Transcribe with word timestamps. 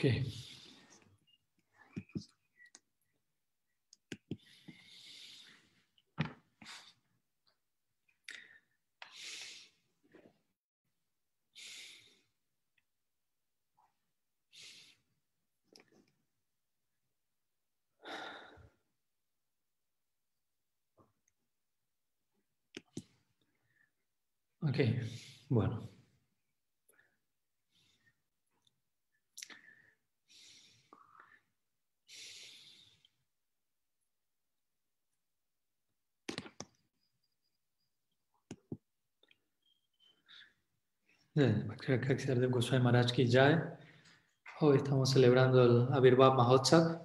Ok. 0.00 0.06
Ok, 24.62 24.78
bueno. 25.48 25.99
De 41.40 42.46
Goswami 42.48 42.84
Maharaj 42.84 43.12
Ki 43.12 43.26
Jai. 43.26 43.58
Hoy 44.60 44.76
estamos 44.76 45.10
celebrando 45.10 45.62
el 45.64 45.94
Avirbhav 45.94 46.34
Mahotsav, 46.34 47.00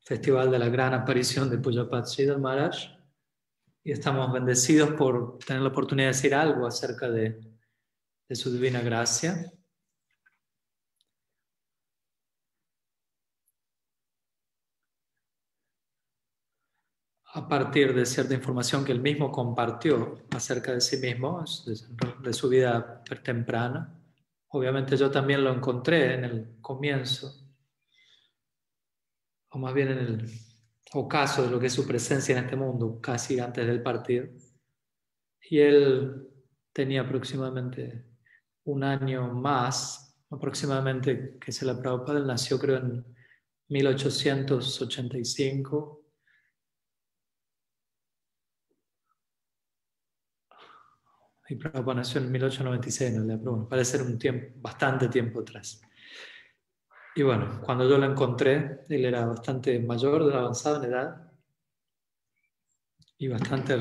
festival 0.00 0.50
de 0.50 0.58
la 0.58 0.68
gran 0.68 0.92
aparición 0.92 1.48
de 1.48 1.58
Pujapat 1.58 2.04
Sridhar 2.04 2.40
Maharaj. 2.40 2.74
Y 3.84 3.92
estamos 3.92 4.32
bendecidos 4.32 4.90
por 4.94 5.38
tener 5.38 5.62
la 5.62 5.68
oportunidad 5.68 6.08
de 6.08 6.14
decir 6.14 6.34
algo 6.34 6.66
acerca 6.66 7.08
de, 7.08 7.38
de 8.28 8.34
su 8.34 8.50
divina 8.52 8.80
gracia. 8.80 9.52
A 17.36 17.48
partir 17.48 17.92
de 17.92 18.06
cierta 18.06 18.32
información 18.32 18.84
que 18.84 18.92
él 18.92 19.00
mismo 19.00 19.32
compartió 19.32 20.20
acerca 20.30 20.72
de 20.72 20.80
sí 20.80 20.98
mismo, 20.98 21.44
de, 22.22 22.32
su 22.32 22.48
vida 22.48 23.02
temprana. 23.24 23.92
Obviamente 24.50 24.96
yo 24.96 25.10
también 25.10 25.42
lo 25.42 25.52
encontré 25.52 26.14
en 26.14 26.24
el 26.24 26.60
comienzo, 26.60 27.34
o 29.50 29.58
más 29.58 29.74
bien 29.74 29.88
en 29.88 29.98
el 29.98 30.30
ocaso 30.92 31.42
de 31.42 31.50
lo 31.50 31.58
que 31.58 31.66
es 31.66 31.72
su 31.72 31.84
presencia 31.84 32.38
en 32.38 32.44
este 32.44 32.54
mundo, 32.54 33.00
casi 33.00 33.40
antes 33.40 33.66
del 33.66 33.82
partido. 33.82 34.28
Y 35.50 35.58
él 35.58 36.28
tenía 36.72 37.00
aproximadamente 37.00 38.04
un 38.62 38.84
año 38.84 39.34
más, 39.34 40.16
aproximadamente, 40.30 41.36
que 41.40 41.50
se 41.50 41.66
la 41.66 41.82
Prabhupada, 41.82 42.20
él 42.20 42.28
nació 42.28 42.60
creo 42.60 42.76
en 42.76 43.04
1885 43.70 46.03
Y 51.54 51.56
Prabhupada 51.56 51.98
nació 51.98 52.20
en 52.20 52.32
1896, 52.32 53.14
no 53.14 53.68
parece 53.68 53.98
ser 53.98 54.06
un 54.06 54.18
tiempo, 54.18 54.54
bastante 54.56 55.06
tiempo 55.06 55.38
atrás. 55.38 55.80
Y 57.14 57.22
bueno, 57.22 57.60
cuando 57.62 57.88
yo 57.88 57.96
lo 57.96 58.10
encontré, 58.10 58.80
él 58.88 59.04
era 59.04 59.24
bastante 59.24 59.78
mayor, 59.78 60.34
avanzado 60.34 60.82
en 60.82 60.90
edad 60.90 61.30
y 63.18 63.28
bastante 63.28 63.76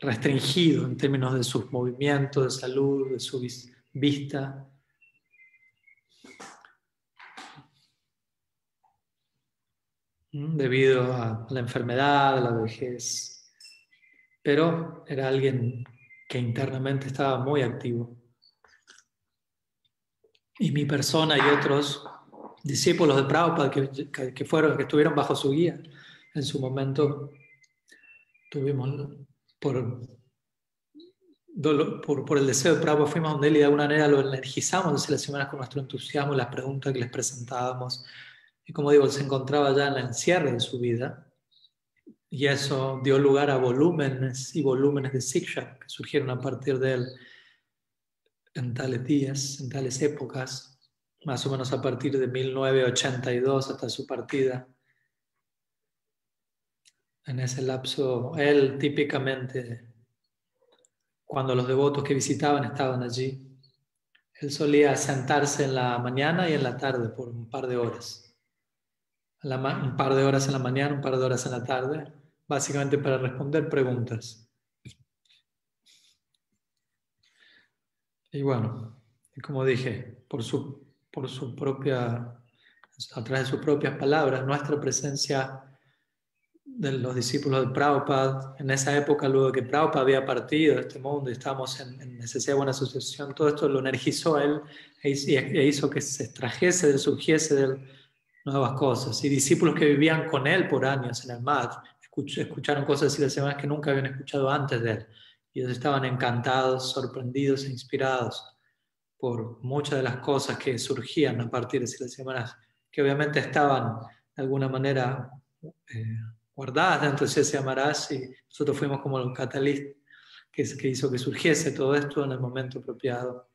restringido 0.00 0.84
en 0.84 0.96
términos 0.96 1.34
de 1.34 1.44
sus 1.44 1.70
movimientos, 1.70 2.42
de 2.42 2.60
salud, 2.60 3.12
de 3.12 3.20
su 3.20 3.40
vista. 3.92 4.68
Mm, 10.32 10.56
debido 10.56 11.14
a 11.14 11.46
la 11.50 11.60
enfermedad, 11.60 12.38
a 12.38 12.40
la 12.40 12.50
vejez. 12.50 13.48
Pero 14.42 15.04
era 15.06 15.28
alguien 15.28 15.84
que 16.32 16.38
internamente 16.38 17.08
estaba 17.08 17.44
muy 17.44 17.60
activo. 17.60 18.16
Y 20.58 20.72
mi 20.72 20.86
persona 20.86 21.36
y 21.36 21.58
otros 21.58 22.06
discípulos 22.62 23.18
de 23.18 23.24
Prabhupada 23.24 23.70
que, 23.70 24.32
que, 24.32 24.44
fueron, 24.46 24.74
que 24.78 24.84
estuvieron 24.84 25.14
bajo 25.14 25.36
su 25.36 25.50
guía 25.50 25.78
en 26.34 26.42
su 26.42 26.58
momento, 26.58 27.32
tuvimos 28.50 29.10
por, 29.60 30.08
por, 32.02 32.24
por 32.24 32.38
el 32.38 32.46
deseo 32.46 32.76
de 32.76 32.80
Prabhupada, 32.80 33.12
fuimos 33.12 33.32
donde 33.32 33.48
él 33.48 33.56
y 33.56 33.58
de 33.58 33.64
alguna 33.66 33.84
manera 33.84 34.08
lo 34.08 34.22
energizamos 34.22 35.10
las 35.10 35.20
semanas 35.20 35.48
con 35.48 35.58
nuestro 35.58 35.82
entusiasmo, 35.82 36.32
las 36.32 36.46
preguntas 36.46 36.94
que 36.94 37.00
les 37.00 37.10
presentábamos. 37.10 38.06
Y 38.64 38.72
como 38.72 38.90
digo, 38.90 39.04
él 39.04 39.12
se 39.12 39.22
encontraba 39.22 39.76
ya 39.76 39.88
en 39.88 39.96
el 39.96 40.06
encierre 40.06 40.50
de 40.50 40.60
su 40.60 40.80
vida 40.80 41.30
y 42.34 42.46
eso 42.46 42.98
dio 43.04 43.18
lugar 43.18 43.50
a 43.50 43.58
volúmenes 43.58 44.56
y 44.56 44.62
volúmenes 44.62 45.12
de 45.12 45.20
Siksha 45.20 45.78
que 45.78 45.86
surgieron 45.86 46.30
a 46.30 46.40
partir 46.40 46.78
de 46.78 46.94
él 46.94 47.06
en 48.54 48.72
tales 48.72 49.04
días, 49.04 49.60
en 49.60 49.68
tales 49.68 50.00
épocas, 50.00 50.80
más 51.26 51.44
o 51.44 51.50
menos 51.50 51.74
a 51.74 51.82
partir 51.82 52.18
de 52.18 52.26
1982 52.28 53.68
hasta 53.68 53.90
su 53.90 54.06
partida. 54.06 54.66
En 57.26 57.38
ese 57.38 57.60
lapso, 57.60 58.32
él 58.38 58.78
típicamente, 58.78 59.92
cuando 61.26 61.54
los 61.54 61.68
devotos 61.68 62.02
que 62.02 62.14
visitaban 62.14 62.64
estaban 62.64 63.02
allí, 63.02 63.46
él 64.40 64.50
solía 64.50 64.96
sentarse 64.96 65.64
en 65.64 65.74
la 65.74 65.98
mañana 65.98 66.48
y 66.48 66.54
en 66.54 66.62
la 66.62 66.78
tarde 66.78 67.10
por 67.10 67.28
un 67.28 67.50
par 67.50 67.66
de 67.66 67.76
horas. 67.76 68.34
Un 69.42 69.96
par 69.98 70.14
de 70.14 70.24
horas 70.24 70.46
en 70.46 70.54
la 70.54 70.58
mañana, 70.58 70.94
un 70.94 71.02
par 71.02 71.18
de 71.18 71.24
horas 71.26 71.44
en 71.44 71.52
la 71.52 71.64
tarde, 71.64 72.21
básicamente 72.52 72.98
para 72.98 73.18
responder 73.18 73.68
preguntas. 73.68 74.48
Y 78.30 78.42
bueno, 78.42 79.02
como 79.42 79.64
dije, 79.64 80.24
por 80.28 80.42
su, 80.42 80.86
por 81.10 81.28
su 81.28 81.54
propia, 81.54 82.34
a 83.14 83.24
través 83.24 83.44
de 83.44 83.50
sus 83.50 83.60
propias 83.60 83.96
palabras, 83.98 84.46
nuestra 84.46 84.80
presencia 84.80 85.62
de 86.64 86.92
los 86.92 87.14
discípulos 87.14 87.66
de 87.66 87.74
Prabhupada, 87.74 88.54
en 88.58 88.70
esa 88.70 88.96
época, 88.96 89.28
luego 89.28 89.52
que 89.52 89.62
Prabhupada 89.62 90.00
había 90.00 90.24
partido 90.24 90.76
de 90.76 90.82
este 90.82 90.98
mundo 90.98 91.28
y 91.28 91.34
estábamos 91.34 91.78
en, 91.80 92.16
necesidad 92.16 92.54
de 92.54 92.56
buena 92.56 92.70
asociación, 92.70 93.34
todo 93.34 93.48
esto 93.48 93.68
lo 93.68 93.80
energizó 93.80 94.36
a 94.36 94.44
él 94.44 94.60
e, 95.02 95.66
hizo 95.66 95.90
que 95.90 96.00
se 96.00 96.24
extrajese, 96.24 96.96
surgiese 96.96 97.54
de 97.54 97.86
nuevas 98.46 98.72
cosas. 98.72 99.22
Y 99.24 99.28
discípulos 99.28 99.74
que 99.74 99.84
vivían 99.84 100.28
con 100.28 100.46
él 100.46 100.68
por 100.68 100.86
años 100.86 101.24
en 101.24 101.36
el 101.36 101.42
MAD, 101.42 101.70
escucharon 102.16 102.84
cosas 102.84 103.18
y 103.18 103.22
las 103.22 103.32
semanas 103.32 103.56
que 103.56 103.66
nunca 103.66 103.90
habían 103.90 104.06
escuchado 104.06 104.50
antes 104.50 104.82
de 104.82 104.90
él. 104.90 105.06
Y 105.52 105.60
ellos 105.60 105.72
estaban 105.72 106.04
encantados, 106.04 106.92
sorprendidos 106.92 107.64
e 107.64 107.70
inspirados 107.70 108.56
por 109.18 109.62
muchas 109.62 109.98
de 109.98 110.02
las 110.02 110.16
cosas 110.16 110.58
que 110.58 110.78
surgían 110.78 111.40
a 111.40 111.50
partir 111.50 111.80
de 111.80 111.86
esas 111.86 112.12
semanas, 112.12 112.56
que 112.90 113.02
obviamente 113.02 113.38
estaban 113.38 113.98
de 114.34 114.42
alguna 114.42 114.68
manera 114.68 115.30
eh, 115.62 116.18
guardadas 116.54 117.02
dentro 117.02 117.26
de 117.26 117.40
ese 117.40 117.58
Amarás 117.58 118.10
y 118.10 118.28
nosotros 118.48 118.76
fuimos 118.76 119.00
como 119.00 119.18
el 119.18 119.32
catalista 119.32 119.98
que, 120.50 120.64
que 120.76 120.88
hizo 120.88 121.10
que 121.10 121.18
surgiese 121.18 121.72
todo 121.72 121.94
esto 121.94 122.24
en 122.24 122.32
el 122.32 122.40
momento 122.40 122.80
apropiado, 122.80 123.48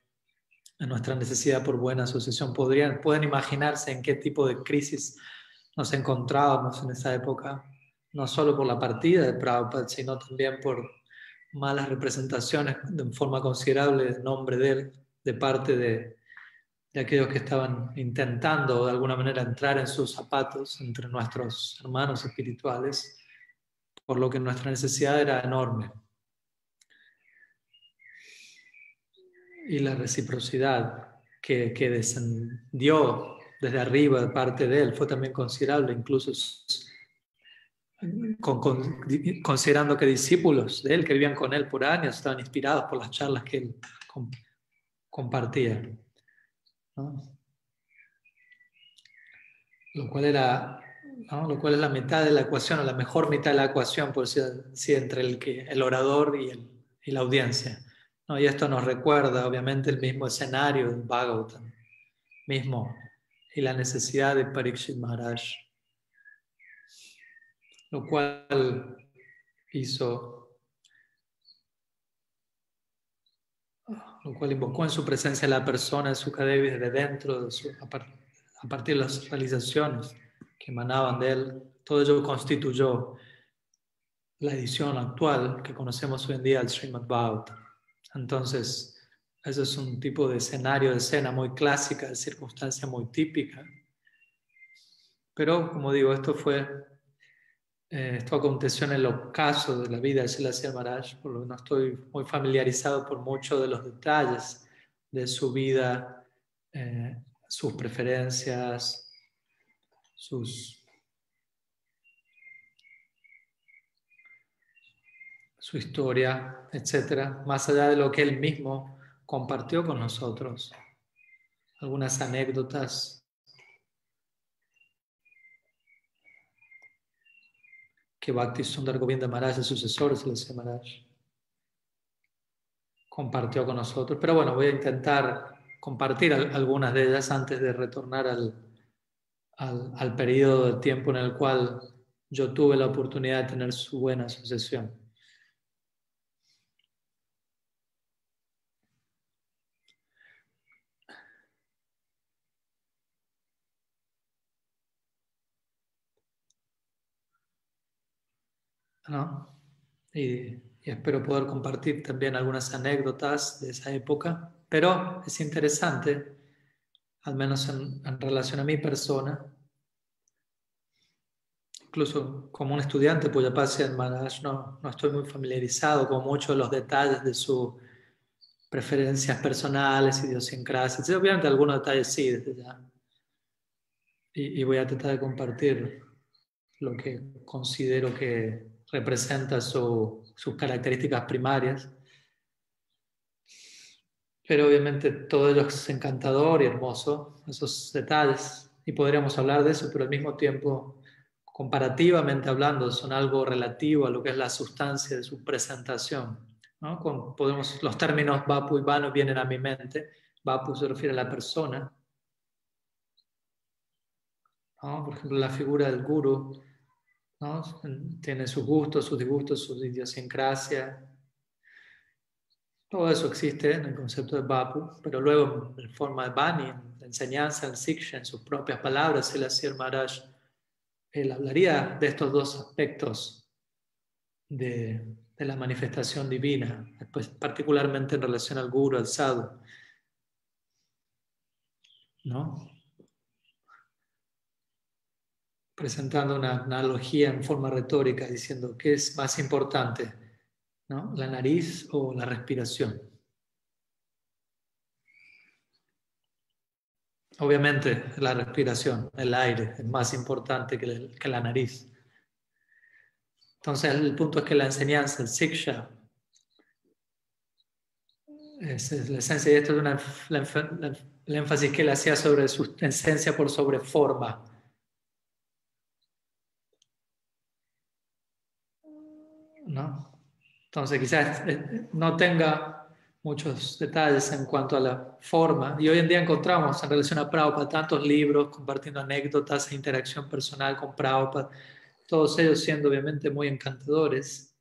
en 0.80 0.90
nuestra 0.90 1.16
necesidad 1.16 1.64
por 1.64 1.78
buena 1.78 2.04
asociación. 2.04 2.54
Podrían, 2.54 3.02
pueden 3.02 3.24
imaginarse 3.24 3.92
en 3.92 4.02
qué 4.02 4.16
tipo 4.16 4.48
de 4.48 4.58
crisis 4.64 5.18
nos 5.76 5.94
encontrábamos 5.94 6.82
en 6.84 6.92
esa 6.92 7.14
época 7.14 7.64
no 8.18 8.26
solo 8.26 8.56
por 8.56 8.66
la 8.66 8.80
partida 8.80 9.28
de 9.28 9.34
Prabhupada, 9.34 9.88
sino 9.88 10.18
también 10.18 10.60
por 10.60 10.90
malas 11.54 11.88
representaciones 11.88 12.78
de 12.90 13.12
forma 13.14 13.40
considerable 13.40 14.06
del 14.06 14.24
nombre 14.24 14.58
de 14.58 14.70
él, 14.72 14.92
de 15.24 15.34
parte 15.36 15.78
de, 15.78 16.18
de 16.92 17.00
aquellos 17.00 17.28
que 17.28 17.38
estaban 17.38 17.92
intentando 17.96 18.88
de 18.88 18.92
alguna 18.92 19.16
manera 19.16 19.44
entrar 19.44 19.78
en 19.78 19.86
sus 19.86 20.14
zapatos 20.14 20.82
entre 20.82 21.08
nuestros 21.10 21.80
hermanos 21.84 22.26
espirituales, 22.26 23.20
por 24.04 24.20
lo 24.20 24.32
que 24.32 24.40
nuestra 24.40 24.72
necesidad 24.72 25.22
era 25.22 25.42
enorme. 25.42 25.92
Y 29.68 29.78
la 29.78 29.94
reciprocidad 29.94 31.20
que, 31.40 31.72
que 31.72 31.92
descendió 31.92 33.38
desde 33.62 33.80
arriba 33.80 34.22
de 34.22 34.30
parte 34.30 34.68
de 34.68 34.82
él 34.82 34.96
fue 34.96 35.06
también 35.06 35.34
considerable, 35.34 35.94
incluso 35.94 36.32
considerando 39.42 39.98
que 39.98 40.06
discípulos 40.06 40.84
de 40.84 40.94
él 40.94 41.06
que 41.06 41.14
vivían 41.14 41.34
con 41.34 41.54
él 41.54 41.68
por 41.68 41.84
años 41.84 42.16
estaban 42.16 42.40
inspirados 42.40 42.86
por 42.86 43.00
las 43.00 43.10
charlas 43.10 43.44
que 43.44 43.58
él 43.58 43.76
compartía. 45.10 45.82
Lo 49.94 50.10
cual 50.10 50.26
era 50.26 50.80
lo 51.32 51.60
cual 51.60 51.74
es 51.74 51.80
la 51.80 51.90
mitad 51.90 52.24
de 52.24 52.32
la 52.32 52.42
ecuación, 52.42 52.80
o 52.80 52.84
la 52.84 52.94
mejor 52.94 53.30
mitad 53.30 53.52
de 53.52 53.58
la 53.58 53.66
ecuación, 53.66 54.14
por 54.14 54.28
decir 54.28 54.98
entre 54.98 55.22
el, 55.22 55.40
que, 55.40 55.62
el 55.62 55.82
orador 55.82 56.38
y, 56.40 56.50
el, 56.52 56.70
y 57.04 57.12
la 57.12 57.22
audiencia. 57.22 57.80
¿no? 58.28 58.40
Y 58.40 58.46
esto 58.46 58.68
nos 58.68 58.84
recuerda, 58.84 59.48
obviamente, 59.48 59.90
el 59.90 60.00
mismo 60.00 60.28
escenario 60.28 60.90
en 60.90 61.08
Bhagavatam, 61.08 61.72
mismo 62.48 62.96
y 63.54 63.62
la 63.62 63.74
necesidad 63.74 64.36
de 64.36 64.46
Parikshit 64.46 64.98
Maharaj, 64.98 65.42
lo 67.92 68.06
cual 68.06 68.98
hizo, 69.74 70.60
lo 74.24 74.34
cual 74.34 74.52
invocó 74.52 74.84
en 74.84 74.90
su 74.90 75.06
presencia 75.06 75.48
la 75.48 75.64
persona 75.64 76.10
de 76.10 76.16
Sukadevi 76.16 76.72
desde 76.72 76.92
dentro, 76.92 77.48
a 77.80 78.68
partir 78.68 78.96
de 78.96 79.02
las 79.02 79.30
realizaciones 79.30 80.16
que 80.60 80.72
emanaban 80.72 81.20
de 81.20 81.32
él. 81.32 81.64
Todo 81.84 82.02
ello 82.02 82.22
constituyó 82.22 83.16
la 84.40 84.54
edición 84.54 84.98
actual 84.98 85.62
que 85.64 85.74
conocemos 85.74 86.28
hoy 86.28 86.36
en 86.36 86.44
día, 86.44 86.62
el 86.62 86.70
Srimad 86.70 87.08
Bhagavatam. 87.08 87.58
Entonces, 88.16 88.94
eso 89.44 89.64
es 89.64 89.78
un 89.78 90.00
tipo 90.00 90.28
de 90.28 90.38
escenario, 90.38 90.92
de 90.92 90.98
escena 90.98 91.32
muy 91.32 91.52
clásica, 91.52 92.10
de 92.10 92.16
circunstancia 92.16 92.88
muy 92.88 93.06
típica. 93.08 93.64
Pero, 95.34 95.72
como 95.72 95.94
digo, 95.94 96.14
esto 96.14 96.34
fue, 96.34 96.68
eh, 97.90 98.18
esto 98.18 98.36
aconteció 98.36 98.86
en 98.86 98.94
el 98.94 99.06
ocaso 99.06 99.82
de 99.82 99.90
la 99.90 100.00
vida 100.00 100.22
de 100.22 100.28
Silasya 100.28 100.74
Maharaj, 100.74 101.16
por 101.22 101.32
lo 101.32 101.42
que 101.42 101.48
no 101.48 101.56
estoy 101.56 101.98
muy 102.12 102.26
familiarizado 102.26 103.06
por 103.06 103.20
muchos 103.20 103.62
de 103.62 103.68
los 103.68 103.86
detalles 103.86 104.68
de 105.10 105.26
su 105.26 105.54
vida, 105.54 106.26
eh, 106.74 107.16
sus 107.48 107.74
preferencias, 107.74 109.10
su 110.14 110.42
historia, 115.78 116.68
etcétera, 116.72 117.44
más 117.46 117.68
allá 117.70 117.90
de 117.90 117.96
lo 117.96 118.12
que 118.12 118.22
él 118.22 118.40
mismo 118.40 118.98
compartió 119.26 119.86
con 119.86 120.00
nosotros. 120.00 120.72
Algunas 121.82 122.22
anécdotas 122.22 123.17
que 128.28 128.34
Bhakti 128.34 128.62
Sundar 128.62 129.00
Govinda 129.00 129.26
Maharaj, 129.26 129.60
el 129.60 129.64
sucesor 129.64 130.14
de 130.14 130.54
Maharaj, 130.54 130.82
compartió 133.08 133.66
con 133.66 133.78
nosotros. 133.78 134.18
Pero 134.20 134.36
bueno, 134.36 134.54
voy 134.54 134.66
a 134.66 134.72
intentar 134.72 135.62
compartir 135.80 136.34
algunas 136.34 136.94
de 136.94 137.04
ellas 137.08 137.32
antes 137.32 137.62
de 137.62 137.72
retornar 137.72 138.28
al, 138.28 138.54
al, 139.56 139.94
al 139.96 140.16
periodo 140.18 140.74
de 140.74 140.82
tiempo 140.82 141.12
en 141.12 141.16
el 141.16 141.36
cual 141.38 141.80
yo 142.30 142.52
tuve 142.52 142.76
la 142.76 142.88
oportunidad 142.88 143.44
de 143.44 143.50
tener 143.50 143.72
su 143.72 144.02
buena 144.02 144.28
sucesión. 144.28 144.92
Y, 160.14 160.64
espero 160.82 161.22
poder 161.22 161.46
compartir 161.46 162.02
también 162.02 162.36
algunas 162.36 162.74
anécdotas 162.74 163.60
de 163.60 163.72
esa 163.72 163.92
época, 163.92 164.54
pero 164.70 165.22
es 165.26 165.40
interesante, 165.42 166.38
al 167.24 167.36
menos 167.36 167.68
en, 167.68 168.22
relación 168.22 168.62
a 168.62 168.64
mi 168.64 168.78
persona, 168.78 169.46
incluso 171.88 172.50
como 172.52 172.74
un 172.74 172.80
estudiante 172.80 173.30
Puyapasi 173.30 173.84
en 173.84 173.98
Maharaj, 173.98 174.42
no, 174.44 174.80
no 174.82 174.90
estoy 174.90 175.12
muy 175.12 175.26
familiarizado 175.26 176.08
con 176.08 176.24
muchos 176.24 176.50
de 176.50 176.56
los 176.56 176.72
detalles 176.72 177.22
de 177.24 177.34
sus 177.34 177.74
preferencias 178.70 179.42
personales, 179.42 180.24
idiosincrasias. 180.24 181.10
Obviamente 181.10 181.48
algunos 181.48 181.80
detalles 181.80 182.08
sí, 182.08 182.32
desde 182.32 182.56
ya. 182.56 182.80
Y, 184.34 184.62
y 184.62 184.64
voy 184.64 184.78
a 184.78 184.88
tratar 184.88 185.12
de 185.12 185.20
compartir 185.20 186.02
lo 186.80 186.96
que 186.96 187.44
considero 187.44 188.14
que 188.14 188.77
representa 188.92 189.60
sus 189.62 190.56
características 190.58 191.26
primarias. 191.26 191.90
Pero 194.48 194.68
obviamente 194.68 195.12
todo 195.12 195.50
ello 195.50 195.68
es 195.68 195.90
encantador 195.90 196.62
y 196.62 196.66
hermoso, 196.66 197.44
esos 197.48 197.92
detalles, 197.92 198.72
y 198.86 198.94
podríamos 198.94 199.38
hablar 199.38 199.66
de 199.66 199.72
eso, 199.72 199.90
pero 199.92 200.06
al 200.06 200.10
mismo 200.10 200.38
tiempo, 200.38 201.02
comparativamente 201.44 202.48
hablando, 202.48 202.90
son 202.90 203.12
algo 203.12 203.44
relativo 203.44 204.06
a 204.06 204.10
lo 204.10 204.24
que 204.24 204.30
es 204.30 204.38
la 204.38 204.50
sustancia 204.50 205.18
de 205.18 205.24
su 205.24 205.44
presentación. 205.44 206.40
¿no? 206.80 207.36
podemos, 207.36 207.84
los 207.84 207.98
términos 207.98 208.44
Vapu 208.48 208.78
y 208.78 208.82
Vanu 208.82 209.12
vienen 209.12 209.38
a 209.38 209.44
mi 209.44 209.60
mente. 209.60 210.12
Vapu 210.44 210.74
se 210.74 210.88
refiere 210.88 211.12
a 211.12 211.24
la 211.24 211.30
persona. 211.30 211.92
Por 214.80 215.14
ejemplo, 215.14 215.38
la 215.38 215.50
figura 215.50 215.92
del 215.92 216.04
guru 216.04 216.62
tiene 218.22 218.48
sus 218.48 218.66
gustos, 218.66 219.06
sus 219.06 219.18
disgustos, 219.18 219.64
sus 219.64 219.84
idiosincrasia. 219.84 221.08
Todo 222.90 223.12
eso 223.12 223.28
existe 223.28 223.74
en 223.74 223.86
el 223.86 223.96
concepto 223.96 224.36
de 224.36 224.48
Bapu, 224.48 225.00
pero 225.04 225.22
luego 225.22 225.76
en 225.78 225.94
forma 225.94 226.24
de 226.24 226.34
Bani, 226.34 226.70
en 226.70 227.04
enseñanza, 227.04 227.68
en 227.68 227.78
Siksha, 227.78 228.18
en 228.18 228.26
sus 228.26 228.42
propias 228.42 228.80
palabras, 228.80 229.34
el 229.36 229.44
Asir 229.44 229.76
Maharaj, 229.76 230.24
él 231.12 231.32
hablaría 231.32 231.98
de 232.00 232.08
estos 232.08 232.32
dos 232.32 232.56
aspectos 232.60 233.50
de, 234.50 235.18
de 235.36 235.46
la 235.46 235.56
manifestación 235.56 236.30
divina, 236.30 236.86
después, 236.98 237.28
particularmente 237.28 238.16
en 238.16 238.22
relación 238.22 238.58
al 238.58 238.72
Guru, 238.72 238.98
al 238.98 239.06
Sadhu. 239.06 239.60
¿No? 242.24 242.77
Presentando 245.78 246.36
una 246.36 246.64
analogía 246.64 247.30
en 247.30 247.44
forma 247.44 247.70
retórica, 247.70 248.26
diciendo 248.26 248.76
qué 248.76 248.94
es 248.94 249.16
más 249.16 249.38
importante, 249.38 250.12
¿no? 250.90 251.14
la 251.16 251.28
nariz 251.28 251.88
o 251.92 252.16
la 252.16 252.26
respiración. 252.26 253.00
Obviamente 257.38 258.06
la 258.18 258.34
respiración, 258.34 259.12
el 259.16 259.32
aire, 259.36 259.76
es 259.78 259.86
más 259.86 260.16
importante 260.16 260.80
que, 260.80 261.28
la 261.30 261.42
nariz. 261.42 261.88
Entonces 263.58 263.94
el 263.94 264.16
punto 264.16 264.40
es 264.40 264.46
que 264.46 264.56
la 264.56 264.66
enseñanza, 264.66 265.22
el 265.22 265.28
siksha, 265.28 265.92
es, 268.62 269.10
la 269.12 269.20
esencia 269.20 269.52
de 269.52 269.60
esto 269.60 269.80
es 269.80 270.56
el 271.28 271.36
énfasis 271.36 271.72
que 271.72 271.84
él 271.84 271.90
hacía 271.90 272.16
sobre 272.16 272.48
su 272.48 272.76
esencia 272.82 273.38
por 273.38 273.52
sobre 273.52 273.80
forma 273.80 274.44
¿no? 279.68 280.12
Entonces 280.66 281.00
quizás 281.00 281.42
eh, 281.48 281.88
no 281.94 282.16
tenga 282.16 282.88
muchos 283.24 283.78
detalles 283.78 284.32
en 284.32 284.46
cuanto 284.46 284.78
a 284.78 284.80
la 284.80 285.18
forma. 285.22 285.76
Y 285.80 285.90
hoy 285.90 286.00
en 286.00 286.08
día 286.08 286.22
encontramos 286.22 286.82
en 286.84 286.90
relación 286.90 287.20
a 287.20 287.30
Prabhupada 287.30 287.68
tantos 287.68 288.06
libros 288.06 288.50
compartiendo 288.50 289.00
anécdotas 289.00 289.72
e 289.72 289.76
interacción 289.76 290.30
personal 290.30 290.78
con 290.78 290.96
Prabhupada, 290.96 291.50
todos 292.08 292.40
ellos 292.40 292.62
siendo 292.62 292.88
obviamente 292.90 293.30
muy 293.30 293.48
encantadores, 293.48 294.56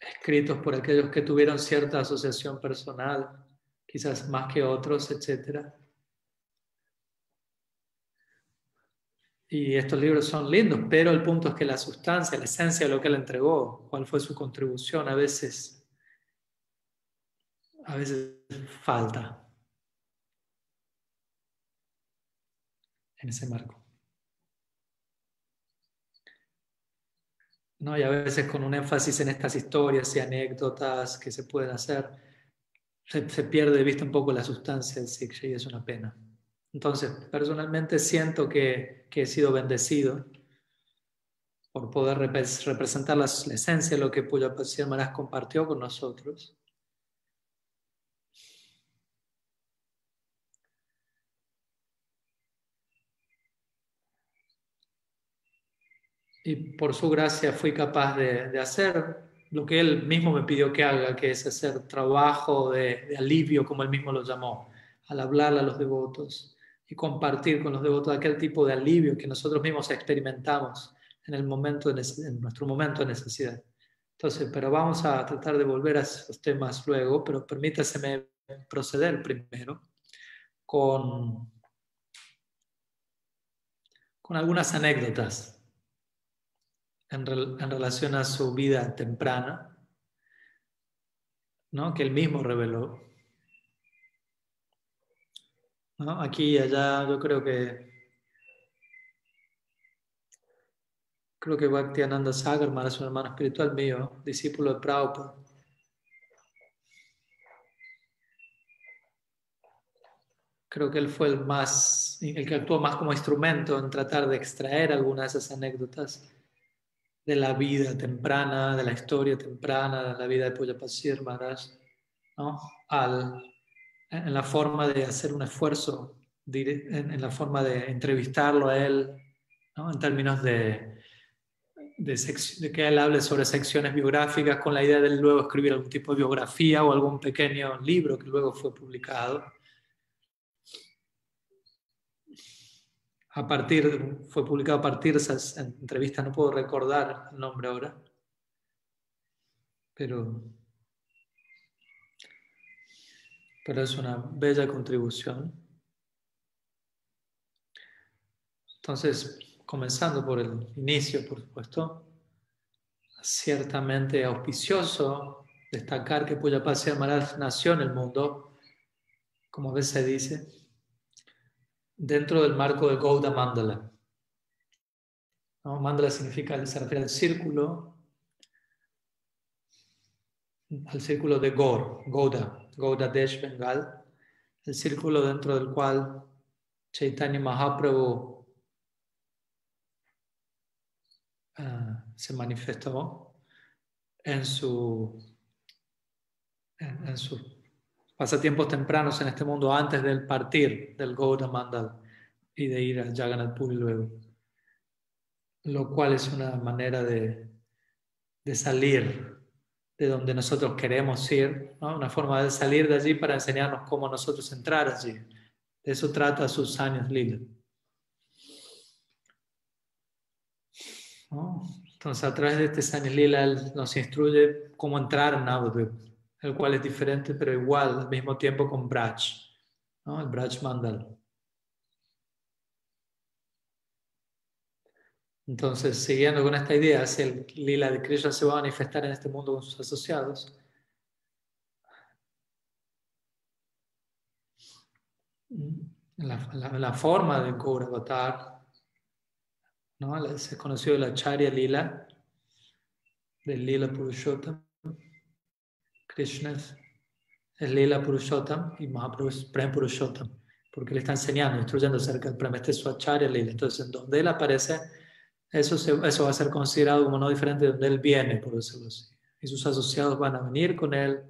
escritos 0.00 0.58
por 0.58 0.74
aquellos 0.74 1.10
que 1.10 1.22
tuvieron 1.22 1.58
cierta 1.58 2.00
asociación 2.00 2.60
personal, 2.60 3.30
quizás 3.86 4.28
más 4.28 4.52
que 4.52 4.62
otros, 4.62 5.10
etcétera. 5.10 5.74
Y 9.54 9.76
estos 9.76 10.00
libros 10.00 10.24
son 10.24 10.50
lindos, 10.50 10.80
pero 10.88 11.10
el 11.10 11.22
punto 11.22 11.48
es 11.48 11.54
que 11.54 11.66
la 11.66 11.76
sustancia, 11.76 12.38
la 12.38 12.44
esencia 12.44 12.86
de 12.86 12.94
lo 12.94 13.02
que 13.02 13.08
él 13.08 13.16
entregó, 13.16 13.86
cuál 13.90 14.06
fue 14.06 14.18
su 14.18 14.34
contribución, 14.34 15.06
a 15.10 15.14
veces, 15.14 15.86
a 17.84 17.96
veces 17.96 18.46
falta 18.80 19.46
en 23.18 23.28
ese 23.28 23.46
marco. 23.46 23.78
¿No? 27.80 27.98
Y 27.98 28.02
a 28.04 28.08
veces 28.08 28.50
con 28.50 28.64
un 28.64 28.72
énfasis 28.72 29.20
en 29.20 29.28
estas 29.28 29.54
historias 29.54 30.16
y 30.16 30.20
anécdotas 30.20 31.18
que 31.18 31.30
se 31.30 31.44
pueden 31.44 31.72
hacer, 31.72 32.10
se, 33.04 33.20
pierde 33.44 33.76
de 33.76 33.84
vista 33.84 34.02
un 34.02 34.12
poco 34.12 34.32
la 34.32 34.44
sustancia 34.44 35.02
del 35.02 35.10
Siksha 35.10 35.46
y 35.46 35.52
es 35.52 35.66
una 35.66 35.84
pena. 35.84 36.16
Entonces, 36.72 37.10
personalmente 37.30 37.98
siento 37.98 38.48
que, 38.48 39.06
he 39.14 39.26
sido 39.26 39.52
bendecido 39.52 40.24
por 41.70 41.90
poder 41.90 42.18
representar 42.18 43.16
la, 43.16 43.26
esencia 43.26 43.96
de 43.96 44.02
lo 44.02 44.10
que 44.10 44.22
Puya 44.22 44.54
Maharaj 44.88 45.12
compartió 45.12 45.66
con 45.66 45.78
nosotros. 45.80 46.56
Y 56.44 56.56
por 56.76 56.94
su 56.94 57.08
gracia 57.10 57.52
fui 57.52 57.72
capaz 57.72 58.16
de, 58.16 58.58
hacer 58.58 59.30
lo 59.50 59.66
que 59.66 59.78
él 59.78 60.06
mismo 60.06 60.32
me 60.32 60.42
pidió 60.44 60.72
que 60.72 60.82
haga, 60.82 61.14
que 61.14 61.30
es 61.30 61.46
hacer 61.46 61.86
trabajo 61.86 62.70
de, 62.70 63.06
de 63.06 63.16
alivio, 63.18 63.64
como 63.64 63.82
él 63.82 63.90
mismo 63.90 64.10
lo 64.10 64.24
llamó, 64.24 64.70
al 65.08 65.20
hablar 65.20 65.56
a 65.56 65.62
los 65.62 65.78
devotos 65.78 66.52
y 66.92 66.94
compartir 66.94 67.62
con 67.62 67.72
los 67.72 67.82
devotos 67.82 68.14
aquel 68.14 68.36
tipo 68.36 68.66
de 68.66 68.74
alivio 68.74 69.16
que 69.16 69.26
nosotros 69.26 69.62
mismos 69.62 69.90
experimentamos 69.90 70.94
en, 71.24 71.32
el 71.32 71.42
momento 71.42 71.88
en 71.88 72.38
nuestro 72.38 72.66
momento 72.66 73.00
de 73.00 73.06
necesidad. 73.06 73.58
Entonces, 74.10 74.50
pero 74.52 74.70
vamos 74.70 75.02
a 75.06 75.24
tratar 75.24 75.56
de 75.56 75.64
volver 75.64 75.96
a 75.96 76.02
esos 76.02 76.42
temas 76.42 76.86
luego, 76.86 77.24
pero 77.24 77.46
permítaseme 77.46 78.28
proceder 78.68 79.22
primero 79.22 79.88
con, 80.66 81.50
con 84.20 84.36
algunas 84.36 84.74
anécdotas 84.74 85.64
en, 87.08 87.26
en 87.26 87.70
relación 87.70 88.16
a 88.16 88.24
su 88.24 88.52
vida 88.52 88.94
temprana, 88.94 89.78
¿no? 91.70 91.94
que 91.94 92.02
él 92.02 92.10
mismo 92.10 92.42
reveló. 92.42 93.00
Aquí 96.08 96.56
y 96.56 96.58
allá 96.58 97.06
yo 97.08 97.18
creo 97.18 97.44
que 97.44 97.90
creo 101.38 101.56
que 101.56 101.66
Bhaktiananda 101.66 102.32
Sagarman 102.32 102.86
es 102.86 102.98
un 103.00 103.06
hermano 103.06 103.30
espiritual 103.30 103.74
mío, 103.74 104.20
discípulo 104.24 104.74
de 104.74 104.80
Prabhupada. 104.80 105.34
Creo 110.68 110.90
que 110.90 110.98
él 110.98 111.08
fue 111.08 111.28
el 111.28 111.40
más, 111.40 112.18
el 112.22 112.46
que 112.46 112.54
actuó 112.54 112.80
más 112.80 112.96
como 112.96 113.12
instrumento 113.12 113.78
en 113.78 113.90
tratar 113.90 114.28
de 114.28 114.36
extraer 114.36 114.92
algunas 114.92 115.32
de 115.32 115.38
esas 115.38 115.56
anécdotas 115.56 116.32
de 117.26 117.36
la 117.36 117.52
vida 117.52 117.96
temprana, 117.96 118.76
de 118.76 118.82
la 118.82 118.92
historia 118.92 119.36
temprana, 119.36 120.14
de 120.14 120.18
la 120.18 120.26
vida 120.26 120.44
de 120.46 120.52
Pujapasir 120.52 121.22
Maharaj, 121.22 121.60
¿no? 122.38 122.58
Al, 122.88 123.51
en 124.12 124.34
la 124.34 124.42
forma 124.42 124.86
de 124.88 125.04
hacer 125.04 125.32
un 125.32 125.42
esfuerzo, 125.42 126.18
en, 126.46 127.20
la 127.20 127.30
forma 127.30 127.62
de 127.64 127.86
entrevistarlo 127.86 128.68
a 128.68 128.76
él, 128.76 129.10
en 129.74 129.98
términos 129.98 130.42
de, 130.42 131.00
de, 131.96 132.72
que 132.74 132.88
él 132.88 132.98
hable 132.98 133.22
sobre 133.22 133.46
secciones 133.46 133.94
biográficas 133.94 134.58
con 134.58 134.74
la 134.74 134.84
idea 134.84 135.00
de 135.00 135.16
luego 135.16 135.40
escribir 135.40 135.72
algún 135.72 135.88
tipo 135.88 136.12
de 136.12 136.18
biografía 136.18 136.84
o 136.84 136.92
algún 136.92 137.18
pequeño 137.18 137.80
libro 137.80 138.18
que 138.18 138.26
luego 138.26 138.52
fue 138.52 138.74
publicado. 138.74 139.44
A 143.30 143.46
partir, 143.46 144.18
fue 144.28 144.44
publicado 144.44 144.78
a 144.78 144.82
partir 144.82 145.14
de 145.14 145.20
esas 145.20 145.56
entrevistas, 145.56 146.22
no 146.22 146.32
puedo 146.32 146.50
recordar 146.52 147.30
el 147.32 147.38
nombre 147.38 147.68
ahora, 147.68 147.98
pero, 149.94 150.42
pero 153.64 153.82
es 153.82 153.96
una 153.96 154.16
bella 154.16 154.66
contribución. 154.66 155.52
Entonces, 158.76 159.38
comenzando 159.64 160.24
por 160.24 160.40
el 160.40 160.72
inicio, 160.76 161.26
por 161.28 161.40
supuesto, 161.40 162.04
ciertamente 163.22 164.24
auspicioso 164.24 165.46
destacar 165.70 166.26
que 166.26 166.36
Puyapasya 166.36 166.96
Maharaj 166.96 167.38
nació 167.38 167.74
en 167.74 167.82
el 167.82 167.94
mundo, 167.94 168.58
como 169.50 169.70
a 169.70 169.74
veces 169.74 169.92
se 169.92 170.04
dice, 170.04 170.48
dentro 171.96 172.42
del 172.42 172.56
marco 172.56 172.88
de 172.88 172.96
Gouda 172.96 173.30
Mandala. 173.30 173.90
Mandala 175.64 176.10
significa, 176.10 176.66
se 176.66 176.80
refiere 176.80 177.04
al 177.04 177.08
círculo, 177.08 177.96
al 180.86 181.00
círculo 181.00 181.38
de 181.38 181.50
Gaur, 181.50 182.02
Gouda, 182.06 182.61
Gouda 182.76 183.08
Desh 183.08 183.40
Bengal, 183.40 184.02
el 184.64 184.74
círculo 184.74 185.22
dentro 185.26 185.54
del 185.58 185.72
cual 185.72 186.22
Chaitanya 186.92 187.40
Mahaprabhu 187.40 188.32
Ah, 191.56 192.04
se 192.16 192.32
manifestó 192.32 193.34
en, 194.24 194.44
su, 194.46 195.22
en, 196.78 197.18
sus 197.18 197.58
pasatiempos 198.16 198.68
tempranos 198.68 199.20
en 199.20 199.28
este 199.28 199.44
mundo 199.44 199.70
antes 199.70 200.02
del 200.02 200.26
partir 200.26 200.96
del 200.96 201.14
Gouda 201.14 201.48
Mandal 201.48 202.00
y 202.54 202.68
de 202.68 202.80
ir 202.80 203.00
a 203.00 203.14
Jagannath 203.14 203.56
Puri 203.56 203.76
luego. 203.76 204.10
Lo 205.64 205.90
cual 205.94 206.14
es 206.14 206.32
una 206.32 206.56
manera 206.56 207.02
de, 207.02 207.50
de 208.44 208.54
salir 208.54 209.41
de 210.02 210.08
donde 210.08 210.34
nosotros 210.34 210.74
queremos 210.74 211.30
ir, 211.30 211.76
una 211.80 212.10
forma 212.10 212.42
de 212.42 212.50
salir 212.50 212.88
de 212.88 212.96
allí 212.96 213.14
para 213.14 213.34
enseñarnos 213.34 213.88
cómo 213.88 214.08
nosotros 214.08 214.50
entrar 214.50 214.88
allí. 214.88 215.12
De 215.12 215.92
eso 215.92 216.10
trata 216.10 216.48
sus 216.48 216.80
años 216.80 217.08
Lila. 217.08 217.38
Entonces, 221.92 222.24
a 222.24 222.34
través 222.34 222.58
de 222.58 222.64
este 222.64 222.82
San 222.82 223.04
Lila, 223.04 223.44
él 223.44 223.72
nos 223.76 223.96
instruye 223.96 224.72
cómo 224.76 224.98
entrar 224.98 225.34
en 225.34 225.44
Navadvip, 225.44 225.92
el 226.40 226.56
cual 226.56 226.74
es 226.74 226.82
diferente, 226.82 227.34
pero 227.34 227.52
igual 227.52 228.00
al 228.00 228.08
mismo 228.08 228.36
tiempo 228.36 228.68
con 228.68 228.88
Braj, 228.88 229.22
¿no? 230.04 230.20
el 230.20 230.26
Braj 230.26 230.60
Mandal. 230.64 231.16
Entonces, 235.52 235.98
siguiendo 235.98 236.42
con 236.42 236.54
esta 236.54 236.74
idea, 236.74 237.06
si 237.06 237.20
el 237.20 237.46
lila 237.56 237.90
de 237.90 238.00
Krishna 238.00 238.32
se 238.32 238.46
va 238.46 238.54
a 238.54 238.62
manifestar 238.62 239.04
en 239.04 239.12
este 239.12 239.28
mundo 239.28 239.52
con 239.52 239.62
sus 239.62 239.78
asociados, 239.78 240.58
la, 246.16 246.72
la, 246.78 246.92
forma 246.94 247.44
de 247.44 247.52
Gaur 247.52 247.82
Avatar, 247.82 248.62
¿no? 249.98 250.38
Se 250.38 250.56
conoció 250.56 250.96
la 250.96 251.12
Charya 251.12 251.50
Lila, 251.50 252.08
del 253.44 253.66
Lila 253.66 253.92
Purushottam. 253.92 254.66
Krishna 256.06 256.52
es, 256.52 256.74
Lila 257.58 258.00
Purushottam 258.00 258.76
y 258.78 258.88
Mahaprabhu 258.88 259.28
es 259.28 259.44
Purushottam, 259.44 260.30
porque 260.72 260.94
le 260.94 261.00
está 261.00 261.12
enseñando, 261.12 261.58
instruyendo 261.58 261.98
acerca 261.98 262.30
del 262.30 262.38
Prem. 262.38 262.54
Este 262.54 262.70
es 262.70 262.78
su 262.78 262.88
Acharya 262.88 263.28
Lila. 263.28 263.50
Entonces, 263.50 263.84
en 263.84 263.92
donde 263.92 264.18
él 264.18 264.28
aparece, 264.28 265.01
eso, 265.52 265.76
eso 265.76 266.24
va 266.24 266.30
a 266.30 266.32
ser 266.32 266.48
considerado 266.48 267.04
como 267.04 267.18
no 267.18 267.28
diferente 267.28 267.66
de 267.66 267.72
donde 267.72 267.86
él 267.86 267.98
viene, 267.98 268.38
por 268.38 268.54
decirlo 268.54 268.88
así. 268.88 269.04
Y 269.40 269.46
sus 269.46 269.66
asociados 269.66 270.18
van 270.18 270.34
a 270.36 270.40
venir 270.40 270.74
con 270.74 270.94
él. 270.94 271.22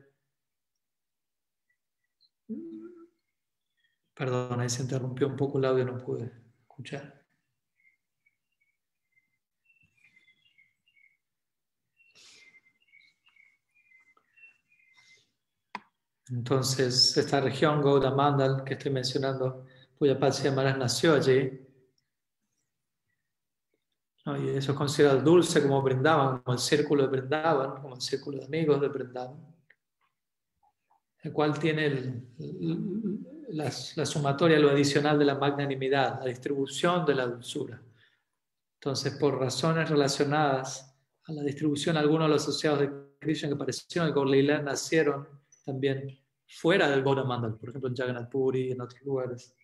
Perdón, 4.14 4.60
ahí 4.60 4.68
se 4.68 4.82
interrumpió 4.82 5.26
un 5.26 5.36
poco 5.36 5.58
el 5.58 5.64
audio, 5.64 5.84
no 5.84 5.98
pude 5.98 6.30
escuchar. 6.60 7.20
Entonces, 16.30 17.16
esta 17.16 17.40
región, 17.40 17.82
Gouda 17.82 18.12
Mandal, 18.12 18.62
que 18.64 18.74
estoy 18.74 18.92
mencionando, 18.92 19.66
cuya 19.98 20.18
Pazia 20.18 20.52
Maharaj 20.52 20.78
nació 20.78 21.14
allí, 21.14 21.71
y 24.24 24.50
eso 24.50 24.72
es 24.72 24.78
considerado 24.78 25.20
dulce 25.20 25.62
como 25.62 25.82
brindaban, 25.82 26.42
como 26.42 26.54
el 26.54 26.60
círculo 26.60 27.02
de 27.02 27.08
brindaban, 27.08 27.82
como 27.82 27.96
el 27.96 28.00
círculo 28.00 28.38
de 28.38 28.44
amigos 28.44 28.80
de 28.80 28.88
brindaban, 28.88 29.54
el 31.22 31.32
cual 31.32 31.58
tiene 31.58 32.22
la, 33.48 33.64
la 33.96 34.06
sumatoria, 34.06 34.58
lo 34.58 34.70
adicional 34.70 35.18
de 35.18 35.24
la 35.24 35.34
magnanimidad, 35.34 36.20
la 36.20 36.26
distribución 36.26 37.04
de 37.04 37.14
la 37.14 37.26
dulzura. 37.26 37.82
Entonces, 38.74 39.16
por 39.18 39.38
razones 39.38 39.88
relacionadas 39.88 40.96
a 41.24 41.32
la 41.32 41.42
distribución, 41.42 41.96
algunos 41.96 42.28
de 42.28 42.34
los 42.34 42.42
asociados 42.42 42.80
de 42.80 42.90
Krishna 43.20 43.48
que 43.48 43.54
aparecieron 43.54 44.08
en 44.08 44.14
Gorlila 44.14 44.62
nacieron 44.62 45.28
también 45.64 46.18
fuera 46.46 46.88
del 46.88 47.02
Gora 47.02 47.24
Mandal, 47.24 47.56
por 47.56 47.68
ejemplo 47.68 47.88
en 47.88 47.96
Jagannath 47.96 48.30
Puri 48.30 48.68
y 48.68 48.72
en 48.72 48.80
otros 48.80 49.00
lugares. 49.02 49.54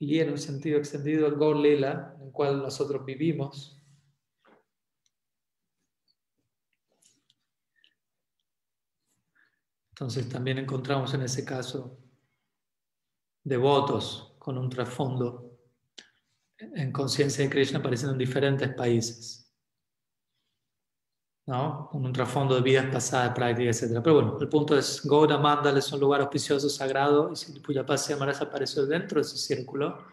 Y 0.00 0.18
en 0.18 0.30
un 0.30 0.38
sentido 0.38 0.78
extendido 0.78 1.28
el 1.28 1.36
Gaur 1.36 1.56
Lila, 1.56 2.16
en 2.16 2.26
el 2.26 2.32
cual 2.32 2.62
nosotros 2.62 3.04
vivimos, 3.04 3.80
Entonces 10.00 10.30
también 10.30 10.56
encontramos 10.56 11.12
en 11.12 11.20
ese 11.20 11.44
caso 11.44 11.98
devotos 13.44 14.34
con 14.38 14.56
un 14.56 14.70
trasfondo 14.70 15.58
en 16.56 16.90
conciencia 16.90 17.44
de 17.44 17.50
Krishna 17.50 17.80
apareciendo 17.80 18.12
en 18.12 18.18
diferentes 18.18 18.74
países. 18.74 19.39
¿No? 21.50 21.88
con 21.90 22.04
un 22.04 22.12
trasfondo 22.12 22.54
de 22.54 22.60
vidas 22.60 22.86
pasadas, 22.92 23.34
prácticas, 23.34 23.82
etc. 23.82 24.00
Pero 24.04 24.14
bueno, 24.14 24.38
el 24.40 24.48
punto 24.48 24.78
es, 24.78 25.04
Gouda 25.04 25.36
Mandal 25.36 25.76
es 25.76 25.92
un 25.92 25.98
lugar 25.98 26.20
auspicioso, 26.20 26.68
sagrado, 26.68 27.32
y 27.32 27.34
si 27.34 27.58
Puyapasya 27.58 28.16
Maharaj 28.16 28.42
apareció 28.42 28.86
dentro 28.86 29.16
de 29.16 29.26
ese 29.26 29.36
círculo, 29.36 30.06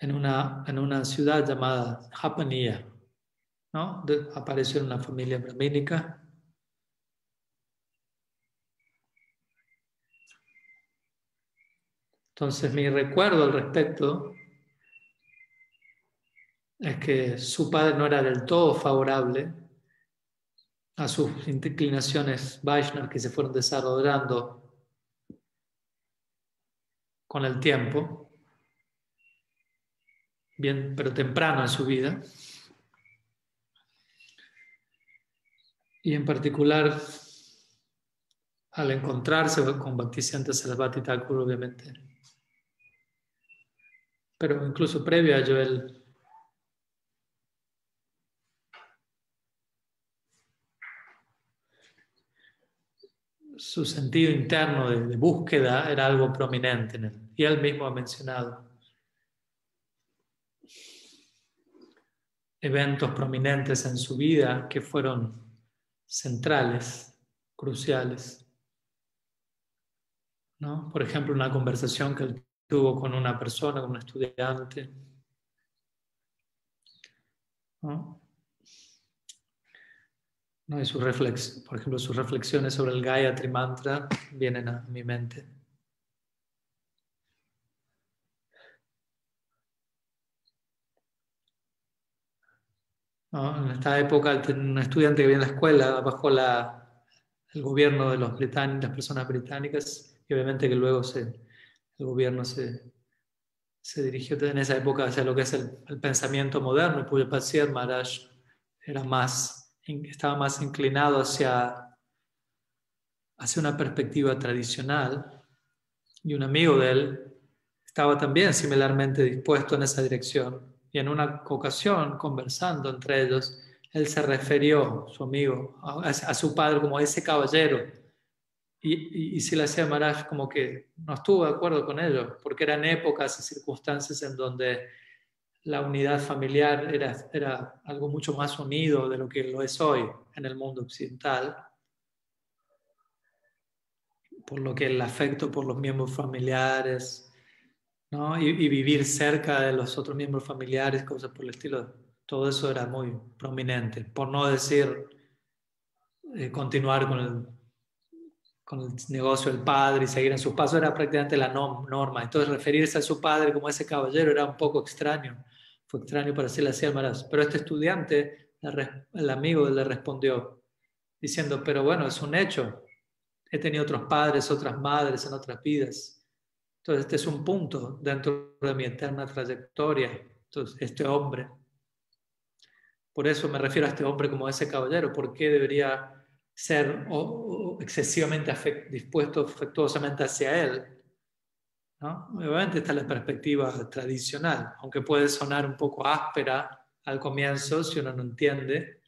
en 0.00 0.12
una, 0.12 0.64
en 0.66 0.80
una 0.80 1.04
ciudad 1.04 1.46
llamada 1.46 2.00
Japaniya, 2.12 2.84
¿no? 3.72 4.04
apareció 4.34 4.80
en 4.80 4.86
una 4.86 4.98
familia 4.98 5.38
brahmínica, 5.38 6.24
Entonces 12.34 12.72
mi 12.72 12.88
recuerdo 12.88 13.42
al 13.42 13.52
respecto 13.52 14.32
es 16.78 16.96
que 16.98 17.38
su 17.38 17.70
padre 17.70 17.96
no 17.96 18.06
era 18.06 18.22
del 18.22 18.44
todo 18.44 18.74
favorable 18.74 19.52
a 20.96 21.08
sus 21.08 21.46
inclinaciones 21.48 22.60
Vaishnav 22.62 23.08
que 23.08 23.18
se 23.18 23.30
fueron 23.30 23.52
desarrollando 23.52 24.58
con 27.26 27.44
el 27.44 27.60
tiempo, 27.60 28.32
bien, 30.56 30.94
pero 30.96 31.12
temprano 31.12 31.62
en 31.62 31.68
su 31.68 31.84
vida. 31.84 32.20
Y 36.02 36.14
en 36.14 36.24
particular, 36.24 36.98
al 38.72 38.90
encontrarse 38.90 39.62
con 39.76 39.96
Bhaktisiddhanta 39.96 40.52
Sarasvati 40.52 41.02
Thakur, 41.02 41.38
obviamente. 41.38 41.92
Pero 44.38 44.66
incluso 44.66 45.04
previo 45.04 45.34
a 45.34 45.40
ello, 45.40 45.97
su 53.58 53.84
sentido 53.84 54.30
interno 54.30 54.88
de, 54.88 55.16
búsqueda 55.16 55.90
era 55.90 56.06
algo 56.06 56.32
prominente 56.32 56.96
en 56.96 57.06
él. 57.06 57.20
Y 57.36 57.44
él 57.44 57.60
mismo 57.60 57.86
ha 57.86 57.90
mencionado 57.90 58.64
eventos 62.60 63.10
prominentes 63.10 63.84
en 63.86 63.96
su 63.96 64.16
vida 64.16 64.68
que 64.68 64.80
fueron 64.80 65.34
centrales, 66.06 67.14
cruciales. 67.56 68.44
¿No? 70.60 70.88
Por 70.90 71.02
ejemplo, 71.02 71.34
una 71.34 71.50
conversación 71.50 72.14
que 72.14 72.24
él 72.24 72.44
tuvo 72.66 73.00
con 73.00 73.14
una 73.14 73.38
persona, 73.38 73.80
con 73.80 73.90
un 73.90 73.96
estudiante. 73.98 74.92
¿no? 77.82 78.27
¿No? 80.68 80.80
Y 80.80 80.86
su 80.86 81.00
reflex, 81.00 81.64
por 81.68 81.78
ejemplo, 81.78 81.98
sus 81.98 82.16
reflexiones 82.16 82.74
sobre 82.74 82.92
el 82.92 83.02
Gayatri 83.02 83.48
Mantra 83.48 84.08
vienen 84.32 84.68
a 84.68 84.82
mi 84.88 85.02
mente. 85.02 85.58
En 93.30 93.70
esta 93.72 93.98
época, 93.98 94.42
un 94.48 94.78
estudiante 94.78 95.22
que 95.22 95.28
viene 95.28 95.44
a 95.44 95.46
la 95.48 95.52
escuela 95.52 96.00
bajo 96.00 96.30
el 96.30 97.62
gobierno 97.62 98.10
de 98.10 98.16
los 98.16 98.40
las 98.40 98.90
personas 98.90 99.28
británicas, 99.28 100.16
y 100.26 100.34
obviamente 100.34 100.68
que 100.68 100.74
luego 100.74 101.02
el 101.14 102.06
gobierno 102.06 102.44
se, 102.44 102.90
dirigió 103.96 104.38
en 104.44 104.58
esa 104.58 104.76
época 104.76 105.04
hacia 105.04 105.24
lo 105.24 105.34
que 105.34 105.42
es 105.42 105.52
el, 105.52 106.00
pensamiento 106.00 106.60
moderno. 106.60 107.04
Puya 107.06 107.28
Patsiar 107.28 107.70
Maharaj 107.70 108.08
era 108.80 109.04
más 109.04 109.67
estaba 110.08 110.36
más 110.36 110.60
inclinado 110.60 111.20
hacia, 111.20 111.96
hacia 113.38 113.60
una 113.60 113.76
perspectiva 113.76 114.38
tradicional 114.38 115.42
y 116.22 116.34
un 116.34 116.42
amigo 116.42 116.78
de 116.78 116.90
él 116.90 117.24
estaba 117.84 118.18
también 118.18 118.52
similarmente 118.52 119.24
dispuesto 119.24 119.74
en 119.74 119.82
esa 119.82 120.02
dirección. 120.02 120.76
Y 120.92 120.98
en 120.98 121.08
una 121.08 121.42
ocasión, 121.46 122.16
conversando 122.18 122.90
entre 122.90 123.22
ellos, 123.22 123.60
él 123.92 124.06
se 124.06 124.22
refirió, 124.22 125.06
su 125.08 125.24
amigo, 125.24 125.78
a, 125.82 126.34
su 126.34 126.54
padre 126.54 126.80
como 126.80 127.00
ese 127.00 127.22
caballero. 127.22 127.90
Y, 128.80 129.36
y, 129.36 129.56
le 129.56 129.64
hacía 129.64 129.86
Maharaj 129.86 130.28
como 130.28 130.48
que 130.48 130.92
no 130.98 131.14
estuvo 131.14 131.44
de 131.44 131.50
acuerdo 131.50 131.84
con 131.84 131.98
ello, 131.98 132.38
porque 132.42 132.64
eran 132.64 132.84
épocas 132.84 133.40
y 133.40 133.54
circunstancias 133.54 134.22
en 134.22 134.36
donde 134.36 134.86
la 135.64 135.80
unidad 135.82 136.20
familiar 136.20 136.94
era, 136.94 137.28
era 137.32 137.80
algo 137.84 138.08
mucho 138.08 138.34
más 138.34 138.58
unido 138.58 139.08
de 139.08 139.18
lo 139.18 139.28
que 139.28 139.44
lo 139.44 139.62
es 139.62 139.80
hoy 139.80 140.08
en 140.34 140.44
el 140.44 140.56
mundo 140.56 140.82
occidental, 140.82 141.56
por 144.46 144.60
lo 144.60 144.74
que 144.74 144.86
el 144.86 145.00
afecto 145.00 145.50
por 145.50 145.66
los 145.66 145.76
miembros 145.76 146.14
familiares, 146.14 147.32
¿no? 148.10 148.40
y, 148.40 148.52
vivir 148.68 149.04
cerca 149.04 149.60
de 149.60 149.72
los 149.72 149.98
otros 149.98 150.16
miembros 150.16 150.44
familiares, 150.44 151.04
cosas 151.04 151.30
por 151.30 151.44
el 151.44 151.50
estilo, 151.50 151.94
todo 152.24 152.48
eso 152.48 152.70
era 152.70 152.86
muy 152.86 153.12
prominente, 153.38 154.04
por 154.04 154.28
no 154.28 154.46
decir 154.46 155.06
eh, 156.34 156.50
continuar 156.50 157.08
con 157.08 157.20
el, 157.20 157.57
con 158.68 158.82
el 158.82 158.92
negocio 159.08 159.50
del 159.50 159.62
padre 159.62 160.04
y 160.04 160.06
seguir 160.06 160.30
en 160.30 160.38
sus 160.38 160.52
pasos 160.52 160.76
era 160.76 160.92
prácticamente 160.92 161.38
la 161.38 161.48
norma. 161.48 162.22
Entonces 162.22 162.50
referirse 162.50 162.98
a 162.98 163.02
su 163.02 163.18
padre 163.18 163.50
como 163.50 163.66
ese 163.66 163.86
caballero 163.86 164.30
era 164.30 164.44
un 164.44 164.58
poco 164.58 164.82
extraño. 164.82 165.42
Fue 165.86 166.00
extraño 166.00 166.34
para 166.34 166.48
hacerle 166.48 166.68
así 166.68 166.84
al 166.84 166.92
Maraz. 166.92 167.24
Pero 167.24 167.42
este 167.42 167.56
estudiante, 167.56 168.50
el 168.60 169.30
amigo, 169.30 169.70
le 169.70 169.84
respondió 169.84 170.64
diciendo, 171.18 171.62
pero 171.64 171.82
bueno, 171.82 172.06
es 172.06 172.20
un 172.20 172.34
hecho. 172.34 172.84
He 173.50 173.58
tenido 173.58 173.84
otros 173.84 174.02
padres, 174.02 174.50
otras 174.50 174.78
madres 174.78 175.24
en 175.24 175.32
otras 175.32 175.62
vidas. 175.62 176.22
Entonces, 176.82 177.06
este 177.06 177.16
es 177.16 177.26
un 177.26 177.42
punto 177.42 177.98
dentro 178.02 178.58
de 178.60 178.74
mi 178.74 178.84
eterna 178.84 179.24
trayectoria. 179.24 180.10
Entonces, 180.44 180.76
este 180.78 181.06
hombre. 181.06 181.48
Por 183.14 183.26
eso 183.28 183.48
me 183.48 183.58
refiero 183.58 183.86
a 183.86 183.90
este 183.92 184.04
hombre 184.04 184.28
como 184.28 184.46
ese 184.46 184.68
caballero. 184.68 185.10
¿Por 185.10 185.32
qué 185.32 185.48
debería 185.48 186.12
ser 186.52 187.06
excesivamente 187.80 188.54
dispuesto 188.90 189.42
afectuosamente 189.42 190.24
hacia 190.24 190.62
él? 190.62 190.98
Obviamente 192.00 192.78
está 192.78 192.92
la 192.92 193.06
perspectiva 193.06 193.90
tradicional, 193.90 194.74
aunque 194.78 195.02
puede 195.02 195.28
sonar 195.28 195.66
un 195.66 195.76
poco 195.76 196.06
áspera 196.06 196.86
al 197.04 197.18
comienzo 197.18 197.82
si 197.82 197.98
uno 197.98 198.12
no 198.12 198.22
entiende 198.22 199.02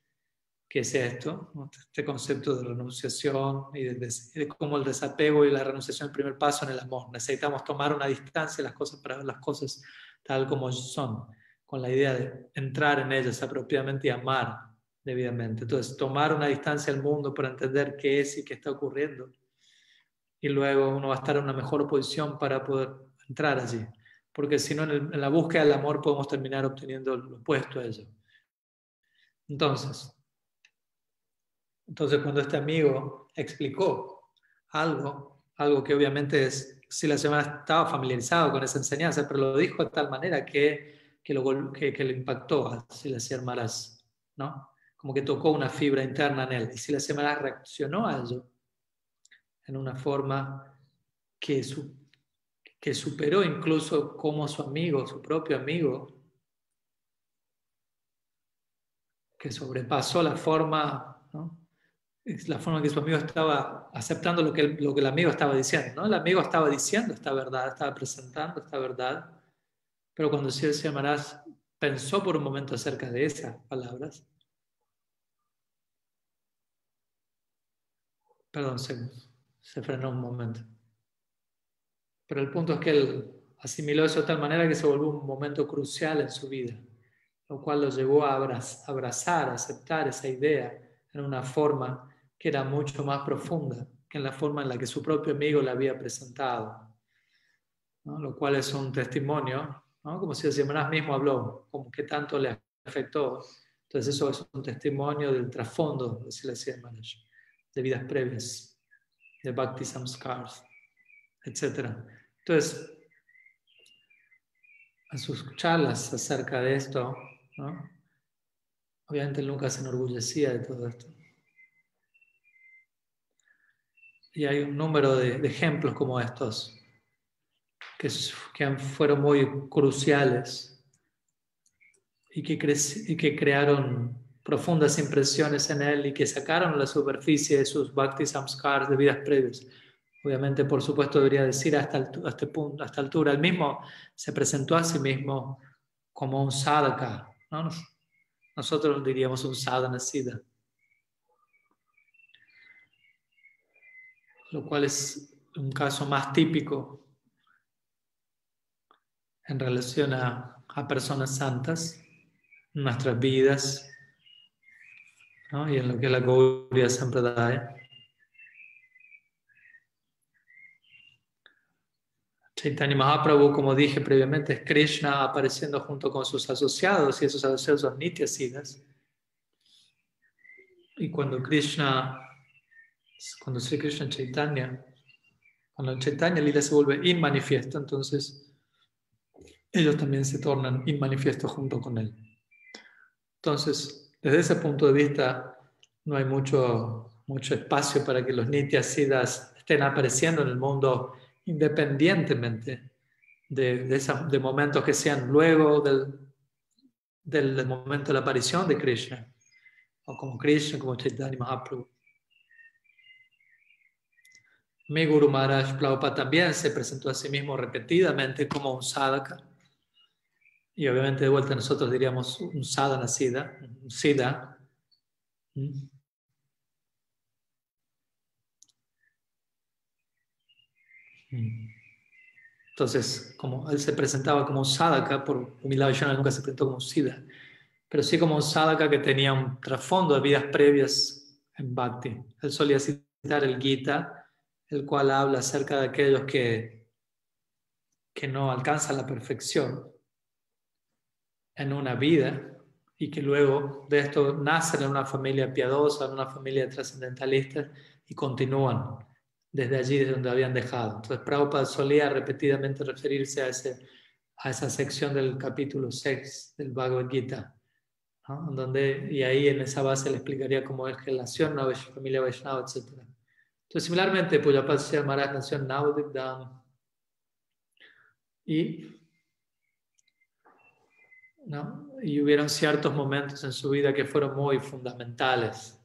qué 0.69 0.81
es 0.81 0.95
esto, 0.95 1.53
este 1.73 2.05
concepto 2.05 2.55
de 2.57 2.69
renunciación 2.69 3.67
y 3.75 3.85
de, 3.85 4.49
cómo 4.49 4.77
el 4.77 4.85
desapego 4.85 5.45
y 5.45 5.51
la 5.51 5.65
renunciación 5.65 6.07
es 6.07 6.11
el 6.11 6.15
primer 6.15 6.39
paso 6.39 6.65
en 6.65 6.73
el 6.73 6.81
amor. 6.81 7.11
Necesitamos 7.13 7.65
tomar 7.65 7.95
una 7.95 8.07
distancia 8.07 8.63
de 8.63 8.71
las 8.71 8.73
cosas 8.73 9.01
para 9.01 9.17
ver 9.17 9.27
las 9.27 9.39
cosas 9.39 9.83
tal 10.23 10.47
como 10.47 10.71
son, 10.71 11.27
con 11.67 11.83
la 11.83 11.91
idea 11.91 12.15
de 12.15 12.51
entrar 12.55 13.01
en 13.01 13.13
ellas 13.13 13.43
apropiadamente 13.43 14.09
y 14.09 14.11
amar 14.11 14.70
debidamente. 15.05 15.63
Entonces, 15.63 15.97
tomar 15.97 16.35
una 16.35 16.47
distancia 16.47 16.93
al 16.93 17.03
mundo 17.03 17.33
para 17.35 17.51
entender 17.51 17.97
qué 17.97 18.21
es 18.21 18.39
y 18.39 18.45
qué 18.45 18.55
está 18.55 18.71
ocurriendo 18.71 19.31
y 20.41 20.49
luego 20.49 20.89
uno 20.89 21.09
va 21.09 21.17
a 21.17 21.19
estar 21.19 21.37
en 21.37 21.45
una 21.45 21.53
mejor 21.53 21.87
posición 21.87 22.39
para 22.39 22.65
poder 22.65 22.91
entrar 23.29 23.59
allí. 23.59 23.85
Porque 24.33 24.59
si 24.59 24.75
no, 24.75 24.85
en, 24.85 25.21
la 25.21 25.29
búsqueda 25.29 25.65
del 25.65 25.75
amor 25.75 26.01
podemos 26.01 26.29
terminar 26.29 26.65
obteniendo 26.65 27.17
lo 27.17 27.37
opuesto 27.37 27.81
a 27.81 27.85
ello. 27.85 28.07
Entonces, 29.49 30.17
entonces 31.87 32.21
cuando 32.23 32.41
este 32.41 32.57
amigo 32.57 33.29
explicó 33.35 34.33
algo, 34.71 35.45
algo 35.57 35.85
que 35.85 35.95
obviamente 35.95 36.47
es, 36.47 36.81
si 36.89 37.07
la 37.07 37.19
semana 37.19 37.59
estaba 37.61 37.91
familiarizado 37.91 38.53
con 38.53 38.63
esa 38.63 38.79
enseñanza, 38.79 39.27
pero 39.29 39.41
lo 39.41 39.57
dijo 39.57 39.85
de 39.85 39.91
tal 39.91 40.09
manera 40.09 40.47
que, 40.47 41.19
que, 41.23 41.35
lo, 41.35 41.73
que, 41.73 41.93
le 41.93 42.13
impactó 42.13 42.69
a 42.69 42.87
Silas 42.89 43.31
Maras, 43.43 44.09
¿no? 44.37 44.71
Como 45.01 45.15
que 45.15 45.23
tocó 45.23 45.51
una 45.51 45.71
fibra 45.71 46.03
interna 46.03 46.45
en 46.45 46.53
él. 46.53 46.71
Y 46.75 46.79
si 46.79 46.93
la 46.93 47.01
semana 47.01 47.35
reaccionó 47.35 48.07
a 48.07 48.19
ello 48.21 48.47
en 49.67 49.77
una 49.79 49.97
forma 49.97 50.79
que, 51.39 51.65
que 52.79 52.93
superó 52.93 53.43
incluso 53.43 54.15
como 54.15 54.47
su 54.47 54.63
amigo, 54.63 55.07
su 55.07 55.23
propio 55.23 55.57
amigo, 55.57 56.21
que 59.39 59.51
sobrepasó 59.51 60.23
la 60.23 60.37
forma, 60.37 61.27
¿no? 61.33 61.59
la 62.25 62.59
forma 62.59 62.83
que 62.83 62.91
su 62.91 62.99
amigo 62.99 63.17
estaba 63.17 63.89
aceptando 63.95 64.43
lo 64.43 64.53
que, 64.53 64.61
el, 64.61 64.85
lo 64.85 64.93
que 64.93 65.01
el 65.01 65.07
amigo 65.07 65.31
estaba 65.31 65.55
diciendo. 65.55 66.03
¿no? 66.03 66.07
El 66.07 66.15
amigo 66.15 66.43
estaba 66.43 66.69
diciendo 66.69 67.15
esta 67.15 67.33
verdad, 67.33 67.69
estaba 67.69 67.95
presentando 67.95 68.61
esta 68.61 68.79
verdad, 68.79 69.31
pero 70.13 70.29
cuando 70.29 70.51
se 70.51 70.71
llamarás 70.75 71.43
pensó 71.79 72.23
por 72.23 72.37
un 72.37 72.45
momento 72.45 72.75
acerca 72.75 73.11
de 73.11 73.25
esas 73.25 73.57
palabras, 73.67 74.27
perdón, 78.51 78.79
se 78.79 79.83
frenó 79.83 80.11
un 80.11 80.21
momento. 80.21 80.61
Pero 82.27 82.41
el 82.41 82.51
punto 82.51 82.75
es 82.75 82.81
que 82.81 82.91
él 82.91 83.33
asimiló 83.59 84.05
eso 84.05 84.21
de 84.21 84.27
tal 84.27 84.39
manera 84.39 84.69
que 84.69 84.75
se 84.75 84.87
volvió 84.87 85.09
un 85.09 85.27
momento 85.27 85.67
crucial 85.67 86.21
en 86.21 86.31
su 86.31 86.49
vida, 86.49 86.75
lo 87.49 87.61
cual 87.61 87.83
lo 87.83 87.91
llevó 87.91 88.25
a 88.25 88.37
abrazar, 88.37 89.49
a 89.49 89.55
aceptar 89.55 90.09
esa 90.09 90.29
idea 90.29 90.81
en 91.13 91.21
una 91.21 91.43
forma 91.43 92.09
que 92.39 92.49
era 92.49 92.65
mucho 92.65 93.05
más 93.05 93.23
profunda 93.23 93.87
que 94.11 94.19
en 94.19 94.25
la 94.25 94.33
forma 94.33 94.63
en 94.63 94.69
la 94.69 94.77
que 94.77 94.87
su 94.87 95.03
propio 95.03 95.35
amigo 95.35 95.63
le 95.63 95.71
había 95.71 95.97
presentado. 95.97 96.89
Lo 98.05 98.35
cual 98.35 98.57
es 98.57 98.75
un 98.75 98.93
testimonio, 98.93 99.85
como 100.03 100.35
si 100.35 100.49
el 100.49 100.53
Semanas 100.53 100.91
mismo 100.91 101.15
habló, 101.15 101.69
como 101.71 101.91
que 101.91 102.03
tanto 102.03 102.37
le 102.37 102.61
afectó. 102.85 103.41
Entonces 103.85 104.15
eso 104.15 104.31
es 104.31 104.45
un 104.53 104.63
testimonio 104.63 105.33
del 105.33 105.49
trasfondo 105.49 106.25
de 106.25 106.33
de 107.75 107.83
vidas 107.83 108.05
previas 108.05 108.71
de 109.43 109.53
Bhakti 109.53 109.85
Samskars, 109.85 110.63
etc. 111.45 111.97
Entonces, 112.41 112.93
a 115.11 115.19
sus 115.19 115.57
charlas 115.57 116.13
acerca 116.13 116.61
de 116.61 116.77
esto, 116.77 117.17
obviamente 119.07 119.43
nunca 119.43 119.69
se 119.71 119.81
enorgullecía 119.81 120.53
de 120.53 120.61
todo 120.61 120.87
esto. 120.87 121.07
Y 124.33 124.45
hay 124.45 124.61
un 124.61 124.77
número 124.77 125.17
de, 125.17 125.45
ejemplos 125.47 125.95
como 125.95 126.21
estos 126.21 126.77
que, 127.99 128.09
fueron 128.79 129.21
muy 129.21 129.69
cruciales 129.69 130.81
y 132.33 132.43
que, 132.43 132.53
y 133.09 133.17
que 133.17 133.37
crearon 133.37 134.30
profundas 134.51 134.99
impresiones 134.99 135.71
en 135.71 135.81
él 135.81 136.07
y 136.07 136.13
que 136.13 136.27
sacaron 136.27 136.77
la 136.77 136.85
superficie 136.85 137.59
de 137.59 137.65
sus 137.65 137.95
bhakti 137.95 138.27
samskars 138.27 138.91
de 138.91 138.97
vidas 138.97 139.19
previas. 139.25 139.65
Obviamente, 140.25 140.65
por 140.65 140.83
supuesto, 140.83 141.19
debería 141.19 141.45
decir 141.45 141.77
hasta, 141.77 142.11
este 142.27 142.49
punto, 142.49 142.83
esta 142.85 143.01
altura. 143.01 143.31
Él 143.31 143.39
mismo 143.39 143.81
se 144.13 144.33
presentó 144.33 144.75
a 144.75 144.83
sí 144.83 144.99
mismo 144.99 145.61
como 146.13 146.43
un 146.43 146.51
sadhaka. 146.51 147.31
Nosotros 148.57 149.05
diríamos 149.05 149.45
un 149.45 149.55
sadhana 149.55 150.01
siddha. 150.01 150.41
Lo 154.51 154.67
cual 154.67 154.83
es 154.83 155.33
un 155.55 155.71
caso 155.71 156.07
más 156.07 156.33
típico 156.33 157.07
en 159.47 159.61
relación 159.61 160.13
a, 160.13 160.57
personas 160.89 161.37
santas, 161.37 162.01
nuestras 162.75 163.19
vidas 163.19 163.90
y 165.53 165.77
en 165.77 165.89
lo 165.89 165.99
que 165.99 166.09
la 166.09 166.21
Gaudiya 166.21 166.89
Sampradaya. 166.89 167.77
Chaitanya 172.55 172.95
Mahaprabhu, 172.95 173.53
como 173.53 173.75
dije 173.75 174.01
previamente, 174.01 174.53
es 174.53 174.61
Krishna 174.65 175.25
apareciendo 175.25 175.81
junto 175.81 176.11
con 176.11 176.25
sus 176.25 176.49
asociados 176.51 177.21
y 177.21 177.25
esos 177.25 177.45
asociados 177.45 177.81
son 177.81 177.99
Nityasidas. 177.99 178.83
Y 180.99 181.11
cuando 181.11 181.43
Krishna, 181.43 182.21
cuando 183.43 183.59
Sri 183.59 183.79
Krishna 183.79 184.09
Chaitanya, 184.09 184.85
cuando 185.73 185.99
Chaitanya 185.99 186.43
Lila 186.43 186.61
se 186.61 186.75
vuelve 186.75 187.09
inmanifiesto, 187.09 187.79
entonces 187.79 188.55
ellos 189.73 189.97
también 189.97 190.25
se 190.25 190.39
tornan 190.39 190.85
inmanifiesto 190.87 191.49
junto 191.49 191.81
con 191.81 191.97
él. 191.99 192.15
Entonces, 193.37 194.00
desde 194.23 194.41
ese 194.41 194.57
punto 194.57 194.87
de 194.87 194.93
vista, 194.93 195.59
no 196.05 196.17
hay 196.17 196.25
mucho, 196.25 197.11
mucho 197.27 197.55
espacio 197.55 198.05
para 198.05 198.25
que 198.25 198.33
los 198.33 198.49
Nityasidas 198.49 199.55
estén 199.57 199.83
apareciendo 199.83 200.43
en 200.43 200.49
el 200.49 200.57
mundo 200.57 201.15
independientemente 201.47 202.91
de, 203.49 203.85
de, 203.85 204.39
momentos 204.39 204.85
que 204.85 204.95
sean 204.95 205.29
luego 205.29 205.81
del, 205.81 206.19
del, 207.23 207.67
momento 207.67 208.09
de 208.09 208.15
la 208.15 208.21
aparición 208.21 208.69
de 208.69 208.79
Krishna, 208.79 209.27
o 210.05 210.17
como 210.17 210.39
Krishna, 210.39 210.79
como 210.79 210.95
Chaitanya 210.95 211.37
Mahaprabhu. 211.39 211.89
Mi 214.89 215.07
Guru 215.07 215.29
Maharaj 215.29 215.79
Prabhupada 215.79 216.15
también 216.15 216.53
se 216.53 216.71
presentó 216.71 217.11
a 217.11 217.15
sí 217.15 217.29
mismo 217.29 217.57
repetidamente 217.57 218.49
como 218.49 218.75
un 218.75 218.83
sadhaka. 218.83 219.50
Y 220.81 220.89
obviamente 220.89 221.25
de 221.25 221.29
vuelta 221.29 221.55
nosotros 221.55 221.91
diríamos 221.91 222.41
un 222.41 222.65
sadhana 222.65 223.07
siddha, 223.07 223.55
un 223.83 223.91
siddha. 223.91 224.59
¿Mm? 225.55 225.89
Entonces, 232.71 233.35
como 233.37 233.71
él 233.71 233.79
se 233.79 233.93
presentaba 233.93 234.47
como 234.47 234.61
un 234.61 234.65
sadhaka, 234.65 235.23
por 235.23 235.59
humildad 235.63 235.89
Vishana 235.89 236.15
nunca 236.15 236.31
se 236.31 236.41
presentó 236.41 236.65
como 236.65 236.77
un 236.77 236.81
siddha, 236.81 237.23
pero 237.87 238.03
sí 238.03 238.19
como 238.19 238.37
un 238.37 238.43
sadhaka 238.43 238.89
que 238.89 239.01
tenía 239.01 239.35
un 239.35 239.61
trasfondo 239.61 240.15
de 240.15 240.23
vidas 240.23 240.45
previas 240.51 241.43
en 241.59 241.75
Bhakti. 241.75 242.17
Él 242.41 242.51
solía 242.51 242.81
citar 242.81 243.45
el 243.45 243.61
Gita, 243.61 244.33
el 244.69 244.87
cual 244.87 245.11
habla 245.11 245.41
acerca 245.41 245.79
de 245.79 245.89
aquellos 245.89 246.23
que, 246.23 246.89
que 248.15 248.27
no 248.29 248.51
alcanzan 248.51 248.97
la 248.97 249.07
perfección 249.07 249.90
en 251.61 251.73
una 251.73 251.95
vida 251.95 252.57
y 252.97 253.11
que 253.11 253.23
luego 253.23 253.87
de 253.89 254.01
esto 254.01 254.35
nacen 254.35 254.83
en 254.83 254.91
una 254.91 255.05
familia 255.05 255.53
piadosa, 255.53 256.07
en 256.07 256.13
una 256.13 256.27
familia 256.27 256.69
trascendentalista 256.69 257.71
y 258.07 258.15
continúan 258.15 258.97
desde 259.53 259.77
allí, 259.77 259.99
desde 259.99 260.13
donde 260.13 260.31
habían 260.31 260.55
dejado. 260.55 260.97
Entonces, 260.97 261.19
Prabhupada 261.19 261.67
solía 261.67 262.09
repetidamente 262.09 262.85
referirse 262.85 263.43
a, 263.43 263.49
ese, 263.49 263.87
a 264.39 264.51
esa 264.51 264.71
sección 264.71 265.15
del 265.15 265.37
capítulo 265.37 265.91
6 265.91 266.55
del 266.57 266.71
Bhagavad 266.71 267.09
Gita, 267.09 267.55
donde, 268.53 269.09
y 269.11 269.23
ahí 269.23 269.49
en 269.49 269.61
esa 269.61 269.83
base 269.83 270.09
le 270.11 270.17
explicaría 270.17 270.65
cómo 270.65 270.87
es 270.89 271.05
relación 271.05 271.59
a 271.59 271.65
la 271.65 271.75
familia 271.75 272.21
Vaishnava, 272.21 272.61
etc. 272.61 272.87
Entonces, 272.91 273.85
similarmente, 273.85 274.39
Pujapasya 274.41 275.03
Maharaj 275.03 275.33
nació 275.33 275.59
en 275.59 275.67
Navadip 275.67 276.15
y 278.47 279.00
¿no? 281.51 281.91
y 282.03 282.21
hubieron 282.21 282.49
ciertos 282.49 282.95
momentos 282.95 283.45
en 283.45 283.53
su 283.53 283.71
vida 283.71 283.93
que 283.93 284.05
fueron 284.05 284.35
muy 284.35 284.59
fundamentales 284.59 285.81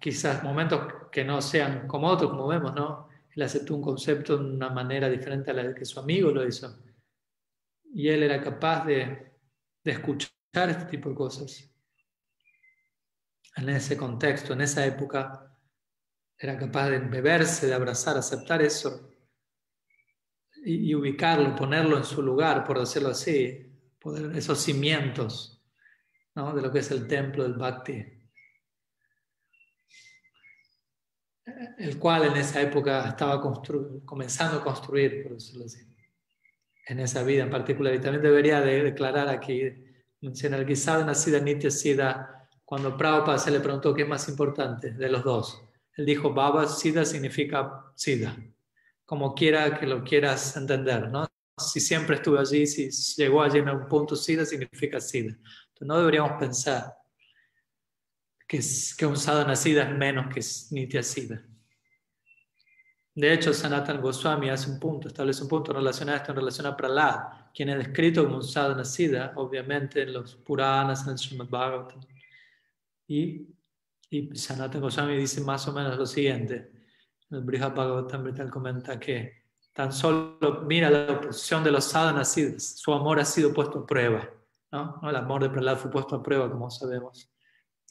Quizás 0.00 0.42
momentos 0.42 1.10
que 1.10 1.24
no 1.24 1.42
sean 1.42 1.86
como 1.86 2.08
otros, 2.08 2.30
como 2.30 2.48
vemos, 2.48 2.74
¿no? 2.74 3.08
Él 3.34 3.42
aceptó 3.42 3.74
un 3.74 3.82
concepto 3.82 4.36
de 4.36 4.44
una 4.44 4.70
manera 4.70 5.08
diferente 5.08 5.50
a 5.50 5.54
la 5.54 5.74
que 5.74 5.84
su 5.84 6.00
amigo 6.00 6.30
lo 6.30 6.46
hizo. 6.46 6.82
Y 7.94 8.08
él 8.08 8.22
era 8.22 8.40
capaz 8.42 8.86
de, 8.86 9.36
de 9.84 9.92
escuchar 9.92 10.30
este 10.54 10.86
tipo 10.86 11.10
de 11.10 11.14
cosas. 11.14 11.70
En 13.56 13.68
ese 13.68 13.96
contexto, 13.96 14.54
en 14.54 14.62
esa 14.62 14.86
época, 14.86 15.54
era 16.38 16.58
capaz 16.58 16.88
de 16.88 16.98
beberse, 16.98 17.66
de 17.66 17.74
abrazar, 17.74 18.16
aceptar 18.16 18.62
eso 18.62 19.11
y, 20.64 20.90
y, 20.90 20.94
ubicarlo, 20.94 21.54
ponerlo 21.54 21.96
en 21.96 22.04
su 22.04 22.22
lugar, 22.22 22.64
por 22.64 22.78
decirlo 22.78 23.10
así, 23.10 23.66
poder, 23.98 24.36
esos 24.36 24.58
cimientos 24.60 25.62
¿no? 26.34 26.54
de 26.54 26.62
lo 26.62 26.72
que 26.72 26.80
es 26.80 26.90
el 26.90 27.06
templo 27.06 27.42
del 27.42 27.54
Bhakti. 27.54 28.22
el 31.78 31.98
cual 31.98 32.24
en 32.24 32.36
esa 32.36 32.60
época 32.60 33.08
estaba 33.08 33.40
comenzando 33.40 34.58
a 34.58 34.64
construir, 34.64 35.22
por 35.22 35.34
decirlo 35.34 35.64
así, 35.64 35.80
en 36.86 37.00
esa 37.00 37.22
vida 37.22 37.42
en 37.44 37.50
particular. 37.50 37.94
Y 37.94 38.00
también 38.00 38.22
debería 38.22 38.60
de 38.60 38.82
declarar 38.82 39.28
aquí, 39.28 39.62
mencionar 40.20 40.64
que 40.66 40.74
Nacida 40.74 41.40
Nitya 41.40 41.70
Siddha, 41.70 42.48
cuando 42.64 42.96
Prabhupada 42.96 43.38
se 43.38 43.50
le 43.50 43.60
preguntó 43.60 43.92
qué 43.94 44.02
es 44.02 44.08
más 44.08 44.28
importante 44.28 44.92
de 44.92 45.08
los 45.08 45.24
dos, 45.24 45.62
él 45.96 46.06
dijo 46.06 46.32
Baba 46.32 46.66
Siddha 46.66 47.04
significa 47.04 47.92
Siddha, 47.94 48.36
como 49.12 49.34
quiera 49.34 49.78
que 49.78 49.86
lo 49.86 50.02
quieras 50.02 50.56
entender, 50.56 51.10
¿no? 51.10 51.28
Si 51.58 51.80
siempre 51.80 52.16
estuvo 52.16 52.38
allí, 52.38 52.66
si 52.66 52.88
llegó 53.20 53.42
allí 53.42 53.58
en 53.58 53.68
un 53.68 53.86
punto 53.86 54.16
Siddha 54.16 54.46
significa 54.46 55.02
Siddha. 55.02 55.32
Entonces 55.34 55.86
no 55.86 55.98
deberíamos 55.98 56.32
pensar 56.40 56.94
que, 58.48 58.60
que 58.96 59.04
un 59.04 59.18
sadhana 59.18 59.54
siddha 59.54 59.82
es 59.82 59.94
menos 59.94 60.32
que 60.32 60.40
nitya 60.74 61.02
siddha. 61.02 61.44
De 63.14 63.34
hecho, 63.34 63.52
Sanatan 63.52 64.00
Goswami 64.00 64.48
hace 64.48 64.70
un 64.70 64.80
punto, 64.80 65.08
establece 65.08 65.42
un 65.42 65.48
punto 65.50 65.74
relacionado 65.74 66.16
a 66.16 66.20
esto 66.22 66.32
en 66.32 66.38
relación 66.38 66.66
a 66.68 66.74
Prahlad, 66.74 67.50
quien 67.52 67.68
es 67.68 67.76
descrito 67.76 68.24
como 68.24 68.36
un 68.36 68.42
sadhana 68.42 68.86
siddha, 68.86 69.34
obviamente 69.36 70.00
en 70.00 70.14
los 70.14 70.36
Puranas, 70.36 71.04
en 71.04 71.10
el 71.10 71.18
Srimad 71.18 71.50
Bhagavatam. 71.50 72.00
Y, 73.08 73.46
y 74.08 74.34
Sanatan 74.34 74.80
Goswami 74.80 75.18
dice 75.18 75.42
más 75.42 75.68
o 75.68 75.72
menos 75.74 75.98
lo 75.98 76.06
siguiente. 76.06 76.71
El 77.32 77.40
Brihad 77.40 77.74
Bhagavatam 77.74 78.50
comenta 78.50 79.00
que 79.00 79.42
tan 79.72 79.92
solo 79.92 80.62
mira 80.66 80.90
la 80.90 81.12
oposición 81.12 81.64
de 81.64 81.72
los 81.72 81.84
sadhana 81.84 82.24
siddhas, 82.24 82.78
su 82.78 82.92
amor 82.92 83.18
ha 83.18 83.24
sido 83.24 83.52
puesto 83.52 83.80
a 83.80 83.86
prueba. 83.86 84.28
¿no? 84.70 85.00
El 85.02 85.16
amor 85.16 85.42
de 85.42 85.50
Prahlad 85.50 85.78
fue 85.78 85.90
puesto 85.90 86.16
a 86.16 86.22
prueba, 86.22 86.50
como 86.50 86.70
sabemos 86.70 87.32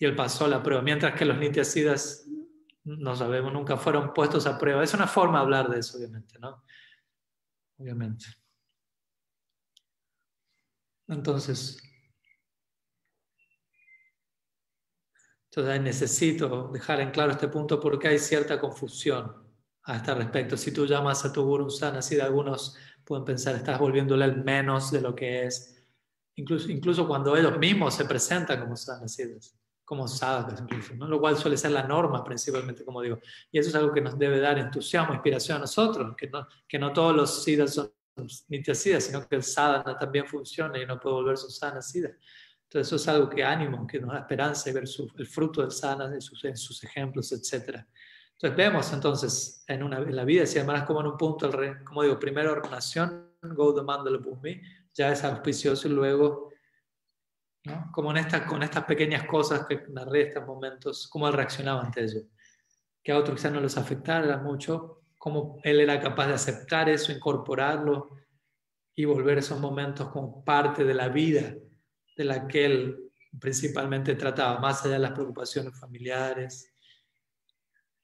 y 0.02 0.06
él 0.06 0.16
pasó 0.16 0.48
la 0.48 0.64
prueba, 0.64 0.82
mientras 0.82 1.14
que 1.14 1.26
los 1.26 1.38
nitiasidas, 1.38 2.28
no 2.84 3.16
sabemos, 3.16 3.54
nunca 3.54 3.78
fueron 3.78 4.16
puestos 4.16 4.48
a 4.48 4.58
prueba. 4.58 4.84
Es 4.84 4.96
una 4.96 5.06
forma 5.06 5.38
de 5.38 5.44
hablar 5.44 5.70
de 5.70 5.78
eso, 5.78 5.96
obviamente, 6.00 6.40
¿no? 6.40 6.64
Obviamente. 7.78 8.26
Entonces, 11.08 11.78
entonces 15.52 15.82
necesito 15.82 16.70
dejar 16.72 17.02
en 17.02 17.12
claro 17.12 17.34
este 17.34 17.50
punto 17.50 17.78
porque 17.78 18.08
hay 18.08 18.20
cierta 18.20 18.58
confusión 18.58 19.36
a 19.84 19.98
este 19.98 20.14
respecto. 20.14 20.56
Si 20.56 20.72
tú 20.72 20.86
llamas 20.86 21.26
a 21.26 21.34
tu 21.34 21.44
guru 21.44 21.66
un 21.66 21.84
así 21.84 22.16
de 22.16 22.22
algunos 22.22 22.78
pueden 23.04 23.26
pensar, 23.26 23.56
estás 23.56 23.78
volviéndole 23.78 24.24
el 24.24 24.44
menos 24.44 24.92
de 24.92 25.02
lo 25.02 25.14
que 25.14 25.46
es. 25.46 25.84
Incluso, 26.36 26.72
incluso 26.72 27.06
cuando 27.06 27.36
ellos 27.36 27.58
mismos 27.58 27.94
se 27.96 28.06
presentan 28.06 28.62
como 28.62 28.78
sanasidas 28.78 29.58
como 29.84 30.08
sadhakas 30.08 30.62
incluso, 30.62 30.96
¿no? 30.96 31.06
lo 31.06 31.20
cual 31.20 31.36
suele 31.36 31.58
ser 31.58 31.72
la 31.72 31.84
norma 31.84 32.24
principalmente, 32.24 32.86
como 32.86 33.02
digo. 33.02 33.20
Y 33.52 33.60
eso 33.60 33.68
es 33.68 33.76
algo 33.76 33.92
que 33.92 34.00
nos 34.00 34.18
debe 34.18 34.40
dar 34.40 34.58
entusiasmo, 34.58 35.14
inspiración 35.14 35.58
a 35.58 35.60
nosotros, 35.60 36.16
que 36.16 36.30
no, 36.30 36.48
que 36.66 36.80
no 36.80 36.94
todos 36.94 37.14
los 37.14 37.44
siddhas 37.44 37.74
son 37.74 37.92
nityasiddha, 38.48 39.02
sino 39.02 39.28
que 39.28 39.36
el 39.36 39.44
sadhana 39.44 39.98
también 39.98 40.26
funciona 40.26 40.80
y 40.80 40.86
no 40.86 40.98
puede 40.98 41.16
volverse 41.16 41.44
un 41.44 41.52
sadhana 41.52 41.82
siddha. 41.82 42.12
Entonces 42.72 42.88
eso 42.88 42.96
es 42.96 43.08
algo 43.10 43.30
que 43.30 43.44
ánimo, 43.44 43.86
que 43.86 44.00
nos 44.00 44.14
da 44.14 44.20
esperanza 44.20 44.70
y 44.70 44.74
ver 44.74 44.86
el 45.18 45.28
fruto 45.28 45.60
del 45.60 45.72
sadhana 45.72 46.06
en 46.14 46.22
sus, 46.22 46.42
en 46.46 46.56
sus 46.56 46.82
ejemplos, 46.86 47.30
etc. 47.34 47.84
Entonces 48.32 48.56
vemos 48.56 48.94
entonces 48.94 49.66
en, 49.68 49.84
una, 49.84 49.98
en 49.98 50.16
la 50.16 50.24
vida, 50.24 50.46
si 50.46 50.58
además 50.58 50.84
como 50.84 51.02
en 51.02 51.08
un 51.08 51.18
punto, 51.18 51.48
el 51.48 51.84
como 51.84 52.04
digo, 52.04 52.18
primero 52.18 52.62
nación, 52.62 53.30
Gauda 53.42 53.84
Mandala 53.84 54.20
Bhumi, 54.20 54.62
ya 54.94 55.12
es 55.12 55.22
auspicioso 55.26 55.90
y 55.90 55.92
luego, 55.92 56.50
¿no? 57.66 57.90
como 57.92 58.12
en 58.12 58.18
esta, 58.18 58.46
con 58.46 58.64
estas 58.64 58.86
pequeñas 58.86 59.26
cosas 59.26 59.66
que 59.68 59.84
narré 59.90 60.30
estos 60.30 60.48
momentos, 60.48 61.10
cómo 61.10 61.28
él 61.28 61.34
reaccionaba 61.34 61.82
ante 61.82 62.06
ello. 62.06 62.22
Que 63.04 63.12
a 63.12 63.18
otros 63.18 63.36
quizás 63.36 63.52
no 63.52 63.60
les 63.60 63.76
afectara 63.76 64.38
mucho, 64.38 65.02
cómo 65.18 65.60
él 65.64 65.82
era 65.82 66.00
capaz 66.00 66.28
de 66.28 66.36
aceptar 66.36 66.88
eso, 66.88 67.12
incorporarlo 67.12 68.12
y 68.96 69.04
volver 69.04 69.40
esos 69.40 69.60
momentos 69.60 70.08
como 70.08 70.42
parte 70.46 70.86
de 70.86 70.94
la 70.94 71.10
vida 71.10 71.54
de 72.16 72.24
la 72.24 72.48
que 72.48 72.66
él 72.66 73.12
principalmente 73.40 74.16
trataba, 74.16 74.60
más 74.60 74.84
allá 74.84 74.96
de 74.96 75.00
las 75.00 75.12
preocupaciones 75.12 75.80
familiares, 75.80 76.74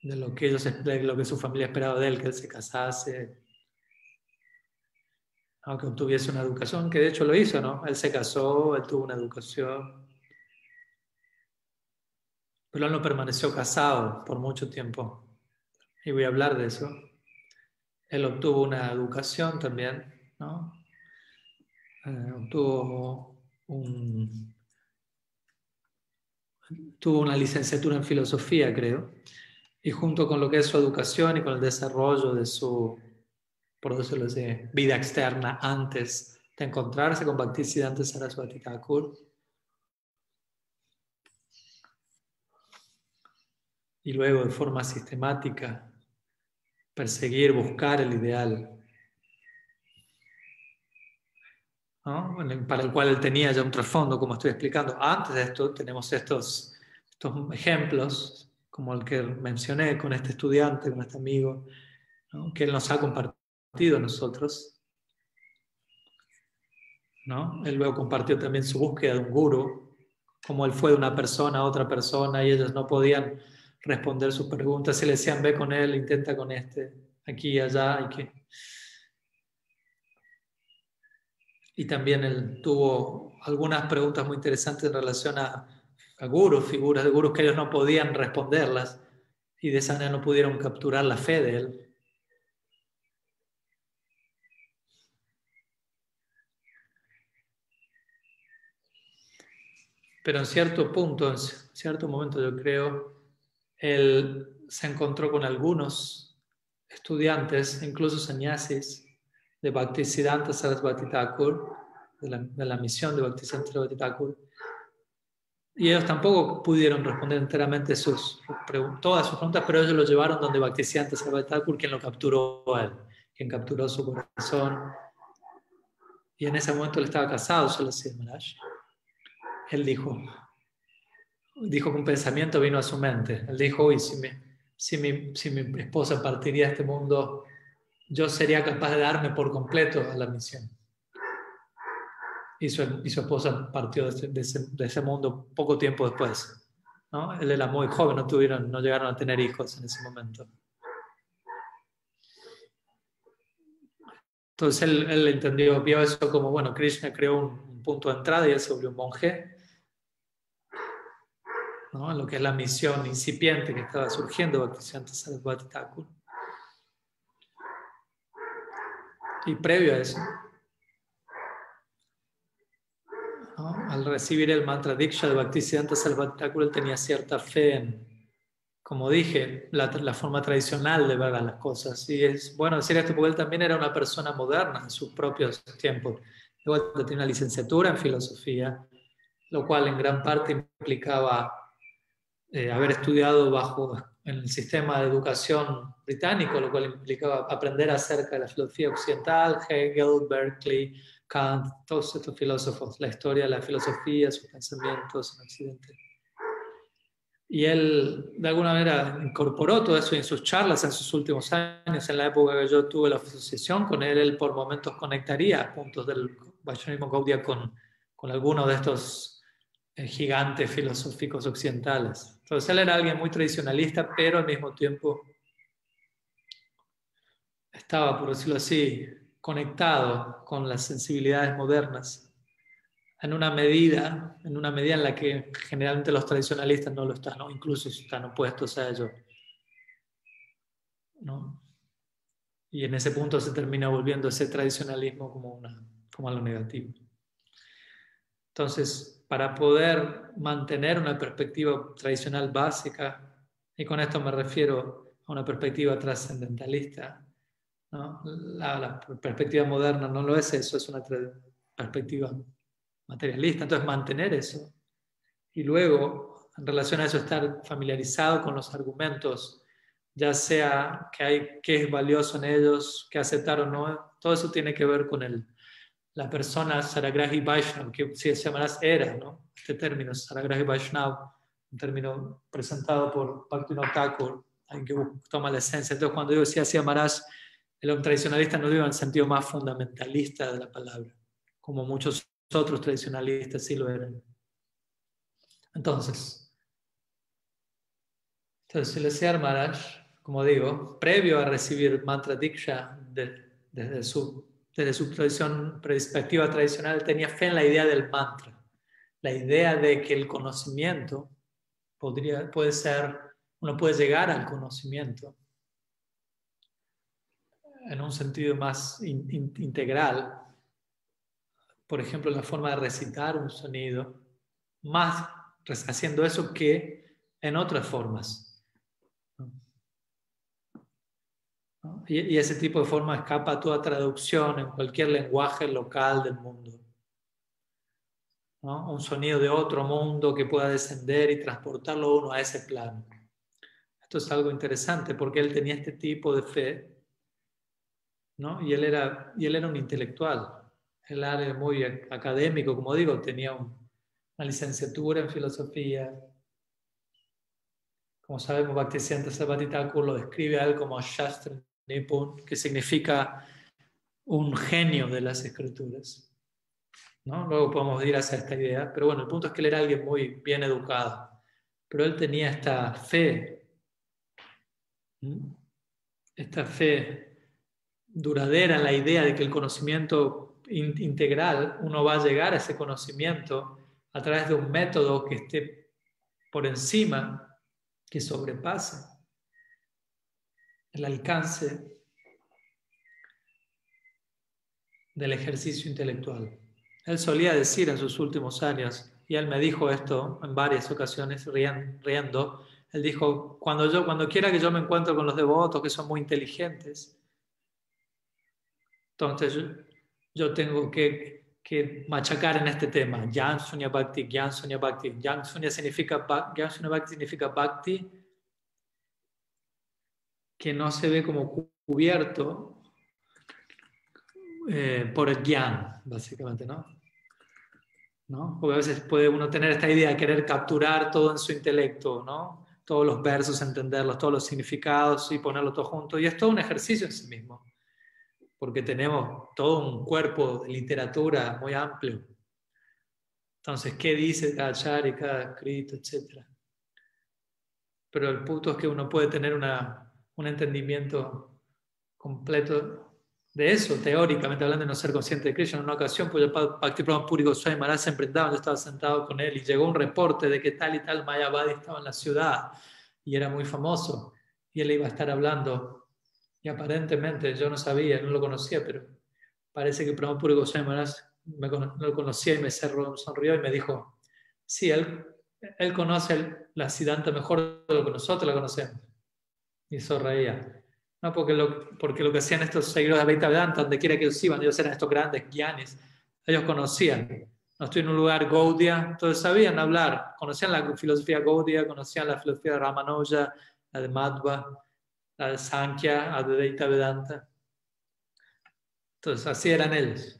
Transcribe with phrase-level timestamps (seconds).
[0.01, 3.41] de lo que ellos, lo que su familia esperaba de él, que él se casase,
[5.63, 7.85] aunque obtuviese una educación, que de hecho lo hizo, ¿no?
[7.85, 10.07] Él se casó, él tuvo una educación,
[12.71, 15.27] pero él no permaneció casado por mucho tiempo.
[16.05, 16.89] Y voy a hablar de eso.
[18.07, 20.05] Él obtuvo una educación también,
[20.39, 20.71] ¿no?
[22.05, 23.36] Eh, obtuvo
[26.99, 29.11] tuvo una licenciatura en filosofía, creo
[29.87, 32.99] y junto con lo que es su educación y con el desarrollo de su,
[33.79, 33.95] por
[34.73, 39.17] vida externa antes de encontrarse con Bhaktisiddhanta Saraswati Thakur,
[44.03, 45.89] y luego de forma sistemática
[46.93, 48.76] perseguir, buscar el ideal,
[52.67, 54.95] para el cual él tenía ya un trasfondo, como estoy explicando.
[54.99, 56.73] Antes de esto tenemos estos,
[57.09, 61.65] estos ejemplos como el que mencioné con este estudiante, con este amigo,
[62.53, 64.79] que él nos ha compartido a nosotros.
[67.25, 67.65] ¿no?
[67.65, 69.97] Él luego compartió también su búsqueda de un guru,
[70.45, 73.41] como él fue de una persona a otra persona y ellos no podían
[73.81, 76.93] responder sus preguntas, se le decían, ve con él, intenta con este,
[77.25, 78.31] aquí y allá, y que...
[81.77, 85.77] Y también él tuvo algunas preguntas muy interesantes en relación a
[86.19, 88.99] a gurus, figuras de gurus que ellos no podían responderlas
[89.61, 91.93] y de esa manera no pudieron capturar la fe de él.
[100.23, 103.23] Pero en cierto punto, en cierto momento yo creo,
[103.77, 106.37] él se encontró con algunos
[106.89, 109.06] estudiantes, incluso sannyasis,
[109.61, 111.75] de Bhaktisiddhanta Sarasvati Thakur,
[112.21, 114.37] de la, de la misión de Bhaktisiddhanta Sarasvati Thakur,
[115.79, 118.41] y ellos tampoco pudieron responder enteramente sus,
[118.99, 122.93] todas sus preguntas, pero ellos lo llevaron donde Bhaktisiddhanta Sarvatakur, quien lo capturó a él,
[123.35, 124.91] quien capturó su corazón.
[126.35, 128.43] Y en ese momento él estaba casado, solo así, Maharaj.
[129.69, 130.19] Él dijo,
[131.61, 133.45] dijo que un pensamiento vino a su mente.
[133.47, 134.29] Él dijo, uy, si mi,
[134.75, 137.43] si mi, si mi esposa partiría de este mundo,
[138.09, 140.69] yo sería capaz de darme por completo a la misión
[142.59, 146.67] y su, esposa partió de ese, mundo poco tiempo después.
[147.11, 147.33] ¿no?
[147.39, 150.47] Él era muy joven, no, tuvieron, no llegaron a tener hijos en ese momento.
[154.51, 158.59] Entonces él, entendió, vio eso como, bueno, Krishna creó un, punto de entrada y él
[158.59, 159.55] se volvió un monje,
[161.93, 162.13] ¿no?
[162.13, 166.05] lo que es la misión incipiente que estaba surgiendo Bhaktisiddhanta Sarasvati Thakur.
[169.47, 170.19] Y previo a eso,
[173.57, 178.07] al recibir el mantra Diksha de Bhaktisiddhanta Sarvati él tenía cierta fe en,
[178.83, 182.09] como dije, la, la, forma tradicional de ver las cosas.
[182.09, 185.63] Y es bueno decir esto porque él también era una persona moderna en sus propios
[185.77, 186.21] tiempos.
[186.65, 188.85] Igual tenía una licenciatura en filosofía,
[189.51, 191.51] lo cual en gran parte implicaba
[192.51, 193.95] eh, haber estudiado bajo
[194.27, 199.59] en el sistema de educación británico, lo cual implicaba aprender acerca de la filosofía occidental,
[199.69, 205.87] Hegel, Berkeley, Kant, todos estos filósofos, la historia la filosofía, sus pensamientos en Occidente.
[207.47, 212.09] Y él, de alguna manera, incorporó todo eso en sus charlas en sus últimos años.
[212.09, 216.05] En la época que yo tuve la asociación con él, él por momentos conectaría puntos
[216.05, 217.73] del Vaishnavismo Gaudiya con,
[218.13, 219.36] con algunos de estos
[220.05, 222.37] gigantes filosóficos occidentales.
[222.43, 225.23] Entonces, él era alguien muy tradicionalista, pero al mismo tiempo
[227.71, 229.07] estaba, por decirlo así,
[229.41, 232.27] conectado con las sensibilidades modernas
[233.21, 237.37] en una medida, en una medida en la que generalmente los tradicionalistas no lo están,
[237.37, 237.49] ¿no?
[237.49, 239.09] incluso están opuestos a ello.
[242.69, 245.83] Y en ese punto se termina volviendo ese tradicionalismo como, una,
[246.13, 246.93] como algo negativo.
[248.57, 253.37] Entonces, para poder mantener una perspectiva tradicional básica,
[253.75, 257.23] y con esto me refiero a una perspectiva trascendentalista,
[257.91, 261.03] La, perspectiva moderna no lo es eso, es una
[261.75, 262.31] perspectiva
[263.07, 263.65] materialista.
[263.65, 264.73] Entonces, mantener eso.
[265.53, 269.61] Y luego, en relación a eso, estar familiarizado con los argumentos,
[270.15, 274.49] ya sea que hay qué es valioso en ellos, qué aceptar o no, todo eso
[274.49, 275.45] tiene que ver con el,
[276.17, 279.51] la persona Saragrahi Vaishnav, que si llamarás era, ¿no?
[279.55, 281.15] Este término, Saragrahi Vaishnav,
[281.71, 285.93] un término presentado por Bhaktivinoda Thakur, alguien que toma la esencia.
[285.93, 287.23] Entonces, cuando yo decía así amarás,
[287.79, 291.13] el tradicionalista no digo en el sentido más fundamentalista de la palabra,
[291.61, 294.19] como muchos otros tradicionalistas sí lo eran.
[295.75, 296.51] Entonces,
[298.67, 299.77] entonces el Maharaj,
[300.23, 304.46] como digo, previo a recibir mantra diksha desde, su,
[304.77, 308.63] desde su tradición, perspectiva tradicional, tenía fe en la idea del mantra,
[309.21, 311.31] la idea de que el conocimiento
[311.97, 313.19] podría, puede ser,
[313.59, 315.35] uno puede llegar al conocimiento
[317.89, 320.43] en un sentido más integral,
[321.87, 324.21] por ejemplo, la forma de recitar un sonido,
[324.83, 325.27] más
[325.87, 328.46] haciendo eso que en otras formas.
[332.07, 336.71] Y, ese tipo de forma escapa a toda traducción en cualquier lenguaje local del mundo.
[338.61, 343.05] Un sonido de otro mundo que pueda descender y transportarlo uno a ese plano.
[344.01, 346.97] Esto es algo interesante porque él tenía este tipo de fe
[348.37, 350.63] y, él era, y él era un intelectual,
[351.07, 356.13] él era muy académico, como digo, tenía una licenciatura en filosofía.
[358.21, 363.47] Como sabemos, Bhaktisiddhanta Sarvati lo describe a él como Shastra Que significa
[364.25, 366.35] un genio de las escrituras.
[367.23, 367.47] ¿no?
[367.47, 370.03] Luego podemos ir hacia esta idea, pero bueno, el punto es que él era alguien
[370.03, 371.29] muy bien educado,
[371.87, 373.65] pero él tenía esta fe,
[376.35, 377.37] esta fe
[378.05, 383.77] duradera la idea de que el conocimiento integral, uno va a llegar a ese conocimiento
[384.11, 385.91] a través de un método que esté
[386.51, 387.55] por encima,
[388.09, 389.16] que sobrepase
[390.97, 391.97] el alcance
[395.15, 396.59] del ejercicio intelectual.
[397.05, 401.45] Él solía decir en sus últimos años, y él me dijo esto en varias ocasiones
[401.45, 405.89] riendo, él dijo, cuando, yo, cuando quiera que yo me encuentro con los devotos que
[405.89, 407.17] son muy inteligentes,
[409.19, 409.57] entonces,
[410.35, 413.27] yo tengo que, que machacar en este tema.
[413.33, 415.15] Jan Sunya Bhakti, Gyan Sunya Bhakti.
[415.19, 416.61] Jan Sunya significa, Bhakti
[417.07, 418.16] significa Bhakti
[420.57, 422.81] que no se ve como cubierto
[424.69, 426.85] eh, por el Gyan, básicamente, ¿no?
[428.27, 428.57] ¿no?
[428.59, 432.23] Porque a veces puede uno tener esta idea de querer capturar todo en su intelecto,
[432.25, 432.65] ¿no?
[432.83, 436.19] Todos los versos, entenderlos, todos los significados y ponerlo todo junto.
[436.19, 437.67] Y es todo un ejercicio en sí mismo
[438.59, 442.25] porque tenemos todo un cuerpo de literatura muy amplio.
[443.57, 446.47] Entonces, ¿qué dice cada char y cada escrito, etcétera?
[448.09, 450.06] Pero el punto es que uno puede tener una,
[450.37, 451.51] un entendimiento
[452.17, 453.07] completo
[453.53, 455.79] de eso, teóricamente hablando de no ser consciente de Krishna.
[455.79, 459.39] En una ocasión, pues el Bhakti Puri Goswami Maharaj se enfrentaba, yo estaba sentado con
[459.39, 462.71] él y llegó un reporte de que tal y tal Mayavadi estaba en la ciudad
[463.23, 464.33] y era muy famoso.
[464.73, 466.07] Y él iba a estar hablando
[466.61, 469.07] y aparentemente yo no sabía, no lo conocía, pero
[469.71, 471.03] parece que Pramapuri Goswami
[471.45, 474.19] me lo conocía y me sonrió y me dijo,
[474.65, 475.25] sí, él,
[475.79, 479.06] él conoce la Siddhanta mejor de lo que nosotros la conocemos.
[479.89, 480.83] Y sonreía.
[481.21, 484.25] No, porque lo, porque lo que hacían estos seguidores de Advaita Vedanta, donde quiera que
[484.25, 485.97] ellos iban, ellos eran estos grandes guianes,
[486.45, 487.49] ellos conocían.
[487.79, 492.39] No estoy en un lugar Gaudia, entonces sabían hablar, conocían la filosofía Gaudia, conocían la
[492.39, 493.53] filosofía de Ramanuja,
[493.91, 494.85] la de Madhva,
[495.37, 497.47] la de Sankhya, Advaita Vedanta.
[499.15, 500.39] Entonces, así eran ellos.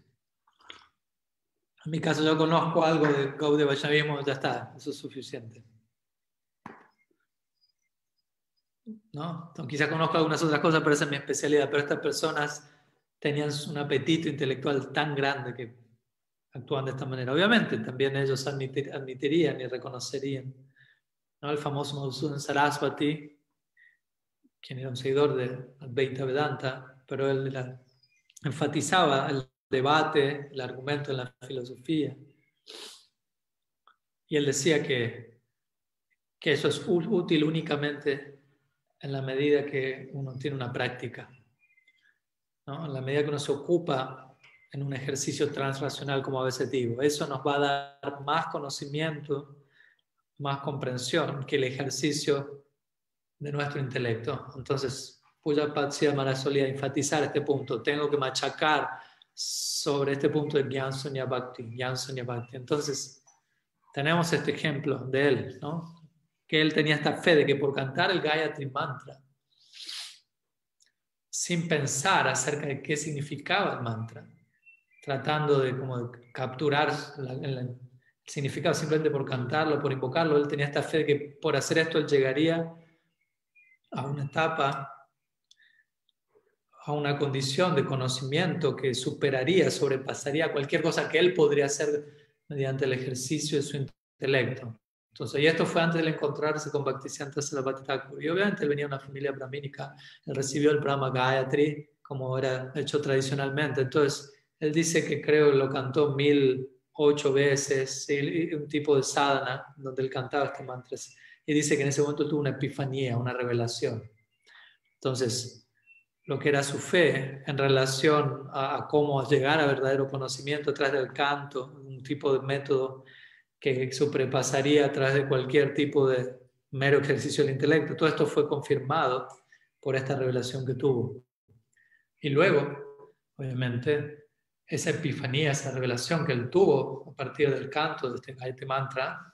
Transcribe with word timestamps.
En 1.86 1.92
mi 1.92 2.00
caso, 2.00 2.24
yo 2.24 2.38
conozco 2.38 2.84
algo 2.84 3.08
de 3.08 3.32
Gaudiya 3.38 3.66
Vaishnavismo, 3.66 4.20
ya 4.22 4.34
está, 4.34 4.74
eso 4.76 4.90
es 4.90 4.98
suficiente. 4.98 5.64
¿No? 9.18 9.52
quizás 9.68 9.88
conozco 9.90 10.18
algunas 10.18 10.44
otras 10.44 10.60
cosas, 10.60 10.82
pero 10.82 10.94
esa 10.94 11.06
es 11.06 11.10
mi 11.10 11.18
especialidad. 11.18 11.68
Pero 11.72 11.82
estas 11.82 12.00
personas 12.00 12.70
tenían 13.18 13.50
un 13.68 13.78
apetito 13.80 14.30
intelectual 14.30 14.94
tan 14.94 15.16
grande 15.16 15.56
que 15.56 15.76
actúan 16.54 16.86
de 16.86 16.92
esta 16.92 17.08
manera. 17.08 17.34
Obviamente, 17.34 17.80
también 17.80 18.16
ellos 18.16 18.46
admitirían 18.46 19.60
y 19.60 19.66
reconocerían. 19.66 20.54
¿no? 21.42 21.50
El 21.50 21.58
famoso 21.58 21.96
Madhusudan 21.96 22.40
Sarasvati, 22.40 23.42
quien 24.62 24.80
era 24.80 24.90
un 24.90 24.98
seguidor 24.98 25.36
de 25.36 25.46
Advaita 25.80 26.24
Vedanta, 26.24 27.04
pero 27.08 27.28
él 27.28 27.52
enfatizaba 28.44 29.30
el 29.32 29.50
debate, 29.68 30.50
el 30.52 30.62
argumento 30.62 31.10
en 31.10 31.18
la 31.18 31.36
filosofía. 31.42 32.16
Y 34.28 34.38
él 34.38 34.46
decía 34.46 34.84
que, 34.84 35.42
que 36.40 36.52
eso 36.52 36.68
es 36.68 36.84
útil 36.88 37.44
únicamente 37.44 38.37
en 39.08 39.14
la 39.14 39.22
medida 39.22 39.66
que 39.66 40.10
uno 40.12 40.36
tiene 40.36 40.58
una 40.58 40.72
práctica, 40.72 41.30
en 42.68 42.94
la 42.94 43.02
medida 43.02 43.24
que 43.24 43.30
uno 43.30 43.40
se 43.40 43.54
ocupa 43.54 44.36
en 44.74 44.84
un 44.84 44.94
ejercicio 44.94 45.50
transracional 45.50 46.22
como 46.22 46.42
a 46.42 46.46
veces 46.46 46.70
digo. 46.70 47.02
Eso 47.02 47.26
nos 47.26 47.40
va 47.40 47.56
a 47.56 48.00
dar 48.02 48.22
más 48.22 48.48
conocimiento, 48.48 49.56
más 50.40 50.60
comprensión 50.60 51.46
que 51.46 51.56
el 51.56 51.64
ejercicio 51.64 52.66
de 53.40 53.52
nuestro 53.54 53.80
intelecto. 53.80 54.52
Entonces, 54.58 55.24
Puya 55.42 55.74
Patsia 55.74 56.14
Mara 56.14 56.36
solía 56.36 56.68
enfatizar 56.68 57.24
este 57.24 57.42
punto. 57.42 57.82
Tengo 57.82 58.10
que 58.10 58.18
machacar 58.18 58.90
sobre 59.34 60.14
este 60.14 60.28
punto 60.30 60.58
de 60.58 60.66
Gyan 60.66 60.92
Sunya 60.92 61.24
Bhakti. 61.24 61.64
Bhakti. 62.26 62.58
Entonces, 62.58 63.24
tenemos 63.94 64.34
este 64.34 64.52
ejemplo 64.52 64.98
de 64.98 65.28
él, 65.28 65.60
¿no? 65.62 66.07
Que 66.48 66.62
él 66.62 66.74
tenía 66.74 66.96
esta 66.96 67.14
fe 67.18 67.36
de 67.36 67.46
que 67.46 67.56
por 67.56 67.74
cantar 67.74 68.12
el 68.12 68.22
Gayatri 68.22 68.68
Mantra, 68.68 69.20
sin 71.30 71.68
pensar 71.68 72.28
acerca 72.28 72.68
de 72.68 72.82
qué 72.82 72.96
significaba 72.96 73.76
el 73.76 73.82
mantra, 73.82 74.26
tratando 75.04 75.60
de, 75.60 75.78
como 75.78 76.12
capturar 76.34 76.92
el 77.20 77.78
significado 78.26 78.74
simplemente 78.74 79.12
por 79.12 79.26
cantarlo, 79.26 79.80
por 79.80 79.92
invocarlo, 79.92 80.38
él 80.38 80.48
tenía 80.48 80.66
esta 80.66 80.84
fe 80.84 81.00
de 81.00 81.06
que 81.06 81.16
por 81.42 81.56
hacer 81.56 81.78
esto 81.78 81.98
él 81.98 82.08
llegaría 82.08 82.74
a 83.92 84.08
una 84.08 84.26
etapa 84.26 84.94
a 86.88 86.94
una 86.94 87.18
condición 87.18 87.76
de 87.76 87.84
conocimiento 87.84 88.74
que 88.74 88.94
superaría, 88.94 89.70
sobrepasaría 89.70 90.54
cualquier 90.54 90.82
cosa 90.82 91.10
que 91.10 91.20
él 91.20 91.34
podría 91.34 91.66
hacer 91.66 92.06
mediante 92.48 92.86
el 92.86 92.94
ejercicio 92.94 93.58
de 93.58 93.64
su 93.64 93.78
intelecto. 93.78 94.80
Entonces, 95.18 95.42
y 95.42 95.48
esto 95.48 95.66
fue 95.66 95.82
antes 95.82 96.00
de 96.04 96.12
encontrarse 96.12 96.70
con 96.70 96.84
Bhaktisiddhanta 96.84 97.42
Sarasvati 97.42 97.84
Thakur. 97.84 98.24
Y 98.24 98.30
obviamente 98.30 98.62
él 98.62 98.70
venía 98.70 98.86
de 98.86 98.94
una 98.94 99.00
familia 99.00 99.32
brahmínica, 99.32 99.96
él 100.24 100.36
recibió 100.36 100.70
el 100.70 100.78
Brahma 100.78 101.10
Gayatri, 101.10 101.90
como 102.04 102.38
era 102.38 102.72
hecho 102.76 103.02
tradicionalmente. 103.02 103.82
Entonces, 103.82 104.32
él 104.60 104.72
dice 104.72 105.04
que 105.04 105.20
creo 105.20 105.52
lo 105.52 105.70
cantó 105.72 106.14
mil 106.14 106.70
ocho 106.94 107.34
veces, 107.34 108.08
un 108.54 108.68
tipo 108.68 108.96
de 108.96 109.02
sadhana 109.02 109.66
donde 109.76 110.04
él 110.04 110.10
cantaba 110.12 110.46
este 110.46 110.64
mantra. 110.64 110.96
Y 111.48 111.52
dice 111.52 111.76
que 111.76 111.82
en 111.82 111.90
ese 111.90 112.04
momento 112.04 112.28
tuvo 112.28 112.42
una 112.42 112.52
epifanía, 112.52 113.18
una 113.18 113.34
revelación. 113.34 114.04
Entonces, 114.94 115.68
lo 116.26 116.38
que 116.38 116.50
era 116.50 116.62
su 116.62 116.78
fe 116.78 117.42
en 117.48 117.58
relación 117.58 118.50
a, 118.54 118.86
cómo 118.88 119.28
llegar 119.28 119.60
a 119.62 119.66
verdadero 119.66 120.08
conocimiento 120.08 120.70
a 120.70 120.74
través 120.76 120.94
del 120.94 121.12
canto, 121.12 121.82
un 121.84 122.04
tipo 122.04 122.34
de 122.34 122.46
método 122.46 123.04
que 123.60 123.92
sobrepasaría 123.92 124.86
a 124.86 124.92
través 124.92 125.16
de 125.16 125.28
cualquier 125.28 125.74
tipo 125.74 126.08
de 126.08 126.38
mero 126.72 127.00
ejercicio 127.00 127.44
del 127.44 127.54
intelecto. 127.54 127.96
Todo 127.96 128.10
esto 128.10 128.26
fue 128.26 128.48
confirmado 128.48 129.28
por 129.80 129.96
esta 129.96 130.16
revelación 130.16 130.66
que 130.66 130.76
tuvo. 130.76 131.24
Y 132.20 132.30
luego, 132.30 133.16
obviamente, 133.36 134.26
esa 134.66 134.90
epifanía, 134.90 135.52
esa 135.52 135.72
revelación 135.72 136.26
que 136.26 136.34
él 136.34 136.50
tuvo 136.50 137.10
a 137.12 137.16
partir 137.16 137.54
del 137.54 137.70
canto 137.70 138.10
de 138.10 138.16
este, 138.16 138.36
este 138.40 138.66
mantra, 138.66 139.34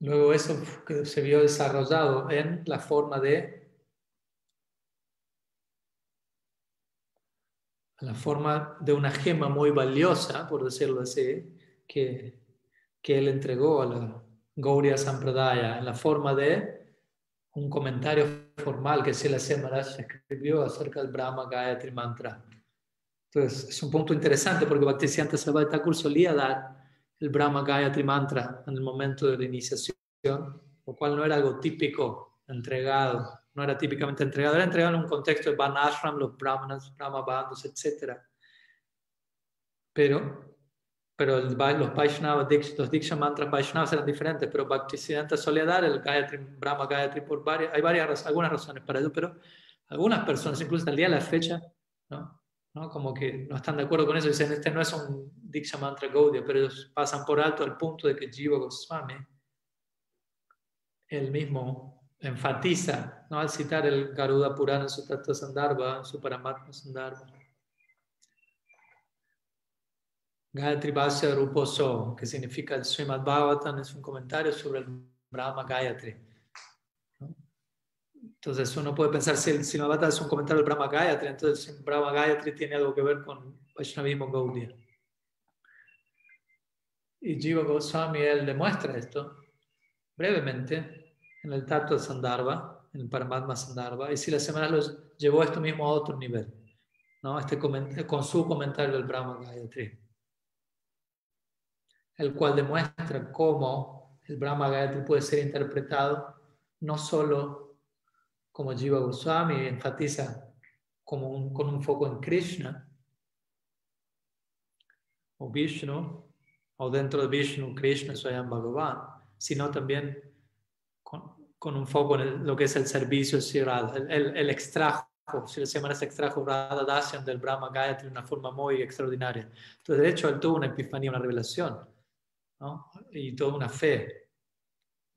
Luego 0.00 0.32
eso 0.32 0.62
se 1.04 1.22
vio 1.22 1.40
desarrollado 1.40 2.30
en 2.30 2.62
la 2.66 2.78
forma 2.78 3.18
de 3.18 3.65
la 8.00 8.14
forma 8.14 8.76
de 8.80 8.92
una 8.92 9.10
gema 9.10 9.48
muy 9.48 9.70
valiosa, 9.70 10.46
por 10.48 10.64
decirlo 10.64 11.00
así, 11.00 11.56
que, 11.86 12.38
que 13.00 13.18
él 13.18 13.28
entregó 13.28 13.82
a 13.82 13.86
la 13.86 14.22
Gauria 14.54 14.96
Sampradaya, 14.96 15.78
en 15.78 15.84
la 15.84 15.94
forma 15.94 16.34
de 16.34 16.76
un 17.54 17.70
comentario 17.70 18.26
formal 18.56 19.02
que 19.02 19.14
Sila 19.14 19.38
Maharaj 19.62 19.98
escribió 19.98 20.62
acerca 20.62 21.00
del 21.00 21.10
Brahma 21.10 21.48
Gayatri 21.48 21.90
Mantra. 21.90 22.44
Entonces, 23.32 23.70
es 23.70 23.82
un 23.82 23.90
punto 23.90 24.12
interesante 24.12 24.66
porque 24.66 24.84
Bhaktisiddhanta 24.84 25.36
Sarvati 25.36 25.70
Thakur 25.70 25.94
solía 25.94 26.34
dar 26.34 26.76
el 27.18 27.30
Brahma 27.30 27.62
Gayatri 27.62 28.04
Mantra 28.04 28.62
en 28.66 28.74
el 28.74 28.82
momento 28.82 29.26
de 29.26 29.38
la 29.38 29.44
iniciación, 29.44 29.96
lo 30.22 30.94
cual 30.94 31.16
no 31.16 31.24
era 31.24 31.36
algo 31.36 31.58
típico 31.58 32.40
entregado, 32.46 33.40
no 33.56 33.62
era 33.62 33.76
típicamente 33.76 34.22
entregado, 34.22 34.54
era 34.54 34.64
entregado 34.64 34.94
en 34.94 35.02
un 35.02 35.08
contexto 35.08 35.50
de 35.50 35.56
Vanashram, 35.56 36.18
los 36.18 36.36
Brahmanas, 36.36 36.94
Brahma 36.94 37.22
Bandhas, 37.22 37.64
etc. 37.64 38.18
Pero, 39.94 40.58
pero 41.16 41.40
los 41.40 41.56
Vaishnava, 41.56 42.46
los 42.76 42.90
Diksha 42.90 43.16
Mantras 43.16 43.50
Vaishnavas 43.50 43.94
eran 43.94 44.04
diferentes, 44.04 44.46
pero 44.52 44.66
Bhaktisiddhanta 44.66 45.38
solía 45.38 45.64
dar 45.64 45.84
el 45.84 46.00
Gayatri, 46.00 46.36
Brahma 46.36 46.86
Gayatri 46.86 47.22
por 47.22 47.42
varias, 47.42 47.72
hay 47.72 47.80
varias, 47.80 48.26
algunas 48.26 48.52
razones 48.52 48.84
para 48.84 49.00
ello, 49.00 49.10
pero 49.10 49.34
algunas 49.88 50.26
personas, 50.26 50.60
incluso 50.60 50.82
hasta 50.82 50.90
el 50.90 50.96
día 50.98 51.08
de 51.08 51.14
la 51.14 51.20
fecha, 51.22 51.62
¿no? 52.10 52.90
Como 52.90 53.14
que 53.14 53.46
no 53.48 53.56
están 53.56 53.78
de 53.78 53.84
acuerdo 53.84 54.06
con 54.06 54.18
eso, 54.18 54.28
dicen, 54.28 54.52
este 54.52 54.70
no 54.70 54.82
es 54.82 54.92
un 54.92 55.32
Diksha 55.34 55.78
Mantra 55.78 56.08
Gaudiya, 56.08 56.44
pero 56.44 56.58
ellos 56.58 56.92
pasan 56.94 57.24
por 57.24 57.40
alto 57.40 57.64
al 57.64 57.78
punto 57.78 58.06
de 58.06 58.14
que 58.14 58.30
Jiva 58.30 58.58
Goswami, 58.58 59.14
él 61.08 61.30
mismo 61.30 61.95
enfatiza, 62.20 63.26
¿no? 63.30 63.38
Al 63.38 63.50
citar 63.50 63.86
el 63.86 64.14
Garuda 64.14 64.54
Purana 64.54 64.84
en 64.84 64.88
su 64.88 65.06
Tattva 65.06 65.34
Sandarbha, 65.34 65.98
en 65.98 66.04
su 66.04 66.20
Paramatma 66.20 66.72
Sandarbha. 66.72 67.26
Gayatri 70.52 70.90
Bhasya 70.90 71.34
Ruposo, 71.34 72.16
que 72.16 72.24
significa 72.24 72.74
el 72.74 72.84
Srimad 72.84 73.20
Bhagavatam, 73.20 73.78
es 73.80 73.92
un 73.94 74.00
comentario 74.00 74.52
sobre 74.52 74.80
el 74.80 74.86
Brahma 75.30 75.64
Gayatri. 75.64 76.16
Entonces 78.46 78.76
uno 78.76 78.94
puede 78.94 79.10
pensar 79.10 79.36
si 79.36 79.50
el 79.50 79.64
Simavata 79.64 80.08
es 80.08 80.20
un 80.20 80.28
comentario 80.28 80.62
del 80.62 80.66
Brahma 80.66 80.88
Gayatri, 80.88 81.28
entonces 81.28 81.76
el 81.76 81.82
Brahma 81.82 82.12
Gayatri 82.12 82.54
tiene 82.54 82.76
algo 82.76 82.94
que 82.94 83.02
ver 83.02 83.22
con 83.22 83.58
Vaishnavismo 83.74 84.30
Gaudiya. 84.30 84.74
Y 87.20 87.40
Jiva 87.40 87.64
Goswami, 87.64 88.20
él 88.20 88.46
demuestra 88.46 88.96
esto 88.96 89.36
brevemente 90.16 91.05
en 91.42 91.52
el 91.52 91.64
Tattva 91.66 91.98
Sandarbha, 91.98 92.88
en 92.92 93.02
el 93.02 93.08
Paramatma 93.08 93.54
Sandarbha, 93.56 94.12
y 94.12 94.16
si 94.16 94.30
la 94.30 94.40
semana 94.40 94.68
los 94.68 95.16
llevó 95.16 95.42
esto 95.42 95.60
mismo 95.60 95.86
a 95.86 95.90
otro 95.90 96.16
nivel, 96.16 96.52
¿no? 97.22 97.38
este 97.38 97.58
con 97.58 98.24
su 98.24 98.46
comentario 98.46 98.94
del 98.94 99.04
Brahma 99.04 99.38
Gayatri, 99.42 99.98
el 102.16 102.34
cual 102.34 102.56
demuestra 102.56 103.30
cómo 103.30 104.20
el 104.24 104.36
Brahma 104.36 104.68
Gayatri 104.68 105.04
puede 105.04 105.22
ser 105.22 105.46
interpretado 105.46 106.34
no 106.80 106.98
solo 106.98 107.76
como 108.50 108.72
Jiva 108.72 108.98
Goswami 108.98 109.66
enfatiza 109.66 110.52
como 111.04 111.52
con 111.52 111.68
un 111.68 111.82
foco 111.82 112.06
en 112.06 112.20
Krishna 112.20 112.86
o 115.38 115.50
Vishnu, 115.50 116.24
o 116.76 116.90
dentro 116.90 117.22
de 117.22 117.28
Vishnu, 117.28 117.74
Krishna, 117.74 118.14
Swayam 118.14 118.48
Bhagavan, 118.48 118.98
sino 119.38 119.70
también 119.70 120.25
con, 121.66 121.76
un 121.76 121.86
foco 121.86 122.14
en 122.14 122.46
lo 122.46 122.54
que 122.54 122.64
es 122.64 122.76
el 122.76 122.86
servicio 122.86 123.40
el, 123.40 124.08
el, 124.08 124.36
el 124.36 124.50
extrajo, 124.50 125.08
si 125.48 125.66
se 125.66 125.80
llama 125.80 125.92
ese 125.92 126.04
extrajo 126.04 126.44
Radha 126.44 126.84
Dasyan 126.84 127.24
del 127.24 127.38
Brahma 127.38 127.70
Gayatri 127.70 128.06
de 128.06 128.12
una 128.12 128.22
forma 128.22 128.52
muy 128.52 128.80
extraordinaria. 128.82 129.50
Entonces, 129.78 130.02
de 130.04 130.08
hecho, 130.08 130.28
él 130.28 130.38
tuvo 130.38 130.58
una 130.58 130.66
epifanía, 130.66 131.10
una 131.10 131.18
revelación, 131.18 131.80
¿no? 132.60 132.88
y 133.10 133.34
toda 133.34 133.56
una 133.56 133.68
fe 133.68 134.28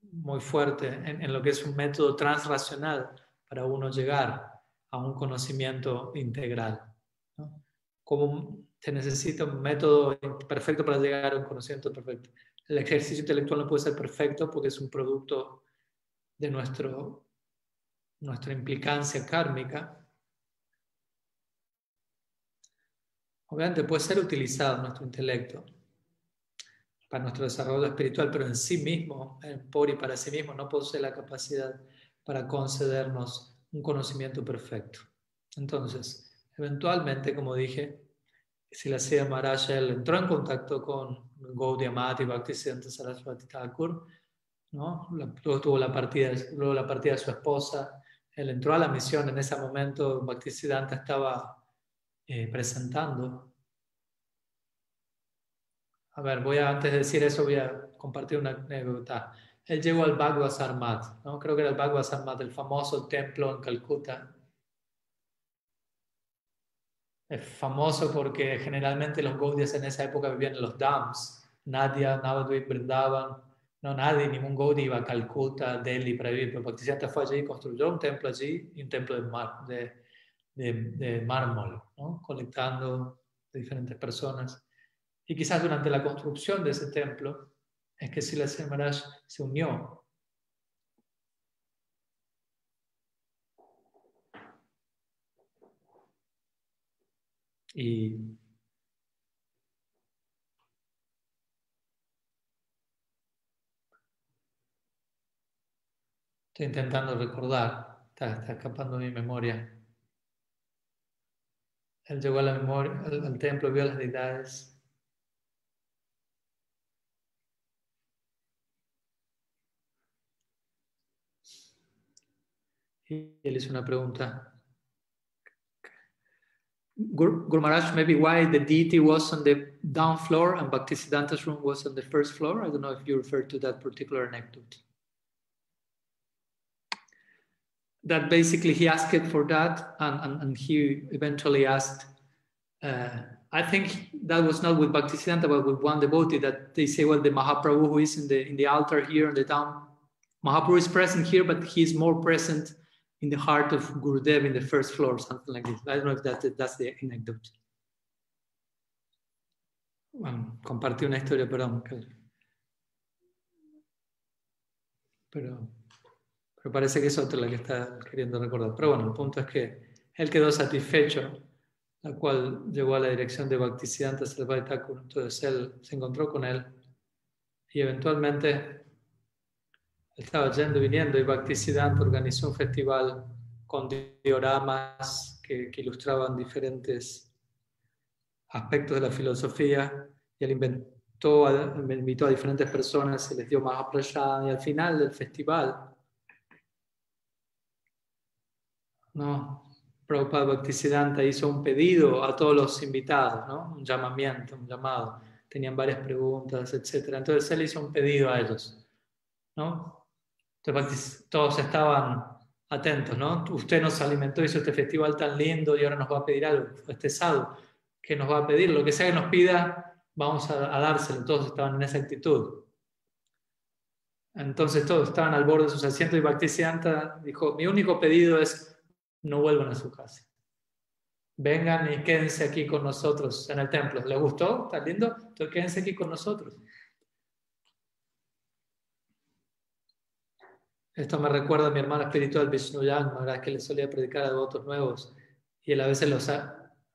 muy 0.01 0.39
fuerte 0.39 0.87
en, 0.87 1.21
en 1.21 1.31
lo 1.31 1.39
que 1.39 1.51
es 1.51 1.63
un 1.63 1.75
método 1.75 2.15
transracional 2.15 3.11
para 3.47 3.65
uno 3.65 3.91
llegar 3.91 4.51
a 4.89 4.97
un 4.97 5.13
conocimiento 5.13 6.13
integral. 6.15 6.81
¿no? 7.37 7.63
Como 8.03 8.65
se 8.79 8.91
necesita 8.91 9.45
un 9.45 9.61
método 9.61 10.17
perfecto 10.47 10.83
para 10.83 10.97
llegar 10.97 11.33
a 11.33 11.37
un 11.37 11.43
conocimiento 11.43 11.93
perfecto. 11.93 12.31
El 12.67 12.79
ejercicio 12.79 13.21
intelectual 13.21 13.59
no 13.59 13.67
puede 13.67 13.83
ser 13.83 13.95
perfecto 13.95 14.49
porque 14.49 14.69
es 14.69 14.79
un 14.79 14.89
producto 14.89 15.63
de 16.39 16.49
nuestro, 16.49 17.27
nuestra 18.21 18.53
implicancia 18.53 19.25
kármica. 19.25 20.03
Obviamente 23.47 23.83
puede 23.83 24.01
ser 24.01 24.19
utilizado 24.19 24.81
nuestro 24.81 25.05
intelecto 25.05 25.65
para 27.09 27.23
nuestro 27.23 27.43
desarrollo 27.43 27.87
espiritual, 27.87 28.29
pero 28.31 28.45
en 28.45 28.55
sí 28.55 28.77
mismo, 28.77 29.39
por 29.71 29.89
y 29.89 29.95
para 29.95 30.15
sí 30.15 30.31
mismo, 30.31 30.53
no 30.53 30.69
posee 30.69 31.01
la 31.01 31.11
capacidad 31.11 31.81
para 32.23 32.47
concedernos 32.47 33.57
un 33.71 33.81
conocimiento 33.81 34.45
perfecto. 34.45 34.99
Entonces, 35.57 36.47
eventualmente, 36.57 37.35
como 37.35 37.55
dije, 37.55 37.99
si 38.71 38.89
la 38.89 38.99
Sida 38.99 39.25
Maharaj 39.25 39.71
entró 39.71 40.19
en 40.19 40.27
contacto 40.27 40.83
con 40.83 41.31
Gaudiya 41.35 41.91
Mati, 41.91 42.23
Bhaktisiddhanta 42.25 42.91
Saraswati 42.91 43.47
Thakur, 43.47 44.05
¿no? 44.71 45.07
luego 45.11 45.61
tuvo 45.61 45.77
la 45.77 45.91
partida, 45.91 46.31
luego 46.55 46.73
la 46.73 46.87
partida 46.87 47.13
de 47.13 47.19
su 47.19 47.31
esposa, 47.31 48.01
él 48.31 48.49
entró 48.49 48.73
a 48.73 48.77
la 48.77 48.87
misión, 48.87 49.27
en 49.29 49.37
ese 49.37 49.55
momento 49.55 50.21
Bhaktisiddhanta 50.21 50.95
estaba 50.95 51.57
eh, 52.25 52.47
presentando. 52.51 53.53
A 56.13 56.21
ver, 56.21 56.41
voy 56.41 56.57
a, 56.57 56.69
antes 56.69 56.91
de 56.91 56.97
decir 56.99 57.23
eso, 57.23 57.43
voy 57.43 57.55
a 57.55 57.89
compartir 57.97 58.37
una 58.37 58.51
anécdota 58.51 59.33
él 59.69 59.83
llegó 59.83 60.03
al 60.03 60.15
Bhagavad 60.15 60.49
Sarmat, 60.49 61.23
¿no? 61.23 61.37
creo 61.37 61.55
que 61.55 61.61
era 61.61 61.69
el 61.69 61.77
Bhagavad 61.77 62.01
Sarmat, 62.01 62.41
el 62.41 62.49
famoso 62.49 63.07
templo 63.07 63.55
en 63.55 63.61
Calcuta. 63.61 64.35
Es 67.29 67.47
famoso 67.47 68.11
porque 68.11 68.57
generalmente 68.57 69.21
los 69.21 69.37
Gaudias 69.37 69.75
en 69.75 69.85
esa 69.85 70.05
época 70.05 70.31
vivían 70.31 70.55
en 70.55 70.63
los 70.63 70.75
dams, 70.75 71.47
Nadia, 71.65 72.17
Navadvip, 72.17 72.67
Brindavan, 72.67 73.37
no 73.81 73.93
nadie, 73.93 74.27
ningún 74.27 74.55
Gaudi 74.55 74.83
iba 74.83 74.97
a 74.97 75.03
Calcuta, 75.03 75.77
Delhi 75.77 76.15
para 76.15 76.31
vivir, 76.31 76.49
pero 76.51 76.63
Bhaktisiddhanta 76.63 77.09
fue 77.09 77.23
allí 77.23 77.37
y 77.37 77.45
construyó 77.45 77.89
un 77.89 77.99
templo 77.99 78.29
allí 78.29 78.71
un 78.75 78.89
templo 78.89 79.15
de, 79.15 79.21
mar, 79.21 79.65
de, 79.67 80.03
de, 80.55 80.73
de 80.91 81.21
mármol, 81.21 81.81
¿no? 81.97 82.21
conectando 82.21 83.23
diferentes 83.53 83.97
personas. 83.97 84.65
Y 85.25 85.35
quizás 85.35 85.61
durante 85.61 85.89
la 85.89 86.03
construcción 86.03 86.63
de 86.63 86.71
ese 86.71 86.91
templo 86.91 87.53
es 87.97 88.09
que 88.11 88.21
Sila 88.21 88.45
Maharaj 88.69 89.03
se 89.27 89.43
unió 89.43 89.99
y 97.73 98.38
intentando 106.65 107.15
recordar, 107.15 108.05
está, 108.09 108.39
está 108.39 108.53
escapando 108.53 108.97
mi 108.97 109.11
memoria. 109.11 109.75
Él 112.05 112.19
llegó 112.21 112.39
a 112.39 112.41
al, 112.41 113.37
templo, 113.39 113.71
vio 113.71 113.85
las 113.85 113.97
deidades. 113.97 114.75
Y 123.09 123.39
una 123.69 123.83
pregunta. 123.83 124.53
Maharaj, 126.95 127.95
maybe 127.95 128.15
why 128.15 128.45
the 128.45 128.59
deity 128.59 128.99
was 128.99 129.31
on 129.31 129.43
the 129.43 129.73
down 129.91 130.17
floor 130.17 130.55
and 130.55 130.69
Bhaktisiddhanta's 130.69 131.47
room 131.47 131.63
was 131.63 131.85
on 131.85 131.95
the 131.95 132.01
first 132.01 132.33
floor? 132.33 132.63
I 132.63 132.69
don't 132.69 132.81
know 132.81 132.91
if 132.91 133.07
you 133.07 133.17
refer 133.17 133.43
to 133.43 133.59
that 133.59 133.81
particular 133.81 134.27
anecdote. 134.27 134.77
That 138.03 138.29
basically 138.29 138.73
he 138.73 138.87
asked 138.87 139.25
for 139.25 139.43
that 139.45 139.95
and, 139.99 140.19
and, 140.21 140.41
and 140.41 140.57
he 140.57 141.01
eventually 141.11 141.65
asked 141.65 142.05
uh, 142.81 143.09
I 143.51 143.63
think 143.63 144.11
that 144.25 144.43
was 144.43 144.61
not 144.61 144.77
with 144.77 144.93
Bhaktisiddhanta, 144.93 145.47
but 145.49 145.65
with 145.65 145.81
one 145.81 145.99
devotee 145.99 146.37
that 146.37 146.75
they 146.75 146.85
say, 146.85 147.03
well, 147.03 147.19
the 147.19 147.31
Mahaprabhu 147.31 147.87
who 147.87 147.97
is 147.97 148.17
in 148.17 148.27
the 148.27 148.47
in 148.47 148.55
the 148.55 148.67
altar 148.67 149.03
here 149.03 149.29
in 149.29 149.35
the 149.35 149.43
town, 149.43 149.87
Mahaprabhu 150.45 150.77
is 150.77 150.87
present 150.87 151.25
here, 151.25 151.43
but 151.43 151.63
he's 151.63 151.95
more 151.95 152.21
present 152.21 152.75
in 153.21 153.29
the 153.29 153.37
heart 153.37 153.73
of 153.73 153.83
Gurudev 153.95 154.45
in 154.45 154.53
the 154.53 154.61
first 154.61 154.93
floor, 154.93 155.17
something 155.17 155.53
like 155.53 155.65
this. 155.65 155.79
I 155.87 155.95
don't 155.95 156.05
know 156.05 156.11
if 156.11 156.23
that, 156.23 156.57
that's 156.57 156.77
the 156.77 156.95
anecdote. 157.01 157.49
Bueno, 160.13 160.59
compartí 160.63 161.05
una 161.05 161.17
historia, 161.17 161.47
perdón. 161.47 161.83
Pero 166.69 166.73
parece 166.73 167.01
que 167.01 167.07
es 167.07 167.17
otra 167.17 167.39
la 167.39 167.47
que 167.47 167.55
está 167.55 167.97
queriendo 168.09 168.39
recordar. 168.39 168.75
Pero 168.75 168.89
bueno, 168.89 169.07
el 169.07 169.13
punto 169.13 169.39
es 169.39 169.47
que 169.47 169.89
él 170.13 170.29
quedó 170.29 170.51
satisfecho, 170.51 171.41
la 172.03 172.13
cual 172.13 172.71
llegó 172.71 172.93
a 172.93 172.99
la 172.99 173.09
dirección 173.09 173.49
de 173.49 173.57
Bhaktisiddhanta 173.57 174.25
Thakur. 174.65 174.99
Entonces 175.01 175.43
él 175.43 175.73
se 175.81 175.95
encontró 175.95 176.29
con 176.29 176.45
él 176.45 176.63
y 177.73 177.81
eventualmente 177.81 178.83
estaba 180.15 180.51
yendo 180.51 180.77
y 180.77 180.81
viniendo 180.81 181.17
y 181.17 181.23
Bhaktisiddhanta 181.23 182.01
organizó 182.01 182.49
un 182.49 182.55
festival 182.55 183.25
con 183.65 183.89
dioramas 184.23 185.41
que, 185.43 185.71
que 185.71 185.81
ilustraban 185.81 186.37
diferentes 186.37 187.33
aspectos 188.49 188.95
de 188.95 189.07
la 189.07 189.11
filosofía 189.11 190.07
y 190.37 190.45
él 190.45 190.51
inventó, 190.51 191.47
invitó 191.89 192.27
a 192.27 192.29
diferentes 192.29 192.69
personas, 192.69 193.23
se 193.23 193.35
les 193.35 193.49
dio 193.49 193.59
más 193.59 193.79
apreciada 193.79 194.45
y 194.47 194.51
al 194.51 194.59
final 194.59 194.99
del 194.99 195.11
festival 195.11 195.95
¿no? 199.19 199.69
Prabhupada 200.07 200.45
Bhaktisiddhanta 200.45 201.23
hizo 201.23 201.47
un 201.47 201.63
pedido 201.63 202.23
a 202.23 202.35
todos 202.35 202.55
los 202.55 202.81
invitados, 202.81 203.47
¿no? 203.47 203.75
un 203.75 203.85
llamamiento, 203.85 204.55
un 204.55 204.65
llamado. 204.65 205.21
Tenían 205.47 205.75
varias 205.75 205.99
preguntas, 205.99 206.73
etc. 206.73 207.13
Entonces 207.13 207.51
él 207.51 207.61
hizo 207.61 207.79
un 207.79 207.91
pedido 207.91 208.29
a 208.29 208.39
ellos. 208.39 208.87
¿no? 209.55 210.07
Entonces 210.63 211.27
todos 211.29 211.59
estaban 211.59 212.25
atentos. 212.69 213.17
¿no? 213.17 213.45
Usted 213.51 213.81
nos 213.81 214.01
alimentó, 214.01 214.43
hizo 214.43 214.59
este 214.59 214.73
festival 214.73 215.15
tan 215.15 215.37
lindo 215.37 215.77
y 215.77 215.83
ahora 215.83 215.97
nos 215.97 216.11
va 216.11 216.19
a 216.19 216.25
pedir 216.25 216.45
algo. 216.45 216.69
Este 216.87 217.09
sábado, 217.09 217.57
¿qué 218.01 218.15
nos 218.15 218.31
va 218.31 218.39
a 218.39 218.47
pedir? 218.47 218.71
Lo 218.71 218.83
que 218.83 218.91
sea 218.91 219.07
que 219.07 219.13
nos 219.13 219.29
pida, 219.29 220.01
vamos 220.15 220.49
a, 220.49 220.75
a 220.75 220.79
dárselo. 220.79 221.23
Todos 221.25 221.47
estaban 221.47 221.75
en 221.75 221.83
esa 221.83 221.99
actitud. 221.99 222.63
Entonces 224.33 224.85
todos 224.85 225.09
estaban 225.09 225.33
al 225.33 225.43
borde 225.43 225.65
de 225.65 225.69
sus 225.69 225.83
asientos 225.83 226.17
y 226.17 226.21
Bhaktisiddhanta 226.21 227.19
dijo, 227.23 227.55
mi 227.55 227.67
único 227.67 227.99
pedido 227.99 228.39
es 228.39 228.78
no 229.23 229.41
vuelvan 229.41 229.69
a 229.69 229.75
su 229.75 229.91
casa. 229.91 230.25
Vengan 231.37 231.93
y 231.93 232.03
quédense 232.03 232.43
aquí 232.43 232.67
con 232.67 232.83
nosotros 232.83 233.49
en 233.49 233.59
el 233.59 233.69
templo. 233.69 234.01
¿Les 234.01 234.19
gustó? 234.19 234.65
¿Está 234.65 234.85
lindo? 234.85 235.15
Entonces 235.15 235.53
quédense 235.53 235.79
aquí 235.81 235.95
con 235.95 236.09
nosotros. 236.09 236.57
Esto 240.93 241.17
me 241.17 241.29
recuerda 241.29 241.67
a 241.67 241.71
mi 241.71 241.79
hermano 241.79 242.03
espiritual 242.03 242.49
Vishnu 242.49 242.83
Yang, 242.83 243.41
que 243.41 243.51
le 243.51 243.59
solía 243.59 243.89
predicar 243.89 244.23
a 244.23 244.29
devotos 244.29 244.65
nuevos 244.65 245.15
y 245.63 245.71
él 245.71 245.81
a 245.81 245.87
veces 245.87 246.09
los 246.09 246.29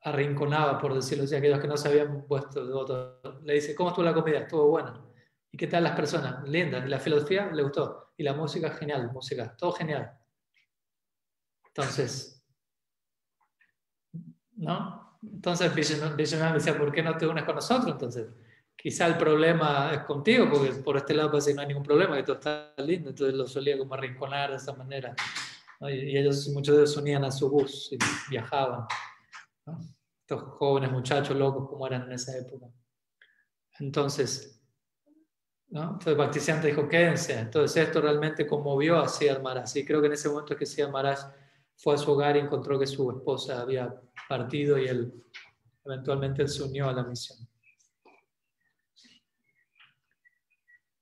arrinconaba, 0.02 0.78
por 0.78 0.94
decirlo 0.94 1.24
así, 1.24 1.36
aquellos 1.36 1.60
que 1.60 1.68
no 1.68 1.76
se 1.76 1.88
habían 1.88 2.26
puesto 2.26 2.66
devotos. 2.66 3.20
Le 3.44 3.54
dice, 3.54 3.74
¿cómo 3.74 3.90
estuvo 3.90 4.04
la 4.04 4.12
comida? 4.12 4.40
Estuvo 4.40 4.68
buena. 4.68 5.00
¿Y 5.50 5.56
qué 5.56 5.68
tal 5.68 5.84
las 5.84 5.94
personas? 5.94 6.46
Lindas. 6.48 6.84
¿Y 6.84 6.88
la 6.88 6.98
filosofía? 6.98 7.46
Le 7.52 7.62
gustó. 7.62 8.12
¿Y 8.16 8.24
la 8.24 8.34
música? 8.34 8.70
Genial, 8.70 9.12
música. 9.12 9.56
Todo 9.56 9.72
genial. 9.72 10.18
Entonces, 11.76 12.44
¿no? 14.56 15.18
Entonces 15.22 15.74
Vishnu 15.74 16.16
decía, 16.16 16.78
¿por 16.78 16.92
qué 16.92 17.02
no 17.02 17.16
te 17.16 17.26
unes 17.26 17.44
con 17.44 17.56
nosotros? 17.56 17.92
Entonces, 17.92 18.28
quizá 18.76 19.06
el 19.06 19.16
problema 19.16 19.92
es 19.92 20.00
contigo, 20.04 20.48
porque 20.50 20.70
por 20.74 20.96
este 20.96 21.14
lado 21.14 21.30
parece 21.30 21.50
que 21.50 21.54
no 21.56 21.62
hay 21.62 21.68
ningún 21.68 21.82
problema, 21.82 22.16
que 22.16 22.22
todo 22.22 22.36
está 22.36 22.74
lindo, 22.78 23.10
entonces 23.10 23.34
lo 23.34 23.46
solía 23.46 23.76
como 23.76 23.94
arrinconar 23.94 24.50
de 24.50 24.56
esa 24.56 24.72
manera. 24.74 25.16
Y, 25.80 26.16
ellos, 26.16 26.48
muchos 26.50 26.76
de 26.76 26.82
ellos 26.82 26.96
unían 26.96 27.24
a 27.24 27.32
su 27.32 27.50
bus 27.50 27.90
y 27.92 27.98
viajaban. 28.30 28.86
Estos 30.20 30.42
jóvenes 30.42 30.92
muchachos 30.92 31.36
locos 31.36 31.68
como 31.68 31.86
eran 31.86 32.02
en 32.02 32.12
esa 32.12 32.36
época. 32.36 32.66
Entonces, 33.80 34.62
¿no? 35.68 35.82
Entonces 35.82 36.16
Bhaktisiddhanta 36.16 36.68
dijo, 36.68 36.88
quédense. 36.88 37.38
Entonces 37.38 37.84
esto 37.84 38.00
realmente 38.00 38.46
conmovió 38.46 39.00
a 39.00 39.08
Siddhar 39.08 39.42
Maharaj. 39.42 39.76
Y 39.76 39.84
creo 39.84 40.00
que 40.00 40.06
en 40.06 40.12
ese 40.12 40.28
momento 40.28 40.52
es 40.52 40.58
que 40.58 40.66
Siddhar 40.66 40.92
Maharaj 40.92 41.34
fue 41.76 41.94
a 41.94 41.98
su 41.98 42.12
hogar 42.12 42.36
y 42.36 42.40
encontró 42.40 42.78
que 42.78 42.86
su 42.86 43.10
esposa 43.10 43.60
había 43.60 43.94
partido 44.28 44.78
y 44.78 44.86
él 44.86 45.24
eventualmente 45.84 46.46
se 46.48 46.62
unió 46.62 46.88
a 46.88 46.92
la 46.92 47.02
misión. 47.02 47.38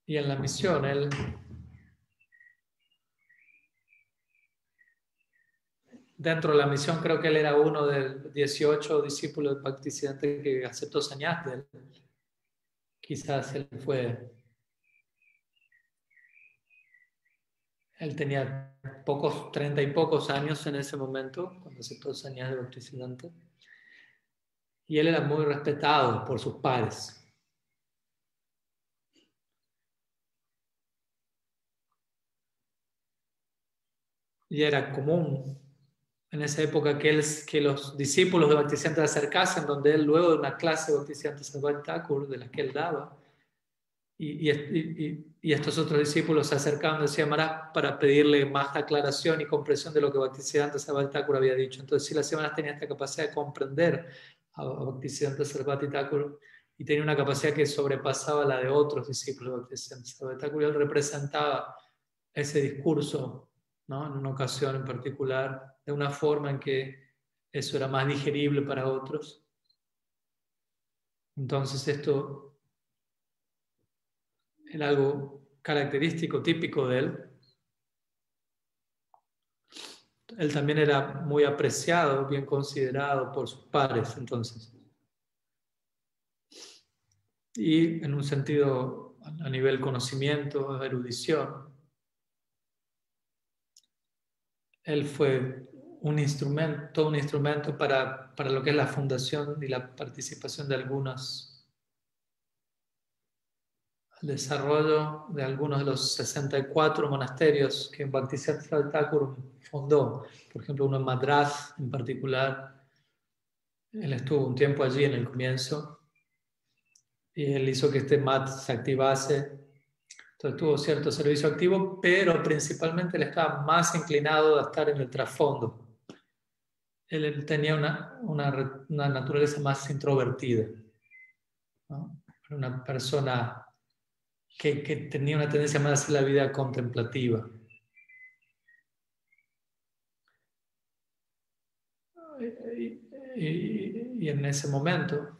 Y 0.06 0.16
en 0.16 0.28
la 0.28 0.36
misión 0.36 0.84
él 0.84 1.08
dentro 6.22 6.52
de 6.52 6.58
la 6.58 6.66
misión 6.66 6.98
creo 6.98 7.20
que 7.20 7.28
él 7.28 7.36
era 7.36 7.56
uno 7.56 7.84
de 7.86 8.30
18 8.30 9.02
discípulos 9.02 9.56
de 9.56 9.62
Bhaktisiddhanta 9.62 10.20
que 10.20 10.64
aceptó 10.64 11.00
señas 11.00 11.44
de 11.44 11.52
él. 11.54 11.66
Quizás 13.00 13.54
él 13.56 13.68
fue 13.84 14.32
Él 18.02 18.16
tenía 18.16 18.74
pocos, 19.06 19.52
treinta 19.52 19.80
y 19.80 19.92
pocos 19.92 20.28
años 20.28 20.66
en 20.66 20.74
ese 20.74 20.96
momento, 20.96 21.56
cuando 21.62 21.78
aceptó 21.78 22.10
años 22.26 22.50
de 22.50 22.56
Bhaktisiddhanta. 22.56 23.28
Y 24.88 24.98
él 24.98 25.06
era 25.06 25.20
muy 25.20 25.44
respetado 25.44 26.24
por 26.24 26.40
sus 26.40 26.56
pares. 26.56 27.24
Y 34.48 34.64
era 34.64 34.90
común 34.90 35.56
en 36.32 36.42
esa 36.42 36.60
época 36.62 36.98
que, 36.98 37.12
los 37.60 37.96
discípulos 37.96 38.48
de 38.48 38.56
Bhaktisiddhanta 38.56 39.06
se 39.06 39.20
acercasen, 39.20 39.64
donde 39.64 39.94
él 39.94 40.02
luego 40.02 40.32
de 40.32 40.38
una 40.38 40.56
clase 40.56 40.90
de 40.90 40.98
Bhaktisiddhanta 40.98 41.44
Sarvati 41.44 42.26
de 42.28 42.36
la 42.36 42.50
que 42.50 42.62
él 42.62 42.72
daba, 42.72 43.16
y, 44.24 45.24
y, 45.42 45.52
estos 45.52 45.76
otros 45.78 45.98
discípulos 45.98 46.46
se 46.46 46.54
acercaban 46.54 47.02
decía 47.02 47.26
Maharaj 47.26 47.72
para 47.72 47.98
pedirle 47.98 48.46
más 48.46 48.76
aclaración 48.76 49.40
y 49.40 49.46
comprensión 49.46 49.92
de 49.92 50.00
lo 50.00 50.12
que 50.12 50.18
Bhaktisiddhanta 50.18 50.78
Sarvati 50.78 51.10
Thakur 51.10 51.36
había 51.36 51.56
dicho. 51.56 51.80
Entonces, 51.80 52.08
si 52.08 52.14
las 52.14 52.28
semanas 52.28 52.54
tenía 52.54 52.72
esta 52.72 52.86
capacidad 52.86 53.28
de 53.28 53.34
comprender 53.34 54.08
a 54.52 54.64
Bhaktisiddhanta 54.64 55.44
Sarvati 55.44 55.88
Thakur 55.88 56.38
y 56.78 56.84
tenía 56.84 57.02
una 57.02 57.16
capacidad 57.16 57.52
que 57.52 57.66
sobrepasaba 57.66 58.44
la 58.44 58.60
de 58.60 58.68
otros 58.68 59.08
discípulos 59.08 59.54
de 59.54 59.60
Bhaktisiddhanta 59.62 60.08
Sarvati 60.08 60.40
Thakur, 60.40 60.62
él 60.62 60.74
representaba 60.74 61.76
ese 62.32 62.62
discurso 62.62 63.50
¿no? 63.88 64.06
en 64.06 64.12
una 64.12 64.30
ocasión 64.30 64.76
en 64.76 64.84
particular 64.84 65.78
de 65.84 65.92
una 65.92 66.10
forma 66.10 66.48
en 66.50 66.60
que 66.60 67.10
eso 67.50 67.76
era 67.76 67.88
más 67.88 68.06
digerible 68.06 68.62
para 68.62 68.86
otros. 68.86 69.44
Entonces, 71.36 71.88
esto 71.88 72.51
era 74.72 74.88
algo 74.88 75.42
característico 75.60 76.42
típico 76.42 76.88
de 76.88 76.98
él. 76.98 77.30
Él 80.38 80.52
también 80.52 80.78
era 80.78 81.20
muy 81.20 81.44
apreciado, 81.44 82.26
bien 82.26 82.46
considerado 82.46 83.30
por 83.32 83.46
sus 83.48 83.66
padres 83.66 84.16
entonces. 84.16 84.72
Y 87.54 88.02
en 88.02 88.14
un 88.14 88.24
sentido 88.24 89.18
a 89.44 89.50
nivel 89.50 89.78
conocimiento, 89.78 90.82
erudición, 90.82 91.70
él 94.84 95.04
fue 95.04 95.68
un 96.00 96.18
instrumento, 96.18 97.06
un 97.06 97.14
instrumento 97.14 97.76
para, 97.76 98.34
para 98.34 98.50
lo 98.50 98.62
que 98.62 98.70
es 98.70 98.76
la 98.76 98.86
fundación 98.86 99.62
y 99.62 99.68
la 99.68 99.94
participación 99.94 100.66
de 100.66 100.76
algunos 100.76 101.51
desarrollo 104.22 105.26
de 105.30 105.42
algunos 105.42 105.80
de 105.80 105.84
los 105.84 106.14
64 106.14 107.10
monasterios 107.10 107.90
que 107.94 108.04
Bhaktisiddhanta 108.04 108.90
Thakur 108.90 109.36
fundó. 109.60 110.24
Por 110.52 110.62
ejemplo, 110.62 110.86
uno 110.86 110.96
en 110.96 111.04
Madras 111.04 111.74
en 111.78 111.90
particular. 111.90 112.82
Él 113.92 114.12
estuvo 114.12 114.46
un 114.46 114.54
tiempo 114.54 114.84
allí 114.84 115.04
en 115.04 115.14
el 115.14 115.28
comienzo 115.28 116.00
y 117.34 117.52
él 117.52 117.68
hizo 117.68 117.90
que 117.90 117.98
este 117.98 118.16
mat 118.16 118.48
se 118.48 118.72
activase. 118.72 119.58
Entonces 120.32 120.58
tuvo 120.58 120.78
cierto 120.78 121.10
servicio 121.10 121.48
activo, 121.48 122.00
pero 122.00 122.42
principalmente 122.42 123.16
él 123.16 123.24
estaba 123.24 123.62
más 123.62 123.94
inclinado 123.94 124.58
a 124.58 124.62
estar 124.62 124.88
en 124.88 124.98
el 125.00 125.10
trasfondo. 125.10 125.98
Él 127.08 127.44
tenía 127.44 127.74
una, 127.74 128.18
una, 128.22 129.08
naturaleza 129.08 129.60
más 129.60 129.90
introvertida. 129.90 130.66
Una 132.50 132.82
persona 132.82 133.61
que, 134.62 135.08
tenía 135.10 135.36
una 135.36 135.48
tendencia 135.48 135.80
más 135.80 136.04
hacia 136.04 136.20
la 136.20 136.26
vida 136.26 136.52
contemplativa. 136.52 137.50
Y, 143.36 144.28
en 144.28 144.44
ese 144.44 144.68
momento, 144.68 145.36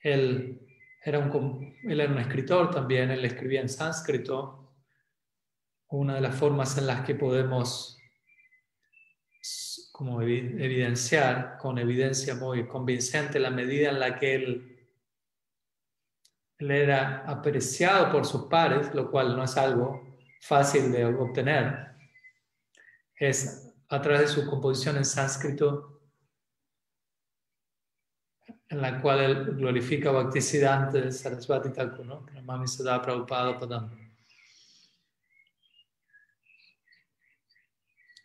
él 0.00 0.60
era, 1.04 1.18
un, 1.18 1.74
él 1.82 2.00
era 2.00 2.12
un 2.12 2.18
escritor 2.18 2.70
también, 2.70 3.10
él 3.10 3.24
escribía 3.24 3.62
en 3.62 3.68
sánscrito. 3.68 4.76
Una 5.88 6.14
de 6.14 6.20
las 6.20 6.36
formas 6.36 6.78
en 6.78 6.86
las 6.86 7.04
que 7.04 7.16
podemos 7.16 7.98
como 9.90 10.22
evidenciar 10.22 11.58
con 11.58 11.78
evidencia 11.78 12.36
muy 12.36 12.68
convincente 12.68 13.40
la 13.40 13.50
medida 13.50 13.90
en 13.90 13.98
la 13.98 14.18
que 14.18 14.34
él 14.34 14.69
él 16.60 16.70
era 16.70 17.24
apreciado 17.26 18.12
por 18.12 18.26
sus 18.26 18.42
pares, 18.42 18.94
lo 18.94 19.10
cual 19.10 19.34
no 19.34 19.44
es 19.44 19.56
algo 19.56 20.18
fácil 20.42 20.92
de 20.92 21.06
obtener. 21.06 21.96
Es 23.16 23.72
a 23.88 24.00
través 24.00 24.20
de 24.20 24.28
su 24.28 24.48
composición 24.48 24.98
en 24.98 25.06
sánscrito, 25.06 26.02
en 28.68 28.80
la 28.80 29.00
cual 29.00 29.20
él 29.20 29.44
glorifica 29.56 30.12
Bhaktisiddhanta 30.12 31.10
Sarasvati 31.10 31.70
Thakur, 31.72 32.04
¿no? 32.04 32.26
Pramami 32.26 32.68
Sada 32.68 33.00
Prabhupada 33.00 33.58
Padam. 33.58 33.90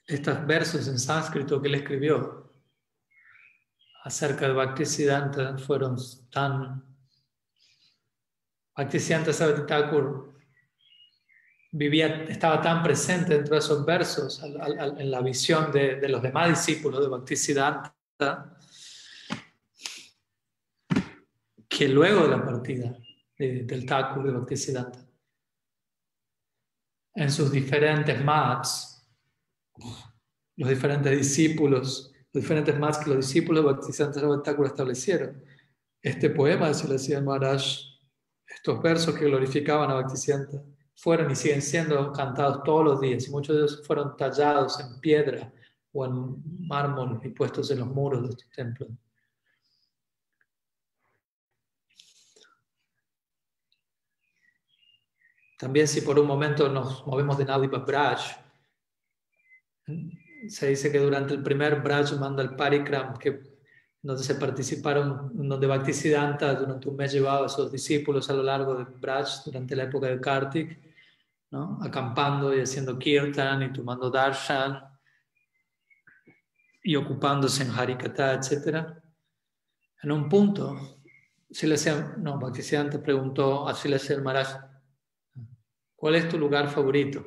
Estos 0.05 0.45
versos 0.45 0.87
en 0.89 0.99
sánscrito 0.99 1.61
que 1.61 1.69
él 1.69 1.75
escribió 1.75 2.53
acerca 4.03 4.47
de 4.47 4.53
Bhaktisiddhanta 4.53 5.57
fueron 5.57 5.97
tan 6.29 6.94
Bhaktisiddhanta 8.75 9.31
Sarasvati 9.31 10.35
vivía, 11.71 12.25
estaba 12.25 12.61
tan 12.61 12.83
presente 12.83 13.35
dentro 13.35 13.55
de 13.55 13.59
esos 13.59 13.85
versos, 13.85 14.41
en 14.43 15.11
la 15.11 15.21
visión 15.21 15.71
de, 15.71 16.07
los 16.09 16.21
demás 16.21 16.49
discípulos 16.49 17.01
de 17.01 17.07
Bhaktisiddhanta, 17.07 18.57
que 21.67 21.87
luego 21.87 22.23
de 22.23 22.29
la 22.29 22.45
partida 22.45 22.97
del 23.37 23.85
Thakur 23.85 24.23
de 24.23 24.31
Bhaktisiddhanta, 24.31 24.99
en 27.15 27.31
sus 27.31 27.51
diferentes 27.51 28.21
mats, 28.23 29.07
los 30.57 30.69
diferentes 30.69 31.17
discípulos, 31.17 32.13
los 32.33 32.43
diferentes 32.43 32.77
mats 32.77 32.97
que 32.97 33.09
los 33.09 33.25
discípulos 33.25 33.63
de 33.63 33.71
Bhaktisiddhanta 33.71 34.19
Sarasvati 34.19 34.43
Thakur 34.43 34.65
establecieron, 34.65 35.43
este 36.01 36.29
poema 36.29 36.67
de 36.67 36.73
Silasya 36.73 37.21
Maharaj 37.21 37.94
estos 38.65 38.81
versos 38.81 39.13
que 39.13 39.25
glorificaban 39.25 39.91
a 39.91 39.93
Bhaktisiddhanta 39.93 40.63
fueron 40.95 41.29
y 41.29 41.35
siguen 41.35 41.61
siendo 41.61 42.11
cantados 42.11 42.63
todos 42.63 42.83
los 42.83 42.99
días 42.99 43.27
y 43.27 43.29
muchos 43.29 43.55
de 43.55 43.61
ellos 43.61 43.83
fueron 43.85 44.17
tallados 44.17 44.79
en 44.79 44.99
piedra 44.99 45.53
o 45.93 46.03
en 46.03 46.67
mármol 46.67 47.21
y 47.23 47.29
puestos 47.29 47.69
en 47.69 47.77
los 47.81 47.87
muros 47.87 48.23
de 48.23 48.29
estos 48.29 48.49
templos. 48.49 48.89
También 55.59 55.87
si 55.87 56.01
por 56.01 56.17
un 56.17 56.25
momento 56.25 56.67
nos 56.67 57.05
movemos 57.05 57.37
de 57.37 57.45
Navdipa 57.45 57.77
Braj, 57.77 58.19
se 60.47 60.69
dice 60.69 60.91
que 60.91 60.97
durante 60.97 61.35
el 61.35 61.43
primer 61.43 61.81
Braj 61.81 62.13
manda 62.13 62.41
el 62.41 62.55
Parikram, 62.55 63.15
que 63.19 63.54
donde 64.05 64.23
se 64.23 64.35
participaron, 64.35 65.31
donde 65.33 65.65
Bhaktisiddhanta 65.65 66.53
durante 66.53 66.87
un 66.87 66.95
mes 66.95 67.11
llevaba 67.11 67.47
a 67.47 67.49
sus 67.49 67.71
discípulos 67.71 68.29
a 68.29 68.33
lo 68.33 68.43
largo 68.43 68.75
de 68.75 68.83
Braj 68.83 69.43
durante 69.43 69.75
la 69.75 69.85
época 69.85 70.05
de 70.05 70.21
Kartik, 70.21 70.79
¿no? 71.49 71.79
acampando 71.81 72.55
y 72.55 72.61
haciendo 72.61 72.99
kirtan 72.99 73.63
y 73.63 73.73
tomando 73.73 74.11
darshan 74.11 74.79
y 76.83 76.95
ocupándose 76.95 77.63
en 77.63 77.71
Harikata, 77.71 78.35
etc. 78.35 78.85
En 80.03 80.11
un 80.11 80.29
punto, 80.29 80.99
no, 82.17 82.37
Bhaktisiddhanta 82.37 83.01
preguntó 83.01 83.67
a 83.67 83.73
Silasya 83.73 84.19
Maharaj, 84.19 84.65
¿cuál 85.95 86.13
es 86.13 86.29
tu 86.29 86.37
lugar 86.37 86.69
favorito? 86.69 87.25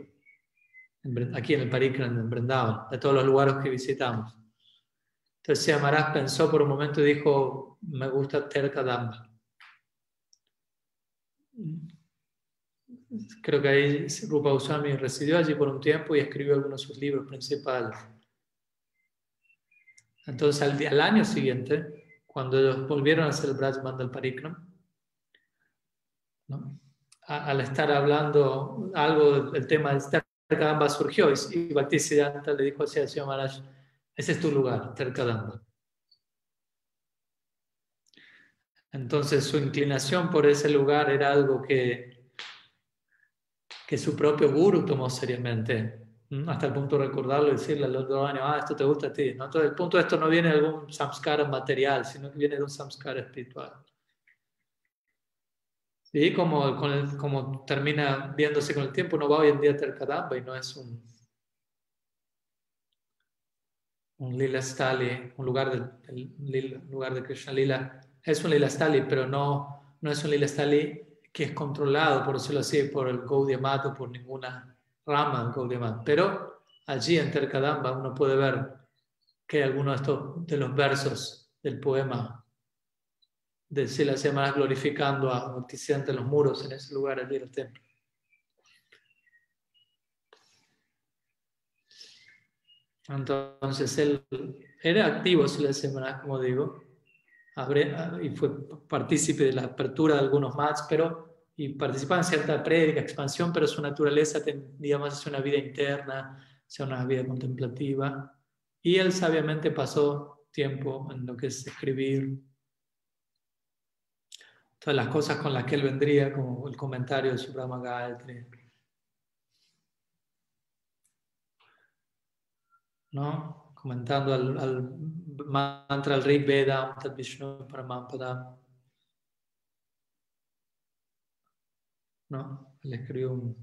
Aquí 1.34 1.54
en 1.54 1.62
el 1.62 1.70
Parikran, 1.70 2.16
en 2.16 2.30
Vrindavan, 2.30 2.88
de 2.88 2.98
todos 2.98 3.16
los 3.16 3.24
lugares 3.24 3.54
que 3.64 3.68
visitamos. 3.68 4.38
Entonces 5.48 5.74
Amarás 5.74 6.10
pensó 6.10 6.50
por 6.50 6.60
un 6.60 6.68
momento 6.68 7.00
y 7.00 7.14
dijo, 7.14 7.78
me 7.80 8.06
gusta 8.10 8.46
Terka 8.46 8.82
Damba. 8.82 9.30
Creo 13.42 13.62
que 13.62 13.68
ahí 13.68 14.06
Rupa 14.28 14.50
Goswami 14.50 14.92
residió 14.92 15.38
allí 15.38 15.54
por 15.54 15.68
un 15.70 15.80
tiempo 15.80 16.14
y 16.14 16.20
escribió 16.20 16.52
algunos 16.52 16.82
de 16.82 16.86
sus 16.86 16.98
libros 16.98 17.26
principales. 17.26 17.96
Entonces 20.26 20.60
al, 20.60 20.86
al 20.86 21.00
año 21.00 21.24
siguiente, 21.24 22.20
cuando 22.26 22.58
ellos 22.58 22.86
volvieron 22.86 23.24
a 23.24 23.28
hacer 23.30 23.48
el 23.48 23.56
Braj 23.56 23.82
Mandal 23.82 24.10
Parikram, 24.10 24.70
al 27.22 27.60
estar 27.62 27.90
hablando 27.90 28.90
algo 28.92 29.50
del 29.50 29.66
tema 29.66 29.94
de 29.94 30.20
Terka 30.46 30.66
Damba 30.66 30.90
surgió 30.90 31.32
y 31.52 31.72
Bhaktisiddhanta 31.72 32.52
le 32.52 32.64
dijo 32.64 32.82
así 32.82 33.08
señor 33.08 33.28
Maharaj, 33.28 33.62
ese 34.18 34.32
es 34.32 34.40
tu 34.40 34.50
lugar, 34.50 34.96
Terkadamba. 34.96 35.62
Entonces 38.90 39.44
su 39.44 39.58
inclinación 39.58 40.28
por 40.28 40.44
ese 40.44 40.68
lugar 40.68 41.08
era 41.08 41.30
algo 41.30 41.62
que, 41.62 42.32
que 43.86 43.96
su 43.96 44.16
propio 44.16 44.52
guru 44.52 44.84
tomó 44.84 45.08
seriamente, 45.08 46.04
hasta 46.48 46.66
el 46.66 46.72
punto 46.72 46.98
de 46.98 47.06
recordarlo 47.06 47.48
y 47.48 47.52
decirle 47.52 47.84
al 47.84 47.94
otro 47.94 48.26
año, 48.26 48.40
ah, 48.42 48.58
esto 48.58 48.74
te 48.74 48.82
gusta 48.82 49.06
a 49.06 49.12
ti. 49.12 49.34
¿no? 49.34 49.44
Entonces 49.44 49.70
el 49.70 49.76
punto 49.76 49.96
de 49.96 50.02
esto 50.02 50.16
no 50.16 50.28
viene 50.28 50.48
de 50.48 50.56
algún 50.56 50.92
samskara 50.92 51.44
material, 51.44 52.04
sino 52.04 52.32
que 52.32 52.38
viene 52.38 52.56
de 52.56 52.62
un 52.64 52.70
samskara 52.70 53.20
espiritual. 53.20 53.72
Y 56.12 56.32
como, 56.32 56.76
como 57.18 57.64
termina 57.64 58.34
viéndose 58.36 58.74
con 58.74 58.82
el 58.82 58.92
tiempo, 58.92 59.14
uno 59.14 59.28
va 59.28 59.38
hoy 59.38 59.50
en 59.50 59.60
día 59.60 59.70
a 59.70 59.76
Terkadamba 59.76 60.36
y 60.36 60.40
no 60.40 60.56
es 60.56 60.74
un, 60.74 61.00
un 64.18 64.36
lila 64.36 64.60
stali, 64.60 65.32
un 65.36 65.46
lugar 65.46 65.70
de, 65.70 66.80
lugar 66.90 67.14
de 67.14 67.22
Krishna 67.22 67.52
lila, 67.52 68.00
es 68.22 68.44
un 68.44 68.50
lila 68.50 68.68
stali, 68.68 69.02
pero 69.02 69.26
no, 69.26 69.96
no 70.00 70.10
es 70.10 70.24
un 70.24 70.30
lila 70.30 70.48
stali 70.48 71.02
que 71.32 71.44
es 71.44 71.52
controlado, 71.52 72.24
por 72.24 72.34
decirlo 72.36 72.60
así, 72.60 72.84
por 72.84 73.08
el 73.08 73.20
Gaudiya 73.20 73.60
o 73.84 73.94
por 73.94 74.10
ninguna 74.10 74.76
rama 75.06 75.44
del 75.44 75.52
Gaudiya 75.52 76.02
Pero 76.04 76.62
allí 76.86 77.18
en 77.18 77.30
Terkadamba 77.30 77.92
uno 77.92 78.14
puede 78.14 78.36
ver 78.36 78.72
que 79.46 79.62
algunos 79.62 80.04
de, 80.04 80.16
de 80.46 80.56
los 80.56 80.74
versos 80.74 81.50
del 81.62 81.78
poema 81.78 82.44
de 83.68 83.86
Sila 83.86 84.16
se 84.16 84.30
glorificando 84.30 85.30
a 85.30 85.52
Bhaktisiddhanta 85.52 86.10
en 86.10 86.16
los 86.16 86.26
muros 86.26 86.64
en 86.64 86.72
ese 86.72 86.94
lugar 86.94 87.20
allí 87.20 87.36
en 87.36 87.42
el 87.42 87.50
templo. 87.50 87.82
Entonces 93.08 93.96
él 93.98 94.24
era 94.82 95.06
activo, 95.06 95.48
si 95.48 95.62
le 95.62 95.72
semanas, 95.72 96.20
como 96.20 96.38
digo, 96.40 96.82
y 98.22 98.30
fue 98.30 98.50
partícipe 98.88 99.44
de 99.44 99.52
la 99.52 99.62
apertura 99.62 100.14
de 100.14 100.20
algunos 100.20 100.54
mats, 100.54 100.86
pero 100.88 101.28
y 101.56 101.70
participaba 101.70 102.20
en 102.20 102.24
cierta 102.24 102.62
prédica, 102.62 103.00
expansión, 103.00 103.52
pero 103.52 103.66
su 103.66 103.82
naturaleza 103.82 104.44
tendía 104.44 104.96
más 104.96 105.14
hacia 105.14 105.30
una 105.30 105.40
vida 105.40 105.58
interna, 105.58 106.38
hacia 106.64 106.84
una 106.84 107.04
vida 107.04 107.26
contemplativa. 107.26 108.32
Y 108.80 108.94
él 108.94 109.12
sabiamente 109.12 109.72
pasó 109.72 110.46
tiempo 110.52 111.08
en 111.10 111.26
lo 111.26 111.36
que 111.36 111.48
es 111.48 111.66
escribir 111.66 112.40
todas 114.78 114.94
las 114.94 115.08
cosas 115.08 115.38
con 115.38 115.52
las 115.52 115.64
que 115.64 115.74
él 115.74 115.82
vendría, 115.82 116.32
como 116.32 116.68
el 116.68 116.76
comentario 116.76 117.32
de 117.32 117.38
Subrama 117.38 117.80
Gayatri. 117.80 118.46
¿No? 123.18 123.72
Comentando 123.74 124.32
al, 124.32 124.96
mantra, 125.46 126.14
al 126.14 126.22
Rig 126.22 126.46
Veda, 126.46 126.96
Tad 127.00 127.16
Vishnu 127.16 127.66
Paramampada. 127.66 128.56
¿No? 132.28 132.76
Él 132.80 132.94
escribió 132.94 133.56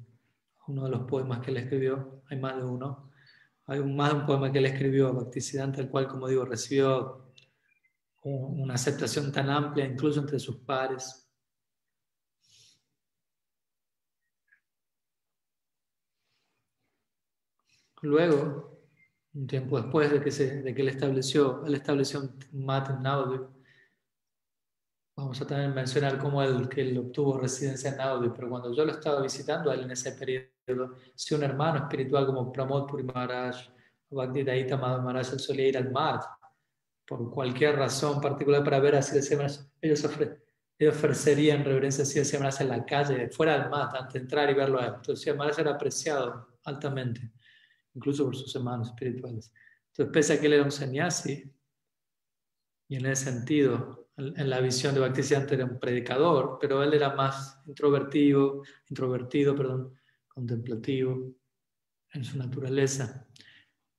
uno 0.68 0.84
de 0.84 0.90
los 0.90 1.04
poemas 1.04 1.40
que 1.40 1.52
él 1.52 1.58
escribió, 1.58 2.24
hay 2.30 2.38
más 2.38 2.58
de 2.58 2.66
uno. 2.66 3.12
Hay 3.68 3.82
más 3.82 4.12
de 4.12 4.20
un 4.20 4.26
poema 4.26 4.52
que 4.52 4.58
él 4.58 4.66
escribió 4.66 5.08
a 5.08 5.12
Bhaktisiddhanta, 5.14 5.80
el 5.80 5.90
cual, 5.90 6.10
como 6.10 6.28
digo, 6.28 6.44
recibió 6.44 7.32
una 8.24 8.74
aceptación 8.74 9.32
tan 9.32 9.50
amplia 9.50 9.86
incluso 9.86 10.20
entre 10.20 10.40
sus 10.40 10.58
pares. 10.58 11.32
Luego, 18.02 18.75
un 19.36 19.48
tiempo 19.48 19.80
después 19.80 20.12
de 20.12 20.22
que, 20.22 20.32
se, 20.32 20.62
de 20.62 20.74
que 20.74 20.82
él 20.82 20.88
estableció, 20.88 21.66
él 21.66 21.76
estableció 21.76 22.22
un 22.22 22.66
mat 22.66 22.90
en 22.90 23.04
Naudi, 23.04 23.40
vamos 25.18 25.42
a 25.42 25.48
también 25.48 25.74
mencionar 25.74 26.18
cómo 26.18 26.42
él, 26.42 26.70
que 26.70 26.82
él 26.82 26.98
obtuvo 26.98 27.38
residencia 27.38 27.92
en 27.92 27.98
Naudi, 27.98 28.30
pero 28.34 28.50
cuando 28.50 28.74
yo 28.74 28.86
lo 28.86 28.92
estaba 28.92 29.22
visitando 29.22 29.70
a 29.70 29.74
él 29.74 29.82
en 29.82 29.92
ese 29.92 30.14
periodo, 30.14 30.96
si 31.14 31.36
un 31.36 31.44
hermano 31.44 31.80
espiritual 31.80 32.26
como 32.26 32.52
Pramod 32.52 32.88
Puri 32.88 33.04
Maharaj, 33.04 33.70
Bhakti 34.10 34.44
Daita 34.44 34.78
Maharaj, 34.78 35.34
él 35.34 35.40
solía 35.40 35.68
ir 35.68 35.78
al 35.78 35.92
mat 35.92 36.24
por 37.06 37.30
cualquier 37.30 37.76
razón 37.76 38.22
particular 38.22 38.64
para 38.64 38.80
ver 38.80 38.96
a 38.96 39.02
Siddha 39.02 39.48
ellos, 39.82 40.10
ofrecerían 40.90 41.64
reverencia 41.64 42.04
a 42.04 42.06
Siddha 42.06 42.50
en 42.62 42.70
la 42.70 42.86
calle, 42.86 43.30
fuera 43.30 43.60
del 43.60 43.70
mat, 43.70 43.94
antes 43.96 44.14
de 44.14 44.20
entrar 44.20 44.50
y 44.50 44.54
verlo 44.54 44.80
a 44.80 44.86
él. 44.86 44.94
Entonces 44.96 45.22
Siddha 45.22 45.52
era 45.58 45.72
apreciado 45.72 46.48
altamente, 46.64 47.32
incluso 47.96 48.26
por 48.26 48.36
sus 48.36 48.56
hermanos 48.56 48.90
espirituales. 48.90 49.52
Entonces, 49.88 50.14
pese 50.14 50.34
a 50.34 50.40
que 50.40 50.48
él 50.48 50.54
era 50.54 50.64
un 50.64 50.72
sannyasi, 50.72 51.52
y 52.88 52.96
en 52.98 53.06
ese 53.08 53.32
sentido, 53.32 54.10
en 54.18 54.50
la 54.50 54.62
visión 54.62 54.94
de 54.94 55.02
Bhaktisiddhanta 55.02 55.56
era 55.56 55.66
un 55.66 55.80
predicador, 55.80 56.58
pero 56.62 56.84
él 56.84 56.94
era 56.94 57.16
más 57.16 57.60
introvertido, 57.66 58.62
introvertido, 58.90 59.56
perdón, 59.56 59.94
contemplativo 60.28 61.34
en 62.14 62.24
su 62.24 62.38
naturaleza 62.38 63.28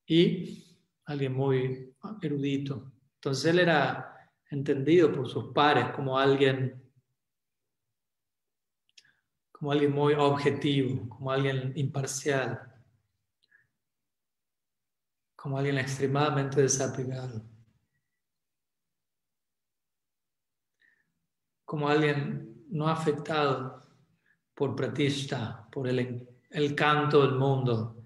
y 0.06 0.64
alguien 1.04 1.34
muy 1.34 1.94
erudito. 2.22 2.92
Entonces 3.14 3.46
él 3.46 3.58
era 3.58 4.30
entendido 4.50 5.12
por 5.12 5.28
sus 5.28 5.52
pares 5.52 5.88
como 5.94 6.18
alguien 6.18 6.82
como 9.52 9.72
alguien 9.72 9.92
muy 9.92 10.12
objetivo, 10.12 11.08
como 11.08 11.30
alguien 11.30 11.72
imparcial, 11.76 12.75
como 15.46 15.58
alguien 15.58 15.78
extremadamente 15.78 16.60
desapegado, 16.60 17.40
como 21.64 21.88
alguien 21.88 22.64
no 22.68 22.88
afectado 22.88 23.80
por 24.52 24.74
pratista, 24.74 25.68
por 25.70 25.86
el, 25.86 26.28
el 26.50 26.74
canto 26.74 27.22
del 27.24 27.36
mundo, 27.36 27.96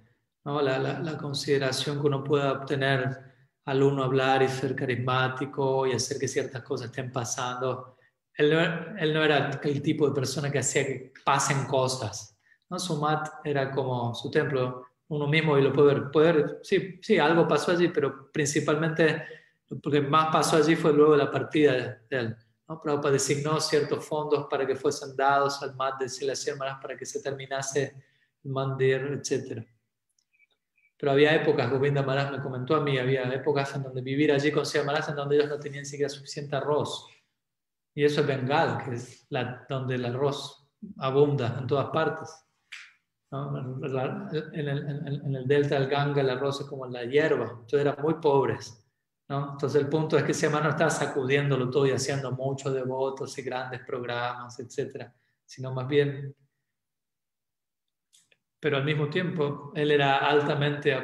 ¿no? 0.45 0.61
la, 0.61 0.79
la, 0.79 1.01
la 1.01 1.17
consideración 1.17 1.99
que 1.99 2.09
uno 2.09 2.23
pueda 2.23 2.53
obtener 2.53 3.19
al 3.65 3.83
uno 3.85 4.05
hablar 4.05 4.43
y 4.43 4.49
ser 4.49 4.77
carismático 4.77 5.87
y 5.87 5.93
hacer 5.93 6.19
que 6.19 6.29
ciertas 6.29 6.63
cosas 6.63 6.89
estén 6.89 7.11
pasando. 7.11 7.97
Él 8.35 8.51
no, 8.51 8.99
él 8.99 9.15
no 9.15 9.25
era 9.25 9.59
el 9.63 9.81
tipo 9.81 10.07
de 10.07 10.15
persona 10.15 10.51
que 10.51 10.59
hacía 10.59 10.85
que 10.85 11.15
pasen 11.25 11.65
cosas. 11.67 12.39
¿no? 12.69 12.79
Su 12.79 13.01
mat 13.01 13.29
era 13.45 13.71
como 13.71 14.15
su 14.15 14.31
templo, 14.31 14.90
uno 15.11 15.27
mismo 15.27 15.59
y 15.59 15.63
lo 15.63 15.73
puede 15.73 15.95
ver. 15.95 16.11
Puede 16.11 16.59
sí, 16.63 16.99
sí, 17.03 17.19
algo 17.19 17.47
pasó 17.47 17.73
allí, 17.73 17.89
pero 17.89 18.31
principalmente 18.33 19.25
lo 19.69 19.91
que 19.91 20.01
más 20.01 20.29
pasó 20.33 20.57
allí 20.57 20.77
fue 20.77 20.93
luego 20.93 21.17
la 21.17 21.31
partida 21.31 22.01
de 22.09 22.17
él. 22.17 22.37
¿no? 22.69 22.81
Prabhupada 22.81 23.13
designó 23.13 23.61
ciertos 23.61 24.05
fondos 24.05 24.47
para 24.49 24.67
que 24.67 24.77
fuesen 24.77 25.17
dados 25.17 25.63
al 25.63 25.75
mat 25.75 26.01
de 26.01 26.09
Silas 26.09 26.49
para 26.81 26.97
que 26.97 27.05
se 27.05 27.21
terminase 27.21 27.95
el 28.45 28.51
mandir, 28.51 29.21
etcétera. 29.21 29.65
Pero 30.97 31.13
había 31.13 31.35
épocas, 31.35 31.71
Govinda 31.71 32.03
Maharaj 32.03 32.33
me 32.33 32.43
comentó 32.43 32.77
a 32.77 32.81
mí, 32.81 32.99
había 32.99 33.23
épocas 33.33 33.75
en 33.75 33.83
donde 33.83 34.03
vivir 34.03 34.31
allí 34.31 34.53
con 34.53 34.67
Siva 34.67 34.85
Maharaj 34.85 35.11
en 35.11 35.17
donde 35.17 35.37
ellos 35.37 35.49
no 35.49 35.59
tenían 35.59 35.87
siquiera 35.87 36.09
suficiente 36.09 36.55
arroz. 36.55 37.09
Y 37.95 38.05
eso 38.05 38.21
es 38.21 38.27
Bengal, 38.27 38.85
que 38.85 38.95
es 38.95 39.27
la, 39.31 39.67
donde 39.69 39.97
el 39.97 40.05
arroz 40.05 40.69
abunda 40.99 41.57
en 41.59 41.67
todas 41.67 41.89
partes. 41.89 42.31
En, 43.33 44.69
el, 44.69 44.89
en, 44.89 45.37
el, 45.37 45.47
delta 45.47 45.79
del 45.79 45.89
Ganga 45.89 46.21
el 46.21 46.31
arroz 46.31 46.63
es 46.63 46.67
como 46.67 46.85
la 46.87 47.05
hierba, 47.05 47.45
entonces 47.45 47.81
eran 47.81 47.97
muy 48.03 48.15
pobres. 48.15 48.85
¿no? 49.29 49.53
Entonces 49.53 49.81
el 49.81 49.89
punto 49.89 50.19
es 50.19 50.25
que 50.25 50.33
ese 50.33 50.51
no 50.51 50.69
estaba 50.69 50.91
sacudiéndolo 50.91 51.71
todo 51.71 51.87
y 51.87 51.93
haciendo 51.93 52.33
muchos 52.33 52.75
devotos 52.75 53.39
y 53.39 53.43
grandes 53.43 53.83
programas, 53.87 54.59
etc. 54.59 55.07
Sino 55.45 55.73
más 55.73 55.87
bien 55.87 56.35
pero 58.61 58.77
al 58.77 58.85
mismo 58.85 59.09
tiempo 59.09 59.73
él 59.75 59.91
era 59.91 60.19
altamente 60.19 60.95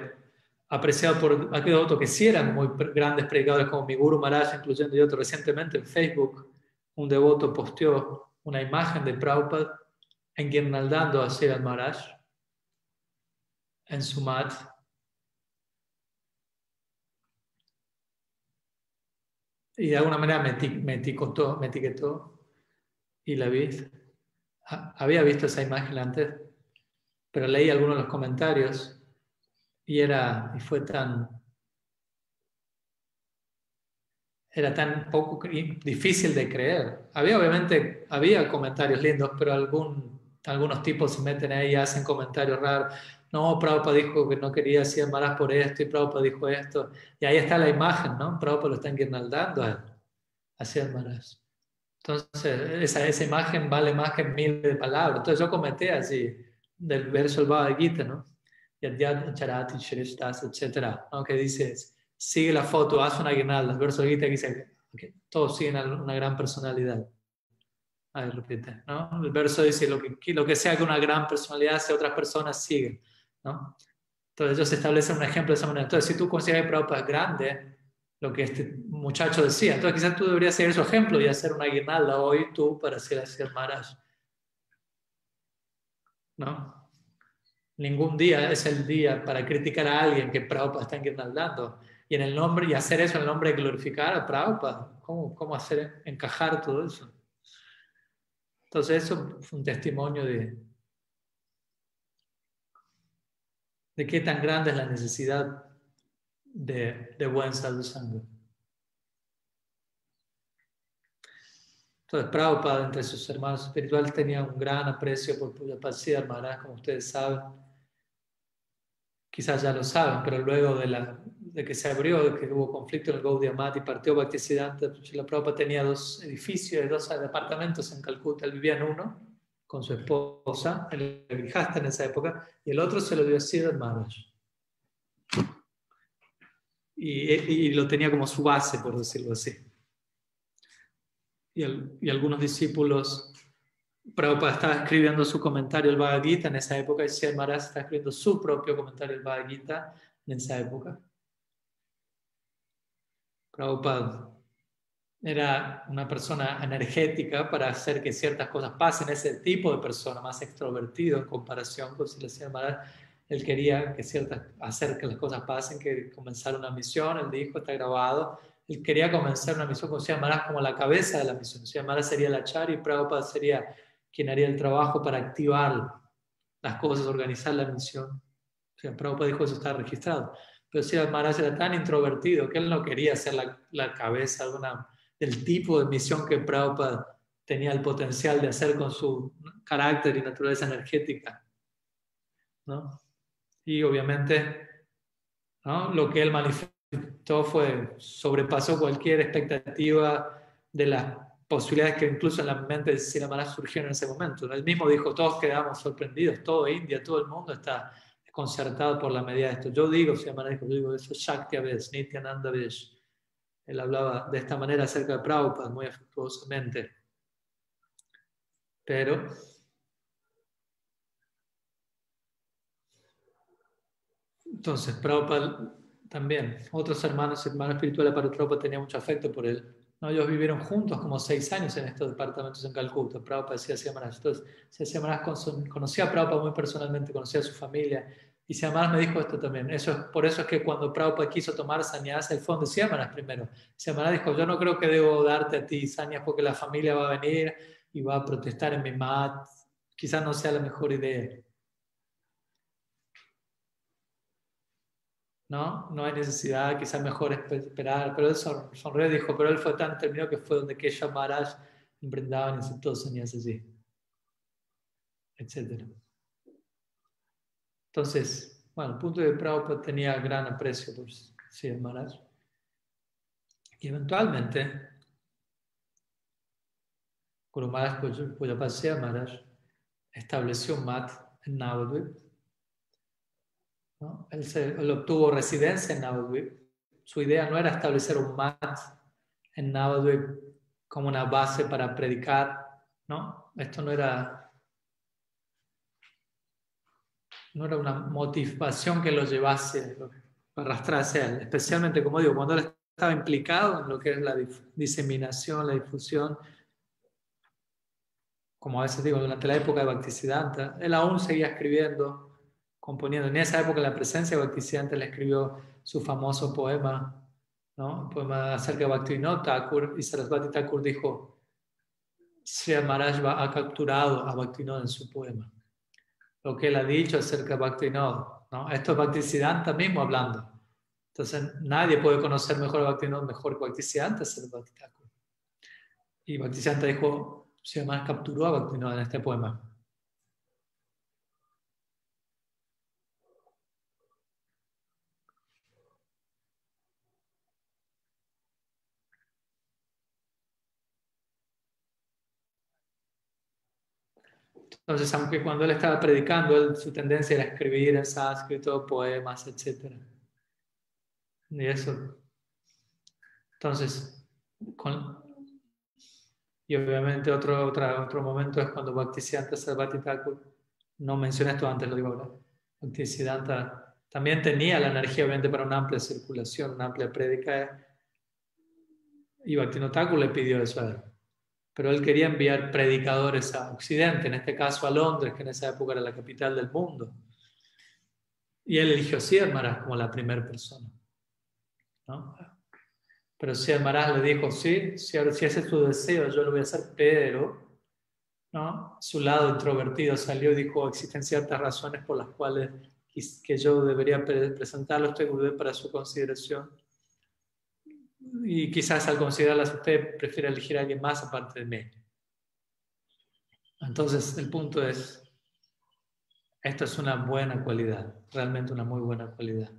apreciado 0.68 1.18
por 1.18 1.50
aquellos 1.56 1.84
otros 1.84 1.98
que 1.98 2.06
sí 2.06 2.28
eran 2.28 2.54
muy 2.54 2.68
grandes 2.94 3.24
predicadores 3.26 3.68
como 3.68 3.86
mi 3.86 3.94
Guru 3.94 4.18
Maharaj, 4.18 4.56
incluyendo 4.56 4.94
y 4.94 5.00
otros. 5.00 5.18
Recientemente 5.20 5.78
en 5.78 5.86
Facebook 5.86 6.52
un 6.96 7.08
devoto 7.08 7.52
posteó 7.52 8.34
una 8.42 8.60
imagen 8.60 9.04
de 9.04 9.14
Prabhupada 9.14 9.80
enguirnaldando 10.34 11.22
a 11.22 11.30
Siddharth 11.30 11.62
Maharaj 11.62 12.15
en 13.88 14.02
su 14.02 14.20
mat. 14.20 14.52
Y 19.76 19.88
de 19.88 19.96
alguna 19.96 20.18
manera 20.18 20.42
me, 20.42 20.52
me, 20.68 20.94
etiquetó, 20.94 21.56
me 21.58 21.66
etiquetó 21.66 22.40
y 23.24 23.36
la 23.36 23.48
vi. 23.48 23.68
Había 24.96 25.22
visto 25.22 25.46
esa 25.46 25.62
imagen 25.62 25.98
antes 25.98 26.46
pero 27.36 27.48
leí 27.48 27.68
algunos 27.68 27.96
de 27.96 28.02
los 28.04 28.10
comentarios 28.10 28.98
y 29.84 30.00
era 30.00 30.54
y 30.56 30.60
fue 30.60 30.80
tan 30.80 31.28
era 34.50 34.72
tan 34.72 35.10
poco 35.10 35.46
difícil 35.46 36.34
de 36.34 36.48
creer. 36.48 37.10
Había 37.12 37.38
obviamente 37.38 38.06
había 38.08 38.48
comentarios 38.48 39.02
lindos, 39.02 39.32
pero 39.38 39.52
algún, 39.52 40.18
algunos 40.46 40.82
tipos 40.82 41.12
se 41.12 41.20
meten 41.20 41.52
ahí 41.52 41.72
y 41.72 41.74
hacen 41.74 42.04
comentarios 42.04 42.58
raros. 42.58 42.94
No, 43.32 43.58
Prabhupada 43.58 43.96
dijo 43.96 44.28
que 44.28 44.36
no 44.36 44.52
quería 44.52 44.82
hacer 44.82 45.08
malas 45.08 45.36
por 45.36 45.52
esto 45.52 45.82
y 45.82 45.86
Prabhupada 45.86 46.22
dijo 46.22 46.48
esto. 46.48 46.90
Y 47.18 47.26
ahí 47.26 47.36
está 47.36 47.58
la 47.58 47.68
imagen, 47.68 48.16
¿no? 48.18 48.38
Prabhupada 48.38 48.68
lo 48.68 48.74
está 48.76 48.88
enguirnaldando 48.88 49.62
a 49.62 49.96
hacia 50.58 50.88
malas. 50.88 51.42
Entonces, 52.02 52.70
esa, 52.82 53.06
esa 53.06 53.24
imagen 53.24 53.68
vale 53.68 53.92
más 53.92 54.12
que 54.12 54.24
mil 54.24 54.62
de 54.62 54.76
palabras. 54.76 55.18
Entonces 55.18 55.40
yo 55.40 55.50
comenté 55.50 55.90
así, 55.90 56.36
del 56.76 57.10
verso 57.10 57.40
del 57.40 57.50
Bhagavad 57.50 57.78
Gita, 57.78 58.04
¿no? 58.04 58.26
Yadyat 58.80 59.34
charati 59.34 59.78
shirishtas, 59.78 60.42
etc. 60.44 60.98
¿no? 61.10 61.24
Que 61.24 61.34
dice, 61.34 61.74
sigue 62.16 62.52
la 62.52 62.62
foto, 62.62 63.02
haz 63.02 63.18
una 63.18 63.30
guirnalda. 63.30 63.72
El 63.72 63.78
verso 63.78 64.02
del 64.02 64.12
Gita 64.12 64.26
que 64.26 64.30
dice, 64.30 64.76
todos 65.28 65.56
siguen 65.56 65.76
una 65.76 66.14
gran 66.14 66.36
personalidad. 66.36 67.06
Ahí 68.12 68.30
repite, 68.30 68.82
¿no? 68.86 69.20
El 69.22 69.30
verso 69.30 69.62
dice, 69.62 69.88
lo 69.88 70.00
que, 70.00 70.32
lo 70.32 70.44
que 70.44 70.56
sea 70.56 70.76
que 70.76 70.82
una 70.82 70.98
gran 70.98 71.26
personalidad 71.26 71.78
sea, 71.78 71.96
otras 71.96 72.12
personas 72.12 72.62
siguen, 72.64 73.00
¿no? 73.46 73.76
Entonces 74.30 74.58
ellos 74.58 74.72
establecen 74.72 75.16
un 75.16 75.22
ejemplo 75.22 75.54
de 75.54 75.58
esa 75.58 75.66
manera. 75.66 75.84
Entonces, 75.84 76.12
si 76.12 76.18
tú 76.18 76.28
consideras 76.28 76.64
que 76.64 76.68
Prabhupada 76.68 77.00
es 77.00 77.06
grande, 77.06 77.76
lo 78.20 78.32
que 78.32 78.42
este 78.42 78.76
muchacho 78.88 79.42
decía, 79.42 79.76
entonces 79.76 80.02
quizás 80.02 80.16
tú 80.16 80.26
deberías 80.26 80.54
seguir 80.54 80.74
su 80.74 80.82
ejemplo 80.82 81.20
y 81.20 81.28
hacer 81.28 81.52
una 81.52 81.66
guirnalda 81.66 82.20
hoy 82.20 82.52
tú 82.52 82.78
para 82.78 82.96
hacer 82.96 83.20
así 83.20 83.42
Maharaj. 83.54 83.86
¿no? 86.36 86.74
Ningún 87.78 88.16
día 88.16 88.50
es 88.50 88.66
el 88.66 88.86
día 88.86 89.24
para 89.24 89.46
criticar 89.46 89.86
a 89.86 90.00
alguien 90.00 90.30
que 90.30 90.40
Prabhupada 90.40 90.82
está 90.82 90.96
enguirnaldando. 90.96 91.78
Y 92.08 92.16
en 92.16 92.22
el 92.22 92.34
nombre, 92.34 92.66
y 92.66 92.74
hacer 92.74 93.00
eso 93.00 93.14
en 93.14 93.22
el 93.22 93.26
nombre 93.26 93.50
de 93.50 93.56
glorificar 93.56 94.14
a 94.14 94.26
Prabhupada. 94.26 95.00
¿Cómo, 95.02 95.34
cómo 95.34 95.54
hacer 95.54 96.02
encajar 96.04 96.60
todo 96.60 96.84
eso? 96.84 97.12
Entonces 98.64 99.04
eso 99.04 99.38
fue 99.40 99.60
un 99.60 99.64
testimonio 99.64 100.24
de, 100.24 100.65
de 103.96 104.06
qué 104.06 104.20
tan 104.20 104.42
grande 104.42 104.70
es 104.70 104.76
la 104.76 104.86
necesidad 104.86 105.64
de, 106.44 107.16
de 107.18 107.26
buen 107.26 107.52
sadhu 107.54 107.82
Entonces, 112.02 112.30
Prabhupada, 112.30 112.84
entre 112.84 113.02
sus 113.02 113.28
hermanos 113.30 113.66
espirituales, 113.66 114.12
tenía 114.12 114.42
un 114.42 114.56
gran 114.56 114.86
aprecio 114.86 115.36
por 115.40 115.52
Pujapasya 115.52 116.24
Maharaj, 116.24 116.62
como 116.62 116.74
ustedes 116.74 117.10
saben. 117.10 117.40
Quizás 119.28 119.62
ya 119.62 119.72
lo 119.72 119.82
saben, 119.82 120.22
pero 120.22 120.38
luego 120.38 120.76
de, 120.76 120.86
la, 120.86 121.18
de 121.24 121.64
que 121.64 121.74
se 121.74 121.90
abrió, 121.90 122.22
de 122.30 122.38
que 122.38 122.46
hubo 122.46 122.70
conflicto 122.70 123.10
en 123.10 123.16
el 123.16 123.22
Gaudiya 123.24 123.72
y 123.74 123.80
partió 123.80 124.14
Bhaktisiddhanta, 124.14 124.92
la 125.14 125.26
Prabhupada 125.26 125.56
tenía 125.56 125.82
dos 125.82 126.22
edificios, 126.22 126.88
dos 126.88 127.08
departamentos 127.08 127.90
en 127.92 128.00
Calcuta. 128.00 128.44
Él 128.44 128.52
vivía 128.52 128.76
en 128.76 128.84
uno 128.84 129.25
con 129.66 129.82
su 129.82 129.94
esposa, 129.94 130.88
el 130.92 131.26
Grihasta 131.28 131.78
en 131.78 131.86
esa 131.86 132.04
época, 132.04 132.48
y 132.64 132.70
el 132.70 132.78
otro 132.78 133.00
se 133.00 133.16
lo 133.16 133.24
dio 133.24 133.36
a 133.36 133.40
Siddharth 133.40 133.78
Maharaj. 133.78 134.08
Y, 136.98 137.32
y, 137.32 137.74
lo 137.74 137.86
tenía 137.86 138.10
como 138.10 138.26
su 138.26 138.42
base, 138.42 138.78
por 138.78 138.96
decirlo 138.96 139.32
así 139.32 139.66
y, 141.56 142.10
algunos 142.10 142.38
discípulos, 142.38 143.32
Prabhupada 144.14 144.52
estaba 144.52 144.74
escribiendo 144.74 145.24
su 145.24 145.40
comentario 145.40 145.90
al 145.90 145.96
Bhagavad 145.96 146.22
Gita 146.22 146.48
en 146.48 146.56
esa 146.56 146.78
época 146.78 147.04
y 147.04 147.08
Sri 147.08 147.34
Maharaj 147.34 147.56
está 147.56 147.80
escribiendo 147.80 148.12
su 148.12 148.40
propio 148.40 148.76
comentario 148.76 149.16
al 149.16 149.22
Bhagavad 149.22 149.48
Gita 149.48 149.94
en 150.26 150.36
esa 150.36 150.60
época. 150.60 151.00
Prabhupada 153.50 154.35
era 155.22 155.84
una 155.88 156.06
persona 156.06 156.58
energética 156.62 157.50
para 157.50 157.68
hacer 157.68 158.02
que 158.02 158.12
ciertas 158.12 158.48
cosas 158.48 158.72
pasen, 158.78 159.08
ese 159.08 159.40
tipo 159.40 159.72
de 159.72 159.78
persona 159.78 160.20
más 160.20 160.40
extrovertido 160.42 161.18
en 161.18 161.24
comparación 161.24 161.96
con 161.96 162.06
Sri 162.06 162.28
Maharaj. 162.48 162.86
Él 163.28 163.44
quería 163.44 163.92
que 163.92 164.02
ciertas, 164.02 164.42
hacer 164.60 164.98
que 164.98 165.06
las 165.06 165.16
cosas 165.16 165.42
pasen, 165.42 165.78
que 165.78 166.10
comenzar 166.10 166.54
una 166.54 166.70
misión, 166.70 167.18
él 167.18 167.30
dijo, 167.30 167.58
está 167.58 167.72
grabado, 167.72 168.38
él 168.68 168.82
quería 168.82 169.10
comenzar 169.10 169.56
una 169.56 169.66
misión 169.66 169.90
con 169.90 170.00
Sri 170.00 170.14
como 170.46 170.60
la 170.60 170.74
cabeza 170.74 171.18
de 171.18 171.24
la 171.24 171.34
misión. 171.34 171.66
Sri 171.66 171.80
sería 172.02 172.30
la 172.30 172.44
chari 172.44 172.74
y 172.74 172.78
Prabhupada 172.78 173.22
sería 173.22 173.64
quien 174.12 174.28
haría 174.28 174.46
el 174.46 174.56
trabajo 174.56 175.02
para 175.02 175.18
activar 175.18 175.92
las 176.62 176.76
cosas, 176.76 177.06
organizar 177.06 177.54
la 177.54 177.64
misión. 177.64 178.10
O 178.10 178.78
sea, 178.78 178.96
Prabhupada 178.96 179.26
dijo 179.26 179.44
eso 179.44 179.54
está 179.54 179.72
registrado. 179.72 180.32
Pero 180.70 180.84
Sri 180.84 180.98
Maharaj 180.98 181.40
era 181.40 181.56
tan 181.56 181.74
introvertido 181.74 182.48
que 182.48 182.58
él 182.58 182.68
no 182.68 182.82
quería 182.82 183.16
ser 183.16 183.34
la, 183.34 183.58
la 183.70 183.94
cabeza 183.94 184.44
de 184.44 184.56
una, 184.56 184.86
del 185.18 185.44
tipo 185.44 185.78
de 185.78 185.86
misión 185.86 186.26
que 186.26 186.38
Prabhupada 186.38 187.18
tenía 187.44 187.72
el 187.72 187.80
potencial 187.80 188.40
de 188.40 188.48
hacer 188.48 188.76
con 188.76 188.90
su 188.90 189.32
carácter 189.64 190.16
y 190.16 190.22
naturaleza 190.22 190.66
energética. 190.66 191.44
¿no? 192.66 193.00
Y 193.64 193.82
obviamente 193.82 194.68
¿no? 195.64 195.90
lo 195.94 196.10
que 196.10 196.22
él 196.22 196.30
manifestó 196.30 197.44
fue, 197.44 197.94
sobrepasó 197.98 198.78
cualquier 198.78 199.20
expectativa 199.20 200.42
de 200.72 200.86
las 200.86 201.16
posibilidades 201.48 201.96
que 201.96 202.06
incluso 202.06 202.40
en 202.40 202.48
la 202.48 202.54
mente 202.56 202.92
de 202.92 202.98
Siramara 202.98 203.44
surgieron 203.44 203.88
en 203.88 203.92
ese 203.92 204.08
momento. 204.08 204.52
Él 204.52 204.64
mismo 204.64 204.88
dijo, 204.88 205.14
todos 205.14 205.40
quedamos 205.40 205.80
sorprendidos, 205.80 206.42
todo 206.42 206.66
India, 206.66 207.02
todo 207.02 207.20
el 207.20 207.28
mundo 207.28 207.52
está 207.52 207.92
desconcertado 208.24 208.98
por 208.98 209.12
la 209.12 209.22
medida 209.22 209.48
de 209.48 209.52
esto. 209.54 209.68
Yo 209.70 209.88
digo, 209.88 210.16
Siramara 210.16 210.50
dijo, 210.50 210.66
yo 210.66 210.74
digo, 210.74 210.94
eso 210.94 211.12
es 211.12 211.18
Shakti 211.18 211.56
Avesh, 211.56 211.92
Nityananda 211.92 212.48
Avesh. 212.48 212.95
Él 213.66 213.80
hablaba 213.80 214.28
de 214.30 214.38
esta 214.38 214.56
manera 214.56 214.84
acerca 214.84 215.16
de 215.16 215.22
Prabhupada, 215.22 215.68
muy 215.68 215.86
afectuosamente. 215.86 216.90
Pero 218.84 219.28
entonces 224.44 224.94
Prabhupada 224.96 225.74
también. 226.08 226.58
Otros 226.70 227.02
hermanos, 227.04 227.44
hermanos 227.46 227.76
espirituales 227.76 228.14
para 228.14 228.30
Prabhupada 228.30 228.62
tenían 228.62 228.82
mucho 228.82 228.98
afecto 228.98 229.30
por 229.32 229.46
él. 229.46 229.76
¿no? 230.00 230.10
Ellos 230.10 230.28
vivieron 230.28 230.60
juntos 230.60 231.00
como 231.00 231.18
seis 231.18 231.52
años 231.52 231.76
en 231.76 231.88
estos 231.88 232.10
departamentos 232.10 232.64
en 232.64 232.72
Calcuta. 232.72 233.22
Prabhupada 233.22 233.54
decía 233.54 233.76
Siamaras. 233.76 234.16
Entonces, 234.16 234.44
Siamaras 234.70 235.22
conocía 235.68 236.04
a 236.04 236.12
Prabhupada 236.12 236.42
muy 236.42 236.52
personalmente, 236.52 237.12
conocía 237.12 237.40
a 237.40 237.42
su 237.42 237.52
familia. 237.52 238.06
Y 238.48 238.54
Siamaras 238.54 238.92
me 238.92 239.00
dijo 239.00 239.18
esto 239.20 239.40
también. 239.40 239.70
Eso 239.70 239.90
es, 239.90 239.98
por 240.12 240.24
eso 240.24 240.42
es 240.42 240.46
que 240.46 240.62
cuando 240.62 240.92
Prabhupada 240.92 241.28
quiso 241.28 241.54
tomar 241.54 241.82
sanyas, 241.82 242.30
el 242.30 242.40
fondo 242.40 242.60
de 242.60 242.66
Siamaras 242.68 243.12
primero. 243.12 243.48
Siamaras 243.76 244.12
dijo, 244.12 244.36
yo 244.36 244.46
no 244.46 244.58
creo 244.58 244.78
que 244.78 244.86
debo 244.86 245.24
darte 245.24 245.56
a 245.58 245.66
ti 245.66 245.86
sanyas 245.86 246.22
porque 246.24 246.42
la 246.42 246.54
familia 246.54 246.94
va 246.94 247.08
a 247.08 247.18
venir 247.18 247.54
y 247.92 248.02
va 248.02 248.16
a 248.16 248.24
protestar 248.24 248.74
en 248.74 248.82
mi 248.82 248.92
mat. 248.92 249.48
Quizás 249.96 250.24
no 250.24 250.32
sea 250.32 250.52
la 250.52 250.60
mejor 250.60 250.92
idea. 250.92 251.40
¿no? 255.48 255.90
No 255.90 256.04
hay 256.04 256.12
necesidad, 256.12 256.78
quizás 256.78 257.02
mejor 257.02 257.32
esperar, 257.32 258.14
pero 258.16 258.28
él 258.28 258.36
sonrió 258.36 259.06
y 259.06 259.12
dijo, 259.12 259.36
pero 259.36 259.50
él 259.50 259.58
fue 259.58 259.74
tan 259.74 259.96
terminado 259.98 260.30
que 260.30 260.38
fue 260.38 260.56
donde 260.56 260.76
Kesha 260.76 261.08
Maharaj 261.08 261.56
emprendaban 262.00 262.56
y 262.56 262.58
aceptó 262.58 262.94
soñas 262.94 263.34
así, 263.34 263.62
etc. 265.36 265.84
Entonces, 267.96 268.68
bueno, 268.74 268.94
el 268.94 268.98
punto 268.98 269.20
de 269.22 269.32
Prabhupada 269.32 269.80
tenía 269.80 270.18
gran 270.20 270.46
aprecio 270.46 270.94
por 270.94 271.10
sí, 271.50 271.72
Maharaj. 271.72 272.12
Y 273.80 273.88
eventualmente, 273.88 274.90
Guru 277.50 277.68
Maharaj 277.68 278.36
Pujapasya 278.36 278.96
Maharaj 278.96 279.40
estableció 280.12 280.76
mat 280.76 281.10
en 281.46 281.56
Navadvip 281.56 282.26
él, 284.30 284.90
obtuvo 284.90 285.30
residencia 285.30 285.94
en 285.94 286.02
Navadvip. 286.02 286.52
Su 287.04 287.22
idea 287.22 287.48
no 287.48 287.56
era 287.56 287.70
establecer 287.70 288.18
un 288.18 288.34
mat 288.36 288.78
en 289.54 289.72
Navadvip 289.72 290.38
como 290.88 291.08
una 291.08 291.24
base 291.24 291.64
para 291.64 291.94
predicar, 291.94 292.84
¿no? 293.08 293.52
Esto 293.56 293.82
no 293.82 293.90
era, 293.90 294.45
no 297.56 297.64
era 297.64 297.78
una 297.78 297.94
motivación 297.94 299.02
que 299.02 299.10
lo 299.10 299.24
llevase, 299.24 299.96
a 300.56 300.60
arrastrarse 300.60 301.22
a 301.22 301.26
él. 301.26 301.40
Especialmente, 301.40 302.04
como 302.04 302.20
digo, 302.20 302.34
cuando 302.34 302.52
él 302.54 302.70
estaba 302.94 303.12
implicado 303.12 303.80
en 303.80 303.88
lo 303.88 303.98
que 303.98 304.10
es 304.10 304.18
la 304.18 304.36
diseminación, 304.74 305.66
la 305.66 305.72
difusión, 305.72 306.36
como 308.58 308.80
a 308.80 308.82
veces 308.82 309.02
digo, 309.02 309.18
durante 309.18 309.46
la 309.46 309.56
época 309.56 309.80
de 309.80 309.86
Bhaktisiddhanta, 309.86 310.76
él 310.80 310.92
aún 310.92 311.18
seguía 311.18 311.48
escribiendo 311.48 312.38
componiendo. 312.78 313.28
En 313.28 313.38
esa 313.38 313.60
época, 313.60 313.80
la 313.80 313.94
presencia 313.94 314.36
de 314.36 314.44
Bhaktisiddhanta 314.44 314.96
le 314.96 315.06
escribió 315.06 315.58
su 315.82 316.02
famoso 316.02 316.52
poema, 316.52 317.26
¿no? 317.78 318.10
poema 318.10 318.54
acerca 318.54 318.80
de 318.80 318.86
Bhaktivinoda 318.86 319.42
Thakur, 319.42 319.94
y 319.96 320.02
Sarasvati 320.02 320.50
Thakur 320.50 320.82
dijo, 320.82 321.38
Sri 322.44 322.74
Maharaj 322.82 323.24
ha 323.24 323.50
capturado 323.50 324.28
a 324.28 324.34
Bhaktivinoda 324.34 324.82
en 324.82 324.88
su 324.88 325.10
poema. 325.10 325.50
Lo 326.46 326.56
que 326.56 326.68
él 326.68 326.76
ha 326.76 326.84
dicho 326.84 327.18
acerca 327.18 327.54
de 327.54 327.56
Bhaktivinoda, 327.56 328.46
¿no? 328.52 328.70
Esto 328.70 328.92
es 328.92 328.98
Bhaktisiddhanta 328.98 329.72
mismo 329.72 330.02
hablando. 330.02 330.48
Entonces, 331.08 331.60
nadie 331.62 331.98
puede 331.98 332.20
conocer 332.20 332.56
mejor 332.58 332.82
a 332.82 332.96
mejor 333.22 333.58
que 333.58 333.64
Bhaktisiddhanta 333.64 334.24
Sarasvati 334.24 334.72
Thakur. 334.72 335.06
Y 336.24 336.38
Bhaktisiddhanta 336.38 336.86
dijo, 336.86 337.48
Sri 337.60 337.84
Maharaj 337.84 338.06
capturó 338.06 338.46
a 338.46 338.50
Bhaktivinoda 338.52 338.94
en 338.94 339.00
este 339.00 339.18
poema. 339.18 339.60
Entonces, 354.86 355.12
aunque 355.14 355.42
cuando 355.42 355.64
él 355.64 355.72
estaba 355.72 355.98
predicando, 355.98 356.72
su 356.76 356.92
tendencia 356.92 357.34
era 357.34 357.44
escribir 357.52 357.96
en 357.96 358.06
sánscrito, 358.06 358.86
poemas, 358.86 359.44
etc. 359.48 359.92
Y 361.50 361.66
eso. 361.66 362.16
Entonces, 363.54 364.24
y 366.68 366.76
obviamente 366.76 367.32
otro, 367.32 367.66
otro, 367.66 368.04
otro 368.04 368.22
momento 368.22 368.60
es 368.60 368.70
cuando 368.70 368.94
Bhaktisiddhanta 368.94 369.56
Sarvati 369.56 369.98
Thakur, 369.98 370.54
no 370.98 371.16
mencioné 371.16 371.52
esto 371.52 371.66
antes, 371.66 371.88
lo 371.88 371.96
digo 371.96 372.08
ahora, 372.08 372.30
Bhaktisiddhanta 372.80 373.96
también 374.08 374.40
tenía 374.40 374.78
la 374.78 374.92
energía 374.92 375.24
obviamente 375.24 375.48
para 375.48 375.64
una 375.64 375.78
amplia 375.78 375.98
circulación, 375.98 376.74
una 376.74 376.84
amplia 376.84 377.10
prédica, 377.10 377.84
y 379.44 379.56
Bhaktivinoda 379.56 379.92
Thakur 379.92 380.18
le 380.18 380.28
pidió 380.28 380.62
eso 380.62 380.80
a 380.80 380.90
él 380.90 381.15
pero 381.76 381.90
él 381.90 382.00
quería 382.00 382.28
enviar 382.28 382.70
predicadores 382.70 383.54
a 383.54 383.70
Occidente, 383.70 384.28
en 384.28 384.34
este 384.34 384.56
caso 384.56 384.86
a 384.86 384.90
Londres, 384.90 385.34
que 385.34 385.42
en 385.42 385.48
esa 385.48 385.68
época 385.68 385.92
era 385.92 386.00
la 386.00 386.14
capital 386.14 386.56
del 386.56 386.70
mundo. 386.70 387.12
Y 388.64 388.78
él 388.78 388.92
eligió 388.92 389.18
a 389.18 389.82
como 389.82 389.94
la 389.94 390.10
primera 390.10 390.42
persona. 390.48 390.90
¿no? 392.06 392.34
Pero 393.36 393.54
Sier 393.54 393.82
le 393.82 394.22
dijo, 394.22 394.50
sí, 394.50 394.96
si, 394.96 395.18
si 395.18 395.44
ese 395.44 395.60
es 395.60 395.68
tu 395.68 395.84
deseo, 395.84 396.30
yo 396.30 396.44
lo 396.44 396.50
voy 396.50 396.60
a 396.60 396.62
hacer, 396.62 396.80
pero 396.96 397.78
¿no? 398.52 398.96
su 398.98 399.20
lado 399.20 399.50
introvertido 399.50 400.16
salió 400.16 400.52
y 400.52 400.64
dijo, 400.64 400.88
existen 400.88 401.22
ciertas 401.22 401.60
razones 401.60 402.02
por 402.06 402.16
las 402.16 402.28
cuales 402.30 402.70
que 403.44 403.58
yo 403.58 403.84
debería 403.84 404.24
presentarlo, 404.24 405.08
estoy 405.08 405.26
para 405.58 405.74
su 405.74 405.92
consideración. 405.92 406.70
Y 408.44 408.70
quizás 408.70 409.06
al 409.08 409.18
considerarlas 409.18 409.74
usted 409.74 410.16
prefiere 410.16 410.48
elegir 410.48 410.78
a 410.78 410.82
alguien 410.82 411.00
más 411.00 411.22
aparte 411.22 411.60
de 411.60 411.66
mí. 411.66 411.90
Entonces 413.80 414.36
el 414.38 414.48
punto 414.50 414.86
es, 414.86 415.22
esto 416.62 416.84
es 416.84 416.98
una 416.98 417.16
buena 417.16 417.62
cualidad, 417.62 418.14
realmente 418.32 418.72
una 418.72 418.84
muy 418.84 419.00
buena 419.00 419.30
cualidad. 419.30 419.70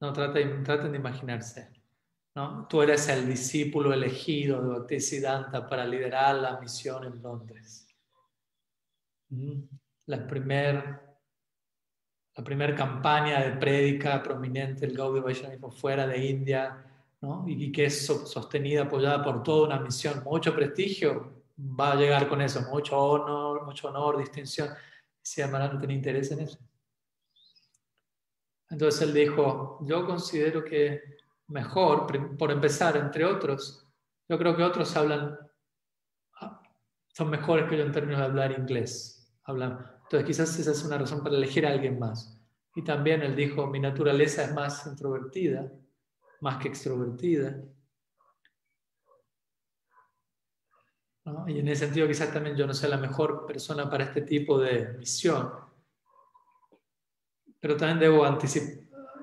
No 0.00 0.12
traten, 0.12 0.62
traten 0.64 0.92
de 0.92 0.98
imaginarse. 0.98 1.70
¿no? 2.34 2.66
Tú 2.68 2.82
eres 2.82 3.08
el 3.08 3.26
discípulo 3.26 3.92
elegido 3.92 4.62
de 4.62 4.68
Bhaktisiddhanta 4.68 5.68
para 5.68 5.84
liderar 5.84 6.36
la 6.36 6.58
misión 6.58 7.04
en 7.04 7.22
Londres. 7.22 7.86
Mm. 9.28 9.62
La 10.06 10.26
primera 10.26 11.09
la 12.36 12.44
primera 12.44 12.74
campaña 12.74 13.40
de 13.40 13.56
prédica 13.56 14.22
prominente 14.22 14.86
del 14.86 14.96
Gaudiya 14.96 15.24
Vaishnavismo 15.24 15.70
fuera 15.70 16.06
de 16.06 16.24
India, 16.24 16.84
¿no? 17.20 17.44
y 17.46 17.70
que 17.72 17.86
es 17.86 18.06
sostenida, 18.06 18.82
apoyada 18.82 19.22
por 19.22 19.42
toda 19.42 19.66
una 19.66 19.80
misión, 19.80 20.22
mucho 20.24 20.54
prestigio, 20.54 21.42
va 21.58 21.92
a 21.92 21.96
llegar 21.96 22.28
con 22.28 22.40
eso, 22.40 22.62
mucho 22.70 22.98
honor, 22.98 23.64
mucho 23.64 23.88
honor, 23.88 24.18
distinción. 24.18 24.70
Si 25.22 25.42
Amara 25.42 25.72
no 25.72 25.78
tiene 25.78 25.94
interés 25.94 26.30
en 26.30 26.40
eso. 26.40 26.58
Entonces 28.70 29.02
él 29.02 29.12
dijo, 29.12 29.78
yo 29.82 30.06
considero 30.06 30.64
que 30.64 31.02
mejor, 31.48 32.06
por 32.38 32.50
empezar, 32.50 32.96
entre 32.96 33.24
otros, 33.24 33.86
yo 34.28 34.38
creo 34.38 34.56
que 34.56 34.62
otros 34.62 34.96
hablan, 34.96 35.36
ah, 36.40 36.62
son 37.08 37.30
mejores 37.30 37.68
que 37.68 37.76
yo 37.76 37.82
en 37.82 37.92
términos 37.92 38.20
de 38.20 38.26
hablar 38.26 38.52
inglés. 38.52 39.36
Hablan, 39.42 39.84
entonces 40.10 40.26
quizás 40.26 40.58
esa 40.58 40.72
es 40.72 40.82
una 40.82 40.98
razón 40.98 41.22
para 41.22 41.36
elegir 41.36 41.64
a 41.64 41.70
alguien 41.70 41.96
más. 41.96 42.36
Y 42.74 42.82
también 42.82 43.22
él 43.22 43.36
dijo, 43.36 43.68
mi 43.68 43.78
naturaleza 43.78 44.42
es 44.42 44.52
más 44.52 44.84
introvertida, 44.84 45.70
más 46.40 46.60
que 46.60 46.66
extrovertida. 46.66 47.62
Y 51.46 51.60
en 51.60 51.68
ese 51.68 51.84
sentido 51.84 52.08
quizás 52.08 52.32
también 52.32 52.56
yo 52.56 52.66
no 52.66 52.74
sea 52.74 52.88
la 52.88 52.96
mejor 52.96 53.46
persona 53.46 53.88
para 53.88 54.02
este 54.02 54.22
tipo 54.22 54.58
de 54.58 54.94
misión. 54.98 55.48
Pero 57.60 57.76
también 57.76 58.00
debo 58.00 58.26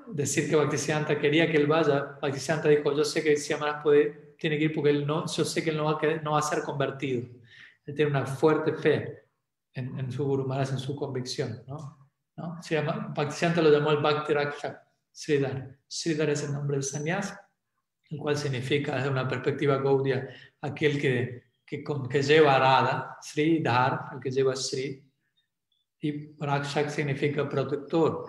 decir 0.06 0.48
que 0.48 0.56
Bhaktisiddhanta 0.56 1.18
quería 1.18 1.50
que 1.50 1.58
él 1.58 1.66
vaya. 1.66 2.18
Bhaktisiddhanta 2.22 2.70
dijo, 2.70 2.96
yo 2.96 3.04
sé 3.04 3.22
que 3.22 3.36
Siamaras 3.36 3.82
puede, 3.82 4.34
tiene 4.38 4.56
que 4.56 4.64
ir 4.64 4.74
porque 4.74 4.88
él 4.88 5.06
no, 5.06 5.26
yo 5.26 5.44
sé 5.44 5.62
que 5.62 5.68
él 5.68 5.76
no 5.76 5.84
va, 5.84 5.98
a, 6.00 6.22
no 6.22 6.32
va 6.32 6.38
a 6.38 6.42
ser 6.42 6.62
convertido. 6.62 7.28
Él 7.84 7.94
tiene 7.94 8.10
una 8.10 8.24
fuerte 8.24 8.72
fe 8.72 9.27
en, 9.74 10.10
su 10.10 10.24
Guru 10.24 10.46
Maharaj, 10.46 10.70
en 10.72 10.78
su 10.78 10.96
convicción. 10.96 11.62
¿no? 11.66 12.08
¿No? 12.36 12.62
Se 12.62 12.74
llama, 12.74 13.12
Bhaktisiddhanta 13.14 13.62
lo 13.62 13.70
llamó 13.70 13.90
el 13.90 13.98
Bhakti 13.98 14.32
Rakshak, 14.32 14.80
Sridhar. 15.12 15.78
Sridhar 15.86 16.30
es 16.30 16.44
el 16.44 16.52
nombre 16.52 16.76
del 16.76 16.84
sannyas, 16.84 17.38
el 18.10 18.18
cual 18.18 18.36
significa 18.36 18.96
desde 18.96 19.08
una 19.08 19.28
perspectiva 19.28 19.78
gaudia 19.78 20.28
aquel 20.60 21.00
que, 21.00 21.50
que, 21.64 21.82
que 21.82 22.22
lleva 22.22 22.56
arada, 22.56 23.18
Sridhar, 23.20 24.10
el 24.14 24.20
que 24.20 24.30
lleva 24.30 24.56
Sri, 24.56 25.04
y 26.00 26.36
Rakshak 26.38 26.90
significa 26.90 27.48
protector. 27.48 28.26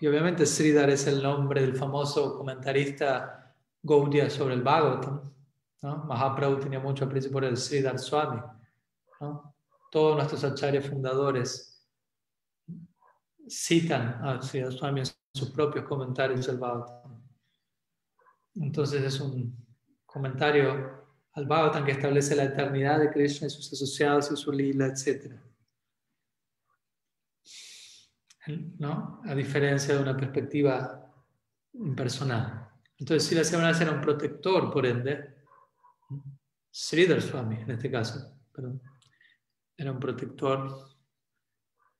Y 0.00 0.06
obviamente 0.06 0.46
Sridhar 0.46 0.90
es 0.90 1.06
el 1.06 1.22
nombre 1.22 1.60
del 1.60 1.76
famoso 1.76 2.36
comentarista 2.36 3.54
Gaudiya 3.82 4.30
sobre 4.30 4.54
el 4.54 4.62
Bhagavatam. 4.62 5.32
¿no? 5.82 6.04
Mahaprabhu 6.04 6.58
tenía 6.58 6.80
mucho 6.80 7.04
aprecio 7.04 7.30
por 7.30 7.44
el 7.44 7.56
Sridhar 7.56 7.98
Swami. 7.98 8.40
Todos 9.90 10.16
nuestros 10.16 10.44
acharyas 10.44 10.86
fundadores 10.86 11.86
citan 13.46 14.24
a 14.24 14.40
Sri 14.40 14.64
Swami 14.72 15.00
en 15.00 15.06
sus 15.34 15.50
propios 15.50 15.84
comentarios 15.84 16.48
al 16.48 16.58
Bhagavatam. 16.58 17.20
Entonces 18.54 19.02
es 19.02 19.20
un 19.20 19.54
comentario 20.06 21.06
al 21.32 21.46
Bhagavatam 21.46 21.84
que 21.84 21.92
establece 21.92 22.34
la 22.34 22.44
eternidad 22.44 22.98
de 22.98 23.10
Krishna 23.10 23.48
y 23.48 23.50
sus 23.50 23.72
asociados 23.72 24.30
y 24.32 24.36
su 24.36 24.52
lila, 24.52 24.86
etc. 24.86 25.34
¿No? 28.78 29.20
A 29.24 29.34
diferencia 29.34 29.94
de 29.94 30.02
una 30.02 30.16
perspectiva 30.16 31.12
impersonal. 31.74 32.68
Entonces, 32.96 33.28
si 33.28 33.34
la 33.34 33.44
semana 33.44 33.76
era 33.78 33.92
un 33.92 34.00
protector, 34.00 34.72
por 34.72 34.86
ende, 34.86 35.36
Sridhar 36.70 37.20
Swami 37.22 37.56
en 37.56 37.70
este 37.70 37.90
caso, 37.90 38.38
perdón 38.52 38.80
era 39.80 39.92
un 39.92 39.98
protector 39.98 40.90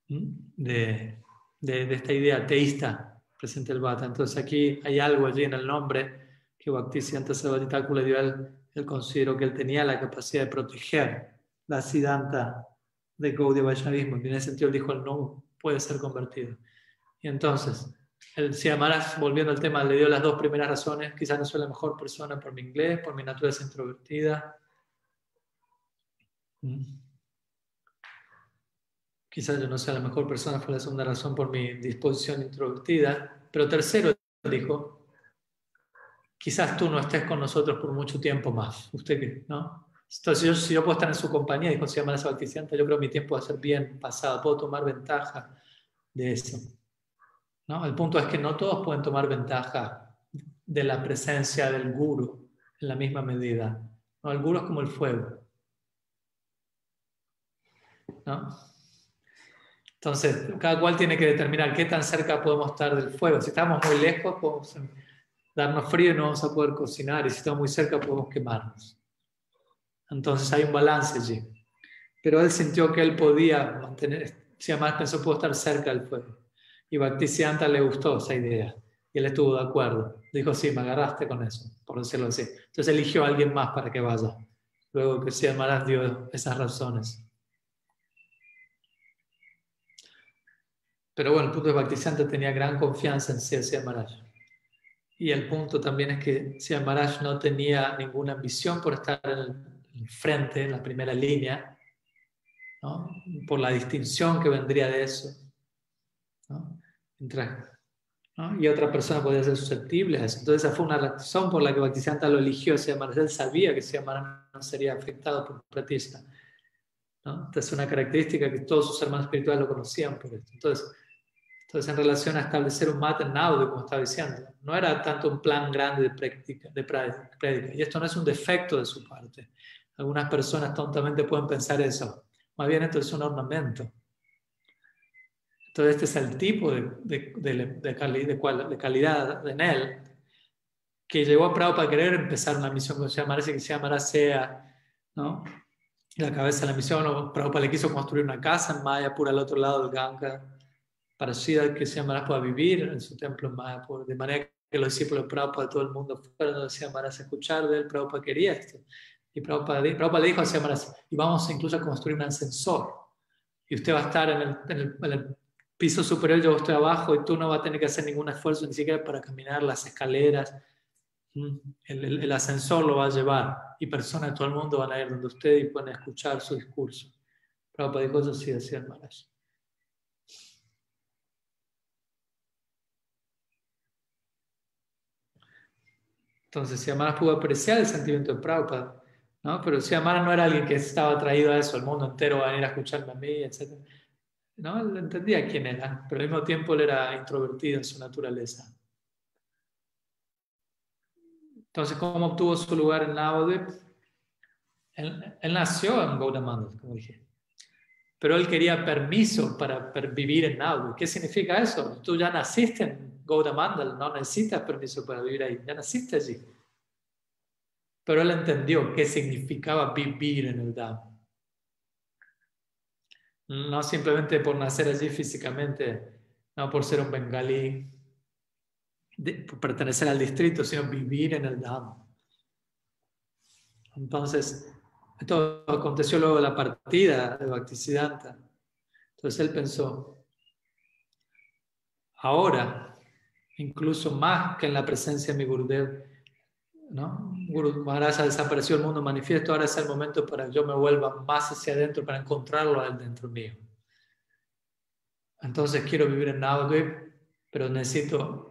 de, 0.07 1.19
de, 1.61 1.95
esta 1.95 2.13
idea 2.13 2.47
teísta 2.47 3.23
presente 3.39 3.73
el 3.73 3.81
Bhata. 3.81 4.05
Entonces 4.05 4.37
aquí 4.37 4.81
hay 4.85 4.99
algo 5.01 5.27
allí 5.27 5.45
en 5.45 5.55
el 5.55 5.67
nombre 5.67 6.43
que 6.59 6.71
Bhaktisiddhanta 6.71 7.33
Sarvaditaku 7.33 7.95
le 7.95 8.05
dio 8.05 8.21
él. 8.21 8.49
Él 8.75 8.85
consideró 8.85 9.35
que 9.35 9.45
él 9.45 9.55
tenía 9.55 9.83
la 9.83 9.99
capacidad 9.99 10.45
de 10.45 10.51
proteger 10.51 11.31
la 11.69 11.81
Siddhanta 11.81 12.69
de 13.17 13.33
Gaudiya 13.33 13.63
Vaishnavismo. 13.63 14.17
En 14.17 14.27
ese 14.27 14.51
sentido 14.51 14.69
él 14.69 14.75
dijo, 14.75 14.95
no 14.95 15.43
puede 15.59 15.81
ser 15.81 15.99
convertido. 15.99 16.59
Y 17.23 17.29
entonces, 17.29 17.95
el 18.37 18.53
Siamaras, 18.53 19.19
volviendo 19.19 19.53
al 19.53 19.61
tema, 19.61 19.83
le 19.85 19.97
dio 19.97 20.09
las 20.09 20.23
dos 20.23 20.39
primeras 20.39 20.69
razones. 20.69 21.15
Quizás 21.15 21.39
no 21.39 21.47
soy 21.47 21.63
la 21.63 21.69
mejor 21.69 21.97
persona 21.97 22.39
por 22.39 22.53
mi 22.53 22.61
inglés, 22.61 23.01
por 23.01 23.15
mi 23.15 23.23
naturaleza 23.23 23.65
introvertida. 23.65 24.59
Quizás 29.31 29.61
yo 29.61 29.69
no 29.69 29.79
sea 29.79 29.95
la 29.95 30.01
mejor 30.01 30.27
persona, 30.27 30.59
fue 30.59 30.75
la 30.75 30.81
segunda 30.81 31.05
razón 31.05 31.37
por 31.37 31.51
mi 31.51 31.75
disposición 31.75 32.43
introvertida. 32.43 33.47
Pero 33.51 33.69
tercero, 33.69 34.13
dijo, 34.43 35.07
quizás 36.37 36.77
tú 36.77 36.91
no 36.91 36.99
estés 36.99 37.25
con 37.25 37.39
nosotros 37.39 37.79
por 37.81 37.93
mucho 37.93 38.21
tiempo 38.21 38.51
más. 38.51 38.93
¿Usted 38.93 39.45
¿No? 39.47 39.87
Entonces, 40.19 40.45
yo, 40.45 40.55
si 40.57 40.75
yo 40.75 40.83
puedo 40.83 40.95
estar 40.95 41.09
en 41.09 41.15
su 41.15 41.31
compañía, 41.31 41.71
dijo, 41.71 41.87
llama 41.87 42.13
la 42.13 42.19
yo 42.19 42.85
creo 42.85 42.99
que 42.99 43.07
mi 43.07 43.09
tiempo 43.09 43.37
va 43.37 43.41
a 43.41 43.45
ser 43.45 43.59
bien 43.59 44.01
pasado, 44.01 44.43
puedo 44.43 44.57
tomar 44.57 44.85
ventaja 44.85 45.55
de 46.13 46.33
eso. 46.33 46.59
¿No? 47.69 47.85
El 47.87 47.95
punto 47.95 48.19
es 48.19 48.27
que 48.27 48.37
no 48.37 48.57
todos 48.57 48.85
pueden 48.85 49.03
tomar 49.03 49.29
ventaja 49.29 50.17
de 50.67 50.83
la 50.83 51.01
presencia 51.01 51.71
del 51.71 51.93
guru 51.93 52.51
en 52.81 52.89
la 52.89 52.97
misma 52.97 53.23
medida. 53.23 53.81
¿No? 54.25 54.33
El 54.33 54.41
guru 54.41 54.59
es 54.59 54.65
como 54.65 54.81
el 54.81 54.89
fuego. 54.89 55.39
¿No? 58.27 58.49
Entonces, 60.03 60.47
cada 60.59 60.81
cual 60.81 60.97
tiene 60.97 61.19
que 61.19 61.27
determinar 61.27 61.75
qué 61.75 61.85
tan 61.85 62.03
cerca 62.03 62.43
podemos 62.43 62.71
estar 62.71 62.97
del 62.97 63.11
fuego. 63.11 63.39
Si 63.43 63.51
estamos 63.51 63.85
muy 63.87 63.99
lejos, 63.99 64.37
podemos 64.41 64.75
darnos 65.55 65.91
frío 65.91 66.13
y 66.13 66.15
no 66.15 66.23
vamos 66.23 66.43
a 66.43 66.55
poder 66.55 66.75
cocinar. 66.75 67.27
Y 67.27 67.31
si 67.31 67.37
estamos 67.37 67.59
muy 67.59 67.69
cerca, 67.69 68.01
podemos 68.01 68.31
quemarnos. 68.31 68.99
Entonces 70.09 70.51
hay 70.55 70.65
un 70.65 70.73
balance 70.73 71.19
allí. 71.19 71.47
Pero 72.23 72.41
él 72.41 72.51
sintió 72.51 72.91
que 72.91 73.03
él 73.03 73.15
podía 73.15 73.73
mantener, 73.73 74.55
si 74.59 74.73
además 74.73 74.95
pensó, 74.95 75.23
puedo 75.23 75.37
estar 75.37 75.55
cerca 75.55 75.91
del 75.91 76.09
fuego. 76.09 76.39
Y 76.89 76.97
Bhaktisiddhanta 76.97 77.69
le 77.69 77.83
gustó 77.83 78.17
esa 78.17 78.35
idea. 78.35 78.75
Y 79.13 79.19
él 79.19 79.27
estuvo 79.27 79.55
de 79.55 79.65
acuerdo. 79.65 80.17
Dijo, 80.33 80.55
sí, 80.55 80.71
me 80.71 80.81
agarraste 80.81 81.29
con 81.29 81.43
eso, 81.43 81.71
por 81.85 81.99
decirlo 81.99 82.29
así. 82.29 82.43
Entonces 82.43 82.89
eligió 82.89 83.23
a 83.23 83.29
alguien 83.29 83.53
más 83.53 83.73
para 83.73 83.93
que 83.93 84.01
vaya. 84.01 84.35
Luego 84.95 85.23
que 85.23 85.31
Siddhartha 85.31 85.85
dio 85.85 86.31
esas 86.33 86.57
razones. 86.57 87.23
Pero 91.15 91.33
bueno, 91.33 91.49
el 91.49 91.53
punto 91.53 91.69
de 91.69 91.75
Bhaktisiddhanta 91.75 92.29
tenía 92.29 92.53
gran 92.53 92.79
confianza 92.79 93.33
en 93.33 93.41
Siddhartha 93.41 93.85
Maharaj. 93.85 94.11
Y 95.19 95.31
el 95.33 95.49
punto 95.49 95.81
también 95.81 96.13
es 96.13 96.25
que 96.25 96.61
Siddhartha 96.61 96.87
Maharaj 96.87 97.23
no 97.23 97.39
tenía 97.39 97.97
ninguna 97.99 98.33
ambición 98.33 98.81
por 98.81 98.95
estar 98.95 99.21
en 99.25 99.39
el 99.39 100.09
frente, 100.09 100.65
en 100.65 100.73
la 100.73 100.83
primera 100.83 101.13
línea, 101.13 101.77
por 103.47 103.61
la 103.61 103.71
distinción 103.71 104.43
que 104.43 104.49
vendría 104.49 104.89
de 104.89 105.03
eso. 105.03 105.29
Y 108.59 108.69
otra 108.69 108.91
persona 108.91 109.23
podía 109.23 109.45
ser 109.45 109.57
susceptible 109.57 110.19
a 110.19 110.25
eso. 110.25 110.39
Entonces 110.39 110.65
esa 110.65 110.75
fue 110.75 110.87
una 110.87 110.97
razón 110.97 111.51
por 111.51 111.63
la 111.63 111.75
que 111.75 111.81
Bhaktisiddhanta 111.81 112.29
lo 112.29 112.39
eligió. 112.39 112.79
Siddhartha 112.79 113.01
Maharaj 113.01 113.19
él 113.25 113.29
sabía 113.29 113.75
que 113.75 113.83
Siddhartha 113.83 114.07
Maharaj 114.07 114.55
no 114.55 114.63
sería 114.63 114.95
afectado 114.95 115.45
por 115.45 115.65
Pratista. 115.65 116.23
¿No? 117.25 117.51
es 117.55 117.73
una 117.73 117.87
característica 117.87 118.51
que 118.51 118.61
todos 118.61 118.89
sus 118.89 119.03
hermanos 119.03 119.27
espirituales 119.27 119.61
lo 119.61 119.69
conocían 119.69 120.19
por 120.19 120.35
esto. 120.35 120.53
Entonces, 120.53 120.91
entonces, 121.71 121.89
en 121.89 121.97
relación 121.99 122.37
a 122.37 122.41
establecer 122.41 122.89
un 122.89 123.05
audio, 123.05 123.71
como 123.71 123.85
estaba 123.85 124.01
diciendo, 124.01 124.43
no 124.63 124.77
era 124.77 125.01
tanto 125.03 125.29
un 125.29 125.41
plan 125.41 125.71
grande 125.71 126.03
de 126.03 126.11
práctica, 126.11 126.69
de 126.69 126.83
prédica. 126.83 127.73
Y 127.73 127.81
esto 127.81 128.01
no 128.01 128.07
es 128.07 128.17
un 128.17 128.25
defecto 128.25 128.79
de 128.79 128.85
su 128.85 129.05
parte. 129.05 129.51
Algunas 129.97 130.29
personas 130.29 130.75
tontamente 130.75 131.23
pueden 131.23 131.47
pensar 131.47 131.81
eso. 131.81 132.25
Más 132.57 132.67
bien 132.67 132.83
esto 132.83 132.99
es 132.99 133.13
un 133.13 133.23
ornamento. 133.23 133.89
Entonces, 135.69 135.95
este 135.95 136.05
es 136.07 136.17
el 136.17 136.37
tipo 136.37 136.73
de, 136.73 136.91
de, 137.05 137.33
de, 137.37 137.67
de 137.81 138.77
calidad 138.77 139.47
en 139.47 139.61
él 139.61 140.01
que 141.07 141.25
llegó 141.25 141.45
a 141.45 141.55
Prado 141.55 141.77
para 141.77 141.89
querer 141.89 142.15
empezar 142.15 142.57
una 142.57 142.71
misión 142.71 143.01
que 143.01 143.09
se 143.09 143.21
llama, 143.21 143.37
que 143.37 143.43
se 143.43 143.61
llamará 143.61 144.01
SEA, 144.01 144.77
¿no? 145.15 145.45
La 146.17 146.33
cabeza 146.33 146.63
de 146.63 146.73
la 146.73 146.77
misión, 146.77 147.33
Prabhupada 147.33 147.65
le 147.65 147.71
quiso 147.71 147.93
construir 147.93 148.25
una 148.25 148.41
casa 148.41 148.77
en 148.77 148.83
Mayapur 148.83 149.29
al 149.29 149.39
otro 149.39 149.57
lado 149.57 149.83
del 149.83 149.91
Ganga 149.91 150.57
así 151.29 151.55
que 151.77 151.85
llamará 151.85 152.25
pueda 152.25 152.41
vivir 152.41 152.83
en 152.85 153.01
su 153.01 153.17
templo 153.17 153.49
en 153.49 153.55
Mayapur, 153.55 154.07
de 154.07 154.15
manera 154.15 154.49
que 154.71 154.79
los 154.79 154.89
discípulos 154.89 155.25
de 155.25 155.29
Prabhupada 155.29 155.69
todo 155.69 155.83
el 155.83 155.91
mundo 155.91 156.23
fueron 156.37 156.55
donde 156.55 156.71
se 156.71 156.87
a 156.87 157.09
escuchar 157.09 157.69
de 157.69 157.79
él, 157.79 157.87
Prabhupada 157.87 158.23
quería 158.23 158.53
esto. 158.53 158.79
Y 159.35 159.41
Prabhupada, 159.41 159.83
Prabhupada 159.83 160.21
le 160.21 160.29
dijo 160.29 160.41
a 160.41 160.47
Siamaras, 160.47 160.95
y 161.11 161.17
vamos 161.17 161.51
incluso 161.51 161.77
a 161.77 161.81
construir 161.81 162.17
un 162.17 162.23
ascensor. 162.23 162.95
Y 163.69 163.75
usted 163.75 163.93
va 163.93 163.99
a 163.99 164.07
estar 164.07 164.31
en 164.31 164.43
el, 164.43 164.97
en 165.03 165.13
el, 165.13 165.37
piso 165.77 166.05
superior, 166.05 166.43
yo 166.43 166.57
estoy 166.57 166.75
abajo, 166.75 167.15
y 167.15 167.25
tú 167.25 167.39
no 167.39 167.49
vas 167.49 167.61
a 167.61 167.63
tener 167.63 167.81
que 167.81 167.87
hacer 167.87 168.05
ningún 168.05 168.29
esfuerzo 168.29 168.67
ni 168.67 168.75
siquiera 168.75 169.03
para 169.03 169.19
caminar 169.19 169.63
las 169.63 169.87
escaleras. 169.87 170.55
El, 171.35 172.23
el, 172.23 172.33
ascensor 172.33 172.85
lo 172.85 172.97
va 172.97 173.07
a 173.07 173.11
llevar 173.11 173.57
y 173.79 173.87
personas 173.87 174.31
de 174.31 174.37
todo 174.37 174.49
el 174.49 174.55
mundo 174.55 174.79
van 174.79 174.93
a 174.93 175.01
ir 175.01 175.09
donde 175.09 175.29
usted 175.29 175.57
y 175.59 175.65
pueden 175.71 175.95
escuchar 175.95 176.41
su 176.41 176.57
discurso. 176.57 177.09
Prabhupada 177.73 178.05
dijo 178.05 178.19
eso 178.19 178.35
sí, 178.35 178.53
decía 178.53 178.81
Maharaj. 178.81 179.31
Entonces, 186.47 186.81
si 186.81 186.91
Amara 186.91 187.15
pudo 187.15 187.31
apreciar 187.31 187.79
el 187.79 187.87
sentimiento 187.87 188.35
de 188.35 188.41
Prabhupada, 188.41 189.01
¿no? 189.45 189.61
Pero 189.63 189.81
si 189.81 189.95
Amara 189.95 190.23
no 190.23 190.33
era 190.33 190.45
alguien 190.45 190.67
que 190.67 190.75
estaba 190.75 191.13
atraído 191.13 191.53
a 191.53 191.59
eso, 191.59 191.77
el 191.77 191.85
mundo 191.85 192.07
entero 192.07 192.39
va 192.39 192.49
a 192.49 192.51
venir 192.51 192.65
a 192.65 192.69
escucharme 192.69 193.13
a 193.13 193.15
mí, 193.15 193.45
etc. 193.45 193.79
¿No? 194.57 194.81
Él 194.81 194.97
entendía 194.97 195.47
quién 195.47 195.67
era, 195.67 196.05
pero 196.09 196.21
al 196.21 196.29
mismo 196.29 196.45
tiempo 196.45 196.75
él 196.75 196.81
era 196.83 197.15
introvertido 197.15 197.79
en 197.79 197.85
su 197.85 198.01
naturaleza. 198.01 198.80
Entonces, 201.73 201.97
¿cómo 201.99 202.27
obtuvo 202.27 202.57
su 202.57 202.75
lugar 202.75 203.05
en 203.05 203.15
Navadvip? 203.15 203.69
Él, 204.95 205.37
él, 205.41 205.55
nació 205.55 206.03
en 206.03 206.19
Gaudamandal, 206.19 206.79
como 206.81 206.95
dije. 206.95 207.23
Pero 208.19 208.35
él 208.35 208.49
quería 208.49 208.85
permiso 208.85 209.57
para, 209.57 209.93
vivir 210.13 210.45
en 210.47 210.59
Navadvip. 210.59 210.97
¿Qué 210.97 211.07
significa 211.07 211.59
eso? 211.59 212.01
Tú 212.03 212.17
ya 212.17 212.31
naciste 212.31 212.83
en 212.83 213.23
Gaudamandal, 213.25 213.97
no 213.97 214.13
necesitas 214.13 214.63
permiso 214.63 215.07
para 215.07 215.23
vivir 215.23 215.45
ahí, 215.45 215.61
ya 215.65 215.75
naciste 215.75 216.17
allí. 216.17 216.37
Pero 218.03 218.23
él 218.23 218.31
entendió 218.33 218.93
qué 218.93 219.07
significaba 219.07 219.95
vivir 219.95 220.47
en 220.47 220.61
el 220.61 220.75
Dham. 220.75 220.99
No 223.47 223.83
simplemente 223.85 224.41
por 224.41 224.57
nacer 224.57 224.89
allí 224.89 225.09
físicamente, 225.09 226.21
no 226.57 226.69
por 226.69 226.83
ser 226.83 227.01
un 227.01 227.11
bengalí, 227.13 227.89
pertenecer 229.61 230.09
al 230.09 230.19
distrito, 230.19 230.65
sino 230.65 230.85
vivir 230.85 231.35
en 231.35 231.45
el 231.45 231.61
Dham. 231.61 231.95
Entonces, 233.97 234.73
esto 235.19 235.65
aconteció 235.67 236.19
luego 236.19 236.37
de 236.37 236.43
la 236.43 236.55
partida 236.55 237.37
de 237.37 237.47
Bhaktisiddhanta. 237.47 238.39
Entonces 239.17 239.41
él 239.41 239.51
pensó, 239.51 240.25
ahora, 242.17 242.99
incluso 243.59 244.13
más 244.13 244.57
que 244.57 244.67
en 244.67 244.75
la 244.75 244.87
presencia 244.87 245.35
de 245.35 245.39
mi 245.39 245.45
Gurudev, 245.45 246.05
¿no? 246.91 247.35
Guru 247.49 247.85
Maharaj 247.85 248.23
desapareció 248.23 248.77
el 248.77 248.83
mundo 248.83 249.03
manifiesto, 249.03 249.53
ahora 249.53 249.67
es 249.67 249.77
el 249.77 249.87
momento 249.87 250.25
para 250.25 250.47
que 250.47 250.53
yo 250.53 250.65
me 250.65 250.75
vuelva 250.75 251.23
más 251.23 251.53
hacia 251.53 251.75
adentro 251.75 252.05
para 252.05 252.19
encontrarlo 252.19 252.91
dentro 252.93 253.29
mío. 253.29 253.55
Entonces 255.43 255.85
quiero 255.89 256.07
vivir 256.07 256.29
en 256.29 256.41
Navadvip, 256.41 256.95
pero 257.51 257.69
necesito 257.69 258.50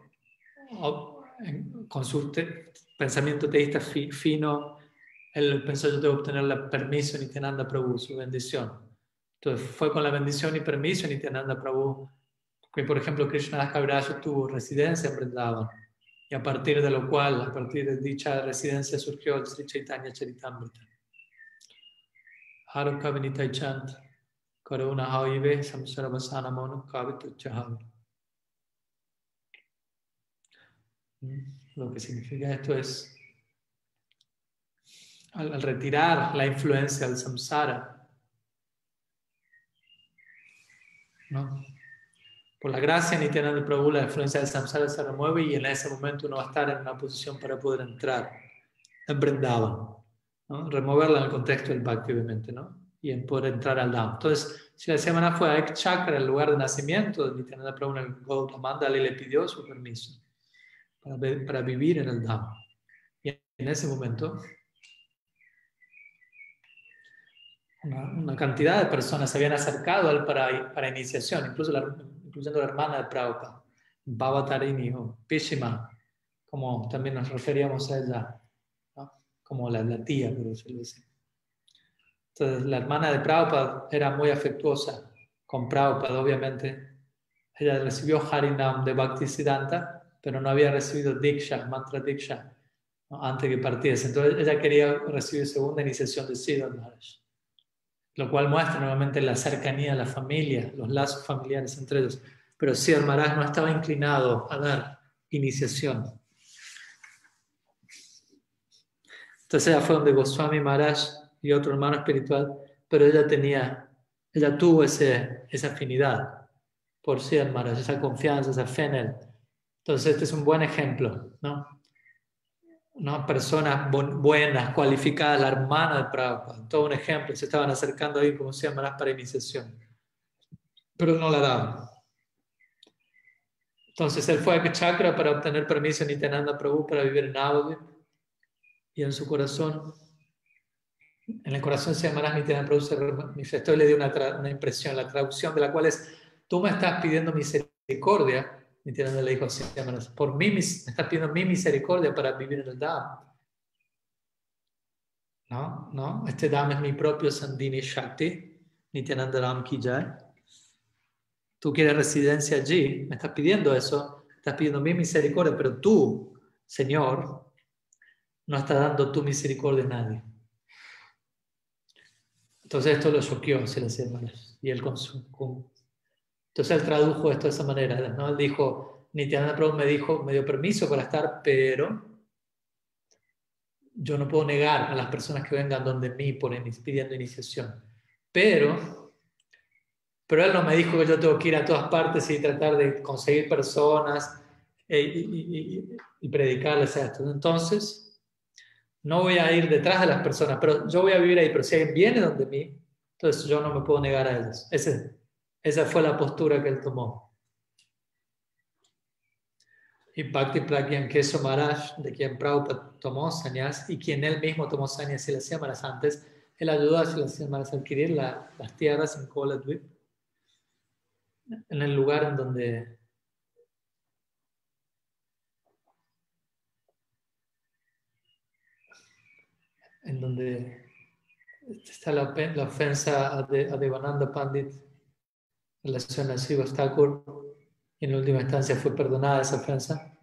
con 1.88 2.06
su 2.06 2.32
pensamiento 2.98 3.50
teísta 3.50 3.80
fino, 3.80 4.78
él 5.34 5.64
pensó 5.64 5.90
yo 5.90 6.02
que 6.02 6.08
obtener 6.08 6.44
el 6.44 6.70
permiso 6.70 7.18
de 7.18 7.26
Nityananda 7.26 7.68
Prabhu, 7.68 7.98
su 7.98 8.18
bendición. 8.18 8.72
Entonces 9.42 9.68
fue 9.68 9.92
con 9.92 10.04
la 10.04 10.12
bendición 10.12 10.56
y 10.56 10.60
permiso 10.60 11.08
de 11.08 11.16
Nityananda 11.16 11.60
Prabhu 11.62 12.10
que, 12.74 12.84
por 12.84 12.98
ejemplo, 12.98 13.28
Krishna 13.28 13.72
Kaviraj 13.72 14.22
tuvo 14.22 14.48
residencia 14.48 15.10
en 15.10 15.16
Vrindavan. 15.16 15.68
Y 16.30 16.36
a 16.36 16.44
partir 16.44 16.82
de 16.82 16.90
lo 16.90 17.10
cual, 17.10 17.42
a 17.42 17.54
partir 17.54 17.86
de 17.86 17.98
dicha 17.98 18.42
residencia, 18.42 19.00
surgió 19.00 19.36
el 19.38 19.48
Sri 19.48 19.66
Chaitanya 19.66 20.14
Charitamrita. 20.14 20.82
Haruka 22.68 23.10
Vinitai 23.10 23.50
Chant, 23.52 23.90
Karuna 24.64 25.12
Haive, 25.12 25.64
Samsara 25.64 26.08
Vasana 26.08 26.52
Mono, 26.52 26.86
Kavitu 26.86 27.36
Lo 31.76 31.92
que 31.92 32.00
significa 32.00 32.52
esto 32.52 32.74
es, 32.74 33.16
al, 35.34 35.62
retirar 35.62 36.36
la 36.36 36.46
influencia 36.46 37.08
del 37.08 37.18
samsara, 37.18 38.08
¿no? 41.30 41.64
por 42.62 42.72
la 42.72 42.80
gracia 42.80 43.18
ni 43.18 43.28
de 43.28 43.62
Prabhu, 43.62 43.92
la 43.92 44.04
influencia 44.04 44.40
del 44.40 44.50
samsara 44.50 44.90
se 44.90 45.04
remueve 45.04 45.44
y 45.44 45.56
en 45.56 45.66
ese 45.66 45.90
momento 45.90 46.28
uno 46.28 46.38
va 46.38 46.44
a 46.44 46.48
estar 46.48 46.70
en 46.70 46.80
una 46.80 46.98
posición 46.98 47.40
para 47.40 47.60
poder 47.60 47.82
entrar 47.82 48.32
en 49.08 49.20
Vrindavan, 49.20 49.96
¿no? 50.50 50.70
removerla 50.70 51.20
en 51.20 51.26
el 51.26 51.30
contexto 51.30 51.70
del 51.70 51.82
Bhakti, 51.82 52.14
obviamente, 52.14 52.52
¿no? 52.52 52.78
y 53.02 53.12
en 53.12 53.26
poder 53.26 53.54
entrar 53.54 53.80
al 53.80 53.92
Dham. 53.92 54.14
Entonces, 54.14 54.74
si 54.76 54.92
la 54.92 54.98
semana 54.98 55.34
fue 55.34 55.50
a 55.50 55.58
Ek 55.58 55.74
Chakra, 55.74 56.18
el 56.18 56.28
lugar 56.28 56.52
de 56.52 56.58
nacimiento 56.58 57.30
de 57.30 57.38
Nityananda 57.38 57.76
Prabhu 57.76 57.96
en 57.98 58.06
el 58.06 58.16
Gautama, 58.26 58.80
le 58.90 59.12
pidió 59.14 59.48
su 59.48 59.66
permiso 59.66 60.22
para, 61.46 61.62
vivir 61.62 62.00
en 62.00 62.10
el 62.10 62.24
Dham. 62.24 62.54
Y 63.24 63.30
en 63.30 63.68
ese 63.68 63.88
momento, 63.88 64.40
una, 67.84 68.36
cantidad 68.36 68.84
de 68.84 68.90
personas 68.90 69.30
se 69.30 69.38
habían 69.38 69.54
acercado 69.54 70.10
a 70.10 70.12
él 70.12 70.26
para, 70.26 70.74
para 70.74 70.90
iniciación, 70.90 71.52
incluso 71.52 71.72
la, 71.72 71.96
incluyendo 72.24 72.60
la 72.60 72.66
hermana 72.66 72.98
de 72.98 73.06
Prabhupada, 73.06 73.64
Baba 74.06 74.46
Tarini 74.46 74.92
o 74.92 75.18
Pishima, 75.28 75.90
como 76.46 76.88
también 76.90 77.16
nos 77.16 77.30
referíamos 77.30 77.92
a 77.92 77.98
ella, 78.00 78.42
como 79.44 79.70
la, 79.70 79.84
la 79.84 80.04
tía. 80.04 80.30
Entonces, 80.30 81.06
la 82.38 82.78
hermana 82.78 83.12
de 83.12 83.20
Prabhupada 83.20 83.88
era 83.92 84.16
muy 84.16 84.30
afectuosa 84.30 85.12
con 85.46 85.68
Prabhupada, 85.68 86.20
obviamente. 86.20 86.88
Ella 87.58 87.80
recibió 87.80 88.22
Harinam 88.32 88.86
de 88.86 88.94
Bhaktisiddhanta 88.94 89.99
pero 90.22 90.42
no 90.42 90.50
había 90.50 90.72
recibido 90.72 91.16
Diksha, 91.16 91.66
Mantra 91.68 92.00
Diksha, 92.00 92.54
antes 93.10 93.50
que 93.50 93.58
partiese. 93.58 94.08
Entonces 94.08 94.36
ella 94.40 94.60
quería 94.60 94.94
recibir 95.08 95.48
segunda 95.48 95.82
iniciación 95.82 96.28
de 96.28 96.36
Siddharth 96.36 96.76
Maharaj, 96.76 97.06
lo 98.16 98.30
cual 98.30 98.50
muestra 98.50 98.80
nuevamente 98.80 99.22
la 99.22 99.36
cercanía 99.36 99.94
de 99.94 99.98
la 100.00 100.06
familia, 100.06 100.72
los 100.76 100.90
lazos 100.90 101.26
familiares 101.26 101.78
entre 101.78 102.00
ellos. 102.00 102.22
Pero 102.58 102.76
Siddharth 102.76 103.06
Maharaj 103.06 103.38
no 103.38 103.44
estaba 103.44 103.72
inclinado 103.72 104.52
a 104.52 104.58
dar 104.58 105.00
iniciación. 105.30 106.20
Entonces 109.44 109.74
ella 109.74 109.82
fue 109.82 109.96
donde 109.96 110.12
Goswami 110.12 110.60
Maharaj 110.60 111.00
y 111.42 111.54
otro 111.54 111.72
hermano 111.72 111.98
espiritual, 111.98 112.54
pero 112.88 113.06
ella 113.06 113.26
tenía, 113.26 113.90
ella 114.34 114.58
tuvo 114.58 114.84
ese, 114.84 115.46
esa 115.50 115.68
afinidad 115.68 116.48
por 117.02 117.20
Siddharth 117.22 117.54
Maharaj, 117.54 117.80
esa 117.80 118.00
confianza, 118.00 118.52
esa 118.52 118.68
fe 118.68 118.84
en 118.84 118.96
él. 118.96 119.16
Entonces, 119.80 120.14
este 120.14 120.26
es 120.26 120.34
un 120.34 120.44
buen 120.44 120.62
ejemplo, 120.62 121.32
¿no? 121.42 121.68
Una 122.94 123.26
persona 123.26 123.90
buena, 123.92 124.74
cualificada, 124.74 125.38
la 125.38 125.48
hermana 125.48 125.98
de 125.98 126.10
Prabhupada, 126.12 126.68
todo 126.68 126.86
un 126.86 126.92
ejemplo, 126.92 127.36
se 127.36 127.46
estaban 127.46 127.70
acercando 127.70 128.20
ahí, 128.20 128.36
como 128.36 128.52
se 128.52 128.68
llama, 128.68 128.96
para 128.98 129.12
iniciación, 129.12 129.80
pero 130.98 131.14
no 131.14 131.30
la 131.30 131.40
daban. 131.40 131.90
Entonces 133.88 134.28
él 134.30 134.40
fue 134.40 134.56
a 134.56 134.72
Chakra 134.72 135.16
para 135.16 135.32
obtener 135.32 135.66
permiso 135.66 136.04
en 136.04 136.10
Nityananda 136.10 136.58
Prabhu 136.58 136.86
para 136.86 137.04
vivir 137.04 137.26
en 137.26 137.34
Navadvip 137.34 137.80
y 138.94 139.04
en 139.04 139.14
su 139.14 139.26
corazón, 139.26 139.94
en 141.26 141.56
el 141.56 141.62
corazón 141.62 141.96
se 141.96 142.10
llama 142.10 142.34
Nityananda 142.34 142.68
Prabhu 142.68 142.82
se 142.82 142.98
manifestó 142.98 143.74
y 143.74 143.78
le 143.78 143.88
dio 143.88 143.96
una, 143.96 144.14
una 144.40 144.50
impresión, 144.50 144.96
la 144.96 145.08
traducción 145.08 145.56
de 145.56 145.62
la 145.62 145.72
cual 145.72 145.86
es, 145.86 146.18
tú 146.48 146.60
me 146.60 146.70
estás 146.70 147.02
pidiendo 147.02 147.32
misericordia 147.32 148.59
Nityananda 148.86 149.22
le 149.22 149.32
dijo 149.32 149.46
así, 149.46 149.64
por 150.16 150.36
mí 150.36 150.52
me 150.52 150.60
estás 150.60 151.08
pidiendo 151.08 151.34
mi 151.34 151.46
misericordia 151.46 152.14
para 152.14 152.32
vivir 152.34 152.60
en 152.60 152.70
el 152.70 152.80
Dham. 152.80 153.20
No, 155.50 155.90
no, 155.94 156.26
este 156.28 156.48
Dham 156.50 156.72
es 156.72 156.80
mi 156.80 156.94
propio 156.94 157.32
Sandini 157.32 157.82
Shakti, 157.82 158.58
Nityananda 158.94 159.42
Ram 159.42 159.64
Kijay. 159.64 160.06
Tú 161.60 161.74
quieres 161.74 161.96
residencia 161.96 162.58
allí, 162.58 163.06
me 163.10 163.16
estás 163.16 163.32
pidiendo 163.32 163.76
eso, 163.76 164.26
estás 164.36 164.54
pidiendo 164.54 164.80
mi 164.80 164.94
misericordia, 164.94 165.58
pero 165.58 165.80
tú, 165.82 166.40
Señor, 166.66 167.52
no 168.48 168.58
estás 168.58 168.80
dando 168.80 169.12
tu 169.12 169.24
misericordia 169.24 169.84
a 169.84 169.88
nadie. 169.88 170.24
Entonces 172.64 172.98
esto 172.98 173.12
lo 173.12 173.20
choqueó, 173.20 173.66
se 173.68 173.80
le 173.80 173.88
decía, 173.88 174.06
y 174.62 174.70
él 174.70 174.82
con 174.82 174.96
su, 174.96 175.30
con, 175.32 175.68
entonces 176.50 176.78
él 176.78 176.86
tradujo 176.86 177.32
esto 177.32 177.44
de 177.44 177.50
esa 177.50 177.64
manera, 177.64 178.10
¿no? 178.10 178.30
Él 178.30 178.38
dijo, 178.38 179.08
Nityananda 179.14 179.56
Prabhu 179.56 179.78
me 179.78 179.86
dijo, 179.86 180.24
me 180.24 180.34
dio 180.34 180.46
permiso 180.46 180.90
para 180.90 181.04
estar, 181.04 181.42
pero 181.44 182.06
yo 183.94 184.18
no 184.18 184.28
puedo 184.28 184.46
negar 184.46 184.92
a 184.92 184.96
las 184.96 185.08
personas 185.08 185.48
que 185.48 185.56
vengan 185.56 185.84
donde 185.84 186.10
mí 186.10 186.34
por, 186.34 186.52
pidiendo 186.84 187.16
iniciación. 187.16 187.84
Pero, 188.32 189.14
pero 190.26 190.46
él 190.46 190.54
no 190.54 190.64
me 190.64 190.76
dijo 190.76 190.98
que 190.98 191.06
yo 191.06 191.20
tengo 191.20 191.38
que 191.38 191.50
ir 191.50 191.56
a 191.56 191.66
todas 191.66 191.90
partes 191.90 192.30
y 192.30 192.42
tratar 192.42 192.78
de 192.78 193.02
conseguir 193.02 193.50
personas 193.50 194.42
e, 194.88 195.02
y, 195.02 196.00
y, 196.22 196.30
predicarles 196.30 196.96
esto. 196.96 197.30
Entonces, 197.30 198.22
no 199.04 199.24
voy 199.24 199.38
a 199.38 199.52
ir 199.52 199.70
detrás 199.70 200.02
de 200.02 200.08
las 200.08 200.24
personas, 200.24 200.58
pero 200.60 200.88
yo 200.88 201.02
voy 201.02 201.12
a 201.12 201.20
vivir 201.20 201.40
ahí, 201.40 201.50
pero 201.50 201.64
si 201.64 201.76
alguien 201.76 201.94
viene 201.94 202.22
donde 202.22 202.46
mí, 202.46 202.78
entonces 203.14 203.46
yo 203.46 203.60
no 203.62 203.74
me 203.74 203.82
puedo 203.82 204.00
negar 204.02 204.28
a 204.28 204.40
ellos. 204.40 204.68
Ese, 204.72 205.19
esa 205.64 205.86
fue 205.86 206.02
la 206.02 206.18
postura 206.18 206.62
que 206.62 206.70
él 206.70 206.80
tomó. 206.82 207.30
Y 210.16 210.24
Bhakti 210.24 210.62
Pragyan 210.62 211.08
Keso 211.08 211.40
Maharaj, 211.40 211.98
de 211.98 212.12
quien 212.12 212.38
Prabhupada 212.38 212.98
tomó 213.00 213.32
sanyas 213.32 213.90
y 213.90 213.98
quien 213.98 214.24
él 214.24 214.42
mismo 214.42 214.68
tomó 214.68 214.88
sanyas 214.88 215.28
y 215.30 215.34
las 215.34 215.46
semanas 215.46 215.84
antes, 215.84 216.28
él 216.58 216.70
ayudó 216.70 216.98
a 216.98 217.06
las 217.06 217.36
semanas 217.36 217.72
a 217.72 217.78
adquirir 217.78 218.12
las 218.12 218.76
tierras 218.76 219.18
en 219.18 219.28
Koladvip, 219.28 219.84
en 221.70 221.82
el 221.82 221.96
lugar 221.96 222.24
en 222.24 222.36
donde 222.36 223.00
en 230.04 230.20
donde 230.20 230.92
está 231.84 232.12
la, 232.12 232.34
ofensa 232.64 233.38
a, 233.38 233.44
Devananda 233.44 234.32
Pandit 234.32 234.89
en 235.84 235.94
relación 235.94 236.32
a 236.32 236.36
Shiva 236.36 236.66
y 238.00 238.06
en 238.06 238.16
última 238.16 238.42
instancia 238.42 238.76
fue 238.76 238.96
perdonada 238.96 239.42
esa 239.42 239.58
ofensa. 239.58 240.18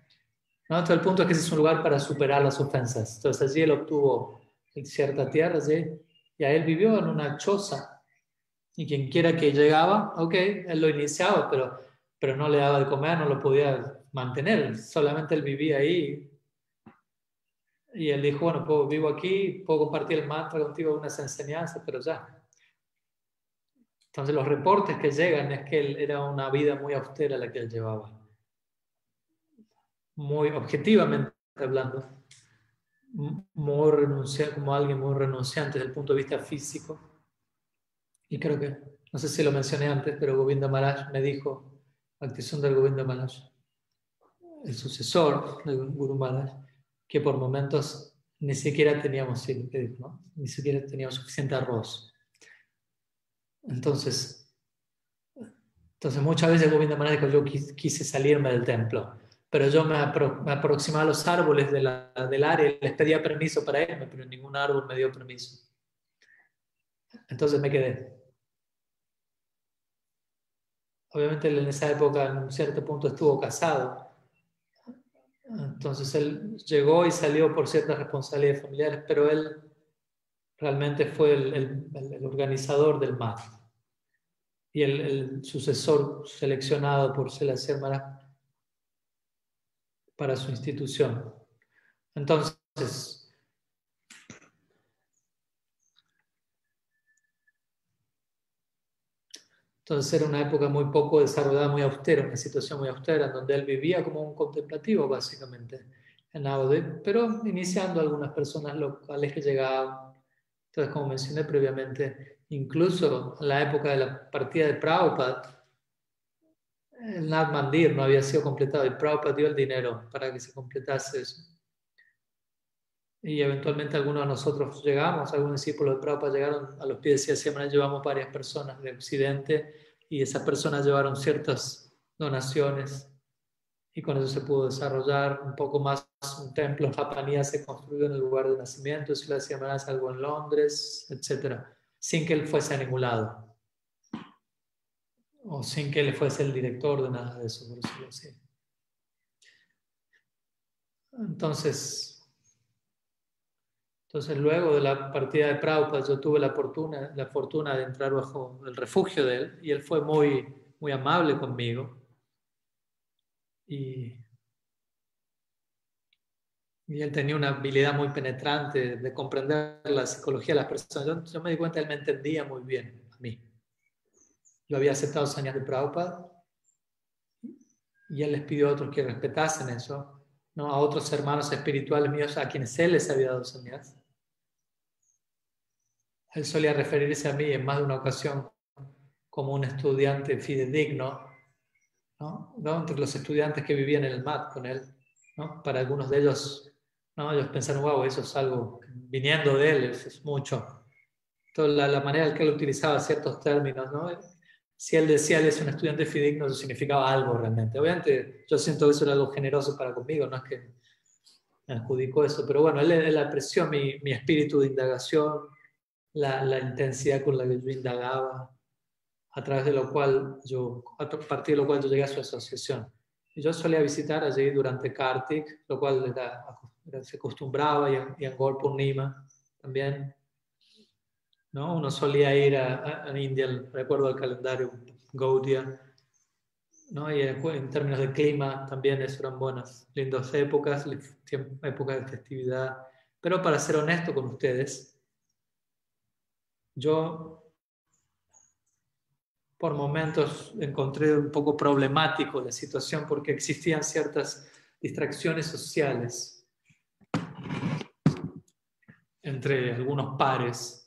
¿No? 0.69 0.83
el 0.83 1.01
punto 1.01 1.23
es 1.23 1.29
que 1.29 1.33
ese 1.33 1.43
es 1.43 1.53
un 1.53 1.59
lugar 1.59 1.83
para 1.83 2.01
superar 2.01 2.43
las 2.43 2.61
ofensas. 2.61 3.17
Entonces 3.17 3.51
allí 3.51 3.63
él 3.63 3.71
obtuvo 3.71 4.41
cierta 4.85 5.31
tierra 5.31 5.61
y 6.39 6.45
a 6.45 6.51
él 6.51 6.65
vivió 6.65 6.99
en 6.99 7.07
una 7.07 7.39
choza. 7.39 8.03
Y 8.75 8.87
quien 8.87 9.09
quiera 9.09 9.37
que 9.37 9.53
llegaba, 9.53 10.13
ok, 10.17 10.35
él 10.35 10.81
lo 10.81 10.89
iniciaba, 10.89 11.49
pero, 11.49 11.81
pero 12.19 12.37
no 12.37 12.49
le 12.49 12.59
daba 12.59 12.81
de 12.81 12.87
comer, 12.87 13.19
no 13.19 13.27
lo 13.27 13.41
podía 13.41 14.01
mantener. 14.13 14.77
Solamente 14.77 15.35
él 15.35 15.43
vivía 15.43 15.79
ahí. 15.79 16.31
Y 17.95 18.11
él 18.11 18.21
dijo, 18.21 18.41
bueno, 18.41 18.87
vivo 18.87 19.09
aquí, 19.09 19.63
puedo 19.65 19.81
compartir 19.81 20.19
el 20.19 20.27
mantra 20.27 20.61
contigo, 20.61 20.99
unas 20.99 21.19
enseñanzas, 21.19 21.83
pero 21.87 22.01
ya. 22.01 22.29
Entonces 24.17 24.35
los 24.35 24.49
reportes 24.49 24.97
que 24.97 25.11
llegan 25.11 25.53
es 25.53 25.69
que 25.69 25.79
él 25.79 25.97
era 25.99 26.25
una 26.25 26.49
vida 26.49 26.75
muy 26.75 26.95
austera 26.95 27.37
la 27.37 27.53
que 27.53 27.59
él 27.59 27.69
llevaba. 27.69 28.19
Muy 30.15 30.49
objetivamente 30.49 31.35
hablando, 31.55 32.25
muy 33.13 33.91
renunciante, 33.91 34.55
como 34.55 34.75
alguien 34.75 35.01
muy 35.01 35.15
renunciante 35.15 35.75
desde 35.75 35.89
el 35.89 35.95
punto 35.95 36.15
de 36.15 36.23
vista 36.23 36.39
físico. 36.39 36.99
Y 38.31 38.39
creo 38.39 38.59
que, 38.59 38.79
no 39.13 39.19
sé 39.19 39.29
si 39.29 39.43
lo 39.43 39.53
mencioné 39.53 39.89
antes, 39.89 40.17
pero 40.19 40.35
Govinda 40.35 40.67
Maharaj 40.67 41.13
me 41.13 41.21
dijo, 41.21 41.83
actitud 42.19 42.63
del 42.63 42.75
Govinda 42.75 43.05
Maharaj, 43.05 43.35
el 44.65 44.73
sucesor 44.73 45.63
del 45.63 45.89
Guru 45.91 46.15
Maharaj, 46.15 46.53
que 47.07 47.21
por 47.21 47.37
momentos 47.37 48.17
ni 48.41 48.55
siquiera 48.55 48.99
teníamos, 48.99 49.47
ni 50.37 50.49
siquiera 50.49 50.87
teníamos 50.87 51.17
suficiente 51.17 51.55
arroz 51.55 52.06
entonces, 53.69 54.55
entonces 55.95 56.23
muchas 56.23 56.51
veces 56.51 56.73
Govinda 56.73 56.97
Maharaj 56.97 57.21
dijo, 57.21 57.33
yo 57.33 57.45
quise 57.45 58.05
salirme 58.05 58.53
del 58.53 58.65
templo, 58.65 59.15
pero 59.51 59.69
yo 59.69 59.85
me, 59.85 59.97
aproximaba 59.97 61.03
a 61.03 61.07
los 61.07 61.27
árboles 61.27 61.73
del 61.73 61.87
área 62.45 62.71
y 62.71 62.79
les 62.81 62.93
pedía 62.93 63.23
permiso 63.23 63.65
para 63.65 63.83
irme, 63.83 64.07
pero 64.07 64.25
ningún 64.25 64.57
árbol 64.57 64.87
me 64.87 64.97
dio 64.97 65.11
permiso. 65.11 65.67
Entonces 67.29 67.61
me 67.61 67.71
quedé. 67.71 68.15
Obviamente 71.11 71.49
en 71.49 71.67
esa 71.67 71.91
época 71.91 72.27
en 72.27 72.39
un 72.39 72.53
cierto 72.53 72.85
punto 72.85 73.09
estuvo 73.09 73.41
casado. 73.41 74.11
Entonces 75.45 76.15
él 76.15 76.57
llegó 76.59 77.07
y 77.07 77.11
salió 77.11 77.55
por 77.55 77.69
ciertas 77.69 77.99
responsabilidades 77.99 78.63
familiares, 78.63 79.05
pero 79.09 79.31
él 79.31 79.63
realmente 80.59 81.07
fue 81.07 81.33
el, 81.33 81.89
el 81.95 82.27
organizador 82.27 83.01
del 83.01 83.17
mar 83.17 83.56
y 84.77 84.83
el, 84.83 85.43
sucesor 85.43 86.29
seleccionado 86.29 87.11
por 87.15 87.31
Selassie 87.31 87.77
para 90.15 90.37
su 90.37 90.51
institución. 90.51 91.35
Entonces, 92.15 93.33
entonces 99.79 100.13
era 100.13 100.29
una 100.29 100.43
época 100.43 100.69
muy 100.69 100.85
poco 100.93 101.21
desarrollada, 101.21 101.69
muy 101.69 101.81
austera, 101.81 102.27
una 102.27 102.37
situación 102.37 102.79
muy 102.79 102.91
austera, 102.91 103.29
donde 103.29 103.55
él 103.55 103.65
vivía 103.65 104.05
como 104.05 104.21
un 104.21 104.35
contemplativo, 104.35 105.09
básicamente, 105.09 105.87
en 106.35 106.47
Audi, 106.47 106.85
pero 107.03 107.41
iniciando 107.47 107.99
algunas 108.03 108.35
personas 108.35 108.77
locales 108.77 109.33
que 109.33 109.41
llegaban. 109.41 110.15
Entonces, 110.67 110.93
como 110.93 111.09
mencioné 111.09 111.45
previamente, 111.45 112.36
Incluso 112.49 113.37
en 113.41 113.49
la 113.49 113.63
época 113.63 113.91
de 113.91 113.97
la 113.97 114.31
partida 114.31 114.67
de 114.67 114.75
Prabhupada, 114.75 115.65
el 117.01 117.29
Nad 117.29 117.53
Mandir 117.53 117.95
no 117.95 118.05
había 118.05 118.23
sido 118.23 118.43
completado 118.43 118.87
y 118.87 118.91
Prabhupada 118.91 119.35
dio 119.35 119.49
el 119.49 119.57
dinero 119.57 120.09
para 120.13 120.33
que 120.33 120.39
se 120.39 120.53
completase 120.53 121.23
eso. 121.23 121.43
Y 123.21 123.41
eventualmente 123.43 123.97
algunos 123.97 124.23
de 124.23 124.29
nosotros 124.29 124.85
llegamos, 124.85 125.33
algunos 125.33 125.61
discípulos 125.61 125.97
de 125.97 126.03
Prabhupada 126.03 126.33
llegaron 126.33 126.81
a 126.81 126.87
los 126.87 126.99
pies 126.99 127.27
de 127.27 127.35
Siamana, 127.35 127.67
llevamos 127.67 128.03
varias 128.05 128.29
personas 128.29 128.81
de 128.81 128.93
Occidente 128.93 129.75
y 130.09 130.23
esas 130.23 130.43
personas 130.43 130.87
llevaron 130.87 131.17
ciertas 131.17 131.93
donaciones 132.17 133.11
y 133.93 134.03
con 134.03 134.19
eso 134.19 134.29
se 134.29 134.43
pudo 134.43 134.67
desarrollar 134.67 135.41
un 135.45 135.57
poco 135.57 135.81
más. 135.81 136.07
Un 136.41 136.55
templo 136.55 136.87
en 136.87 136.93
Japanía 136.93 137.43
se 137.43 137.65
construyó 137.65 138.07
en 138.07 138.13
el 138.13 138.21
lugar 138.21 138.49
de 138.49 138.57
nacimiento, 138.57 139.17
si 139.17 139.29
la 139.29 139.41
Siamana 139.41 139.77
algo 139.89 140.13
en 140.13 140.23
Londres, 140.23 141.07
etcétera 141.11 141.76
sin 142.07 142.25
que 142.25 142.35
él 142.35 142.47
fuese 142.47 142.73
a. 142.77 143.45
O 145.43 145.61
sin 145.65 145.91
que 145.91 145.99
él 145.99 146.15
fuese 146.15 146.45
el 146.45 146.53
director 146.53 147.03
de 147.03 147.11
nada 147.11 147.37
de 147.37 147.47
eso, 147.47 147.69
por. 147.69 148.29
Entonces, 151.19 152.31
entonces, 154.07 154.39
luego 154.39 154.77
de 154.77 154.83
la 154.83 155.13
partida 155.13 155.49
de 155.49 155.57
Prabhupada, 155.57 156.07
yo 156.07 156.21
tuve 156.21 156.39
la 156.39 156.51
fortuna, 156.51 157.13
la 157.17 157.27
fortuna 157.27 157.77
de 157.77 157.83
entrar 157.83 158.13
bajo 158.13 158.61
el 158.65 158.77
refugio 158.77 159.25
de 159.25 159.37
él 159.37 159.59
y 159.63 159.73
él 159.73 159.83
fue 159.83 160.01
muy, 160.01 160.47
muy 160.79 160.93
amable 160.93 161.37
conmigo. 161.37 162.01
Y 166.89 167.03
él 167.03 167.11
tenía 167.11 167.35
una 167.35 167.49
habilidad 167.49 167.95
muy 167.95 168.11
penetrante 168.11 168.97
de 168.97 169.15
comprender 169.15 169.81
la 169.85 170.07
psicología 170.07 170.55
de 170.55 170.61
las 170.61 170.69
personas. 170.69 171.33
Yo, 171.33 171.43
me 171.43 171.51
di 171.51 171.57
cuenta, 171.57 171.81
él 171.81 171.89
me 171.89 171.95
entendía 171.95 172.45
muy 172.45 172.63
bien 172.63 173.03
a 173.13 173.17
mí. 173.19 173.43
Yo 174.69 174.77
había 174.77 174.93
aceptado 174.93 175.27
señas 175.27 175.55
de 175.55 175.63
Prabhupada 175.63 176.31
y 178.09 178.23
él 178.23 178.33
les 178.33 178.43
pidió 178.43 178.69
a 178.69 178.73
otros 178.73 178.95
que 178.95 179.03
respetasen 179.03 179.69
eso, 179.71 180.25
¿no? 180.55 180.69
a 180.69 180.79
otros 180.79 181.13
hermanos 181.13 181.51
espirituales 181.51 182.11
míos 182.11 182.37
a 182.37 182.49
quienes 182.49 182.79
él 182.79 182.93
les 182.93 183.11
había 183.11 183.31
dado 183.31 183.45
señas. 183.45 183.97
Él 186.35 186.45
solía 186.45 186.73
referirse 186.73 187.29
a 187.29 187.33
mí 187.33 187.51
en 187.51 187.65
más 187.65 187.79
de 187.79 187.85
una 187.85 187.97
ocasión 187.97 188.49
como 189.29 189.55
un 189.55 189.65
estudiante 189.65 190.39
fidedigno, 190.39 191.29
¿no? 192.21 192.55
¿no? 192.59 192.77
entre 192.77 192.97
los 192.97 193.15
estudiantes 193.15 193.65
que 193.65 193.75
vivían 193.75 194.05
en 194.05 194.13
el 194.13 194.23
MAT 194.23 194.53
con 194.53 194.67
él. 194.67 194.83
¿no? 195.37 195.63
Para 195.63 195.81
algunos 195.81 196.09
de 196.09 196.19
ellos 196.19 196.76
¿no? 197.17 197.33
Ellos 197.33 197.49
pensaron, 197.49 197.83
wow, 197.83 198.05
eso 198.05 198.21
es 198.21 198.37
algo, 198.37 198.81
viniendo 198.95 199.57
de 199.57 199.71
él, 199.71 199.85
es, 199.85 200.25
mucho. 200.25 200.85
Toda 201.55 201.69
la, 201.69 201.89
la, 201.89 202.01
manera 202.01 202.29
en 202.29 202.35
que 202.35 202.43
él 202.43 202.51
utilizaba 202.51 203.01
ciertos 203.01 203.41
términos, 203.41 203.91
¿no? 203.93 204.11
Si 204.77 204.97
él 204.97 205.07
decía, 205.07 205.39
él 205.39 205.47
es 205.47 205.61
un 205.63 205.71
estudiante 205.71 206.05
fidedigno, 206.05 206.47
eso 206.47 206.55
significaba 206.55 207.11
algo 207.11 207.39
realmente. 207.39 207.79
Obviamente, 207.79 208.45
yo 208.47 208.59
siento 208.59 208.87
que 208.87 208.91
eso 208.91 209.05
era 209.05 209.15
algo 209.15 209.31
generoso 209.31 209.77
para 209.77 209.95
conmigo, 209.95 210.27
no 210.27 210.37
es 210.37 210.43
que 210.43 210.75
me 211.67 211.75
adjudicó 211.75 212.25
eso, 212.25 212.45
pero 212.47 212.63
bueno, 212.63 212.81
él, 212.81 212.93
él 212.93 213.19
apreció 213.19 213.67
mi, 213.67 213.99
mi, 214.01 214.13
espíritu 214.13 214.61
de 214.61 214.69
indagación, 214.69 215.49
la, 216.13 216.45
la, 216.45 216.59
intensidad 216.59 217.25
con 217.25 217.37
la 217.37 217.45
que 217.45 217.61
yo 217.61 217.71
indagaba, 217.71 218.51
a 219.33 219.45
través 219.45 219.65
de 219.65 219.73
lo 219.73 219.91
cual 219.91 220.39
yo, 220.45 220.85
a 220.99 221.09
partir 221.09 221.57
de 221.57 221.63
lo 221.63 221.67
cual 221.67 221.83
yo 221.83 221.89
llegué 221.89 222.05
a 222.05 222.09
su 222.09 222.21
asociación. 222.21 222.87
Yo 223.35 223.53
solía 223.53 223.81
visitar 223.81 224.25
allí 224.25 224.51
durante 224.51 224.95
Kartik, 224.95 225.65
lo 225.69 225.79
cual 225.79 226.07
era 226.07 226.43
se 227.03 227.17
acostumbraba 227.17 227.91
y 227.91 227.97
en, 227.97 228.15
y 228.19 228.25
en 228.25 228.37
Purnima 228.37 229.27
también. 229.61 230.15
¿no? 231.53 231.77
Uno 231.77 231.91
solía 231.91 232.35
ir 232.37 232.57
a, 232.57 233.05
a, 233.05 233.19
India, 233.19 233.47
recuerdo 233.73 234.11
el 234.11 234.17
calendario 234.17 234.73
Gaudia, 235.13 235.81
¿no? 236.91 237.11
y 237.15 237.23
en, 237.23 237.71
términos 237.71 237.99
de 237.99 238.13
clima 238.13 238.67
también 238.67 239.01
eso 239.03 239.21
eran 239.21 239.39
buenas, 239.39 239.89
lindas 239.95 240.33
épocas, 240.35 240.87
épocas 241.63 242.01
de 242.01 242.09
festividad. 242.09 242.77
Pero 243.21 243.43
para 243.43 243.59
ser 243.59 243.77
honesto 243.77 244.15
con 244.15 244.27
ustedes, 244.27 245.01
yo 246.75 247.43
por 249.59 249.73
momentos 249.73 250.55
encontré 250.61 251.17
un 251.17 251.33
poco 251.33 251.57
problemático 251.57 252.43
la 252.43 252.53
situación 252.53 253.07
porque 253.09 253.33
existían 253.33 253.83
ciertas 253.83 254.47
distracciones 254.79 255.47
sociales 255.47 256.36
entre 259.27 259.75
algunos 259.75 260.17
pares. 260.17 260.83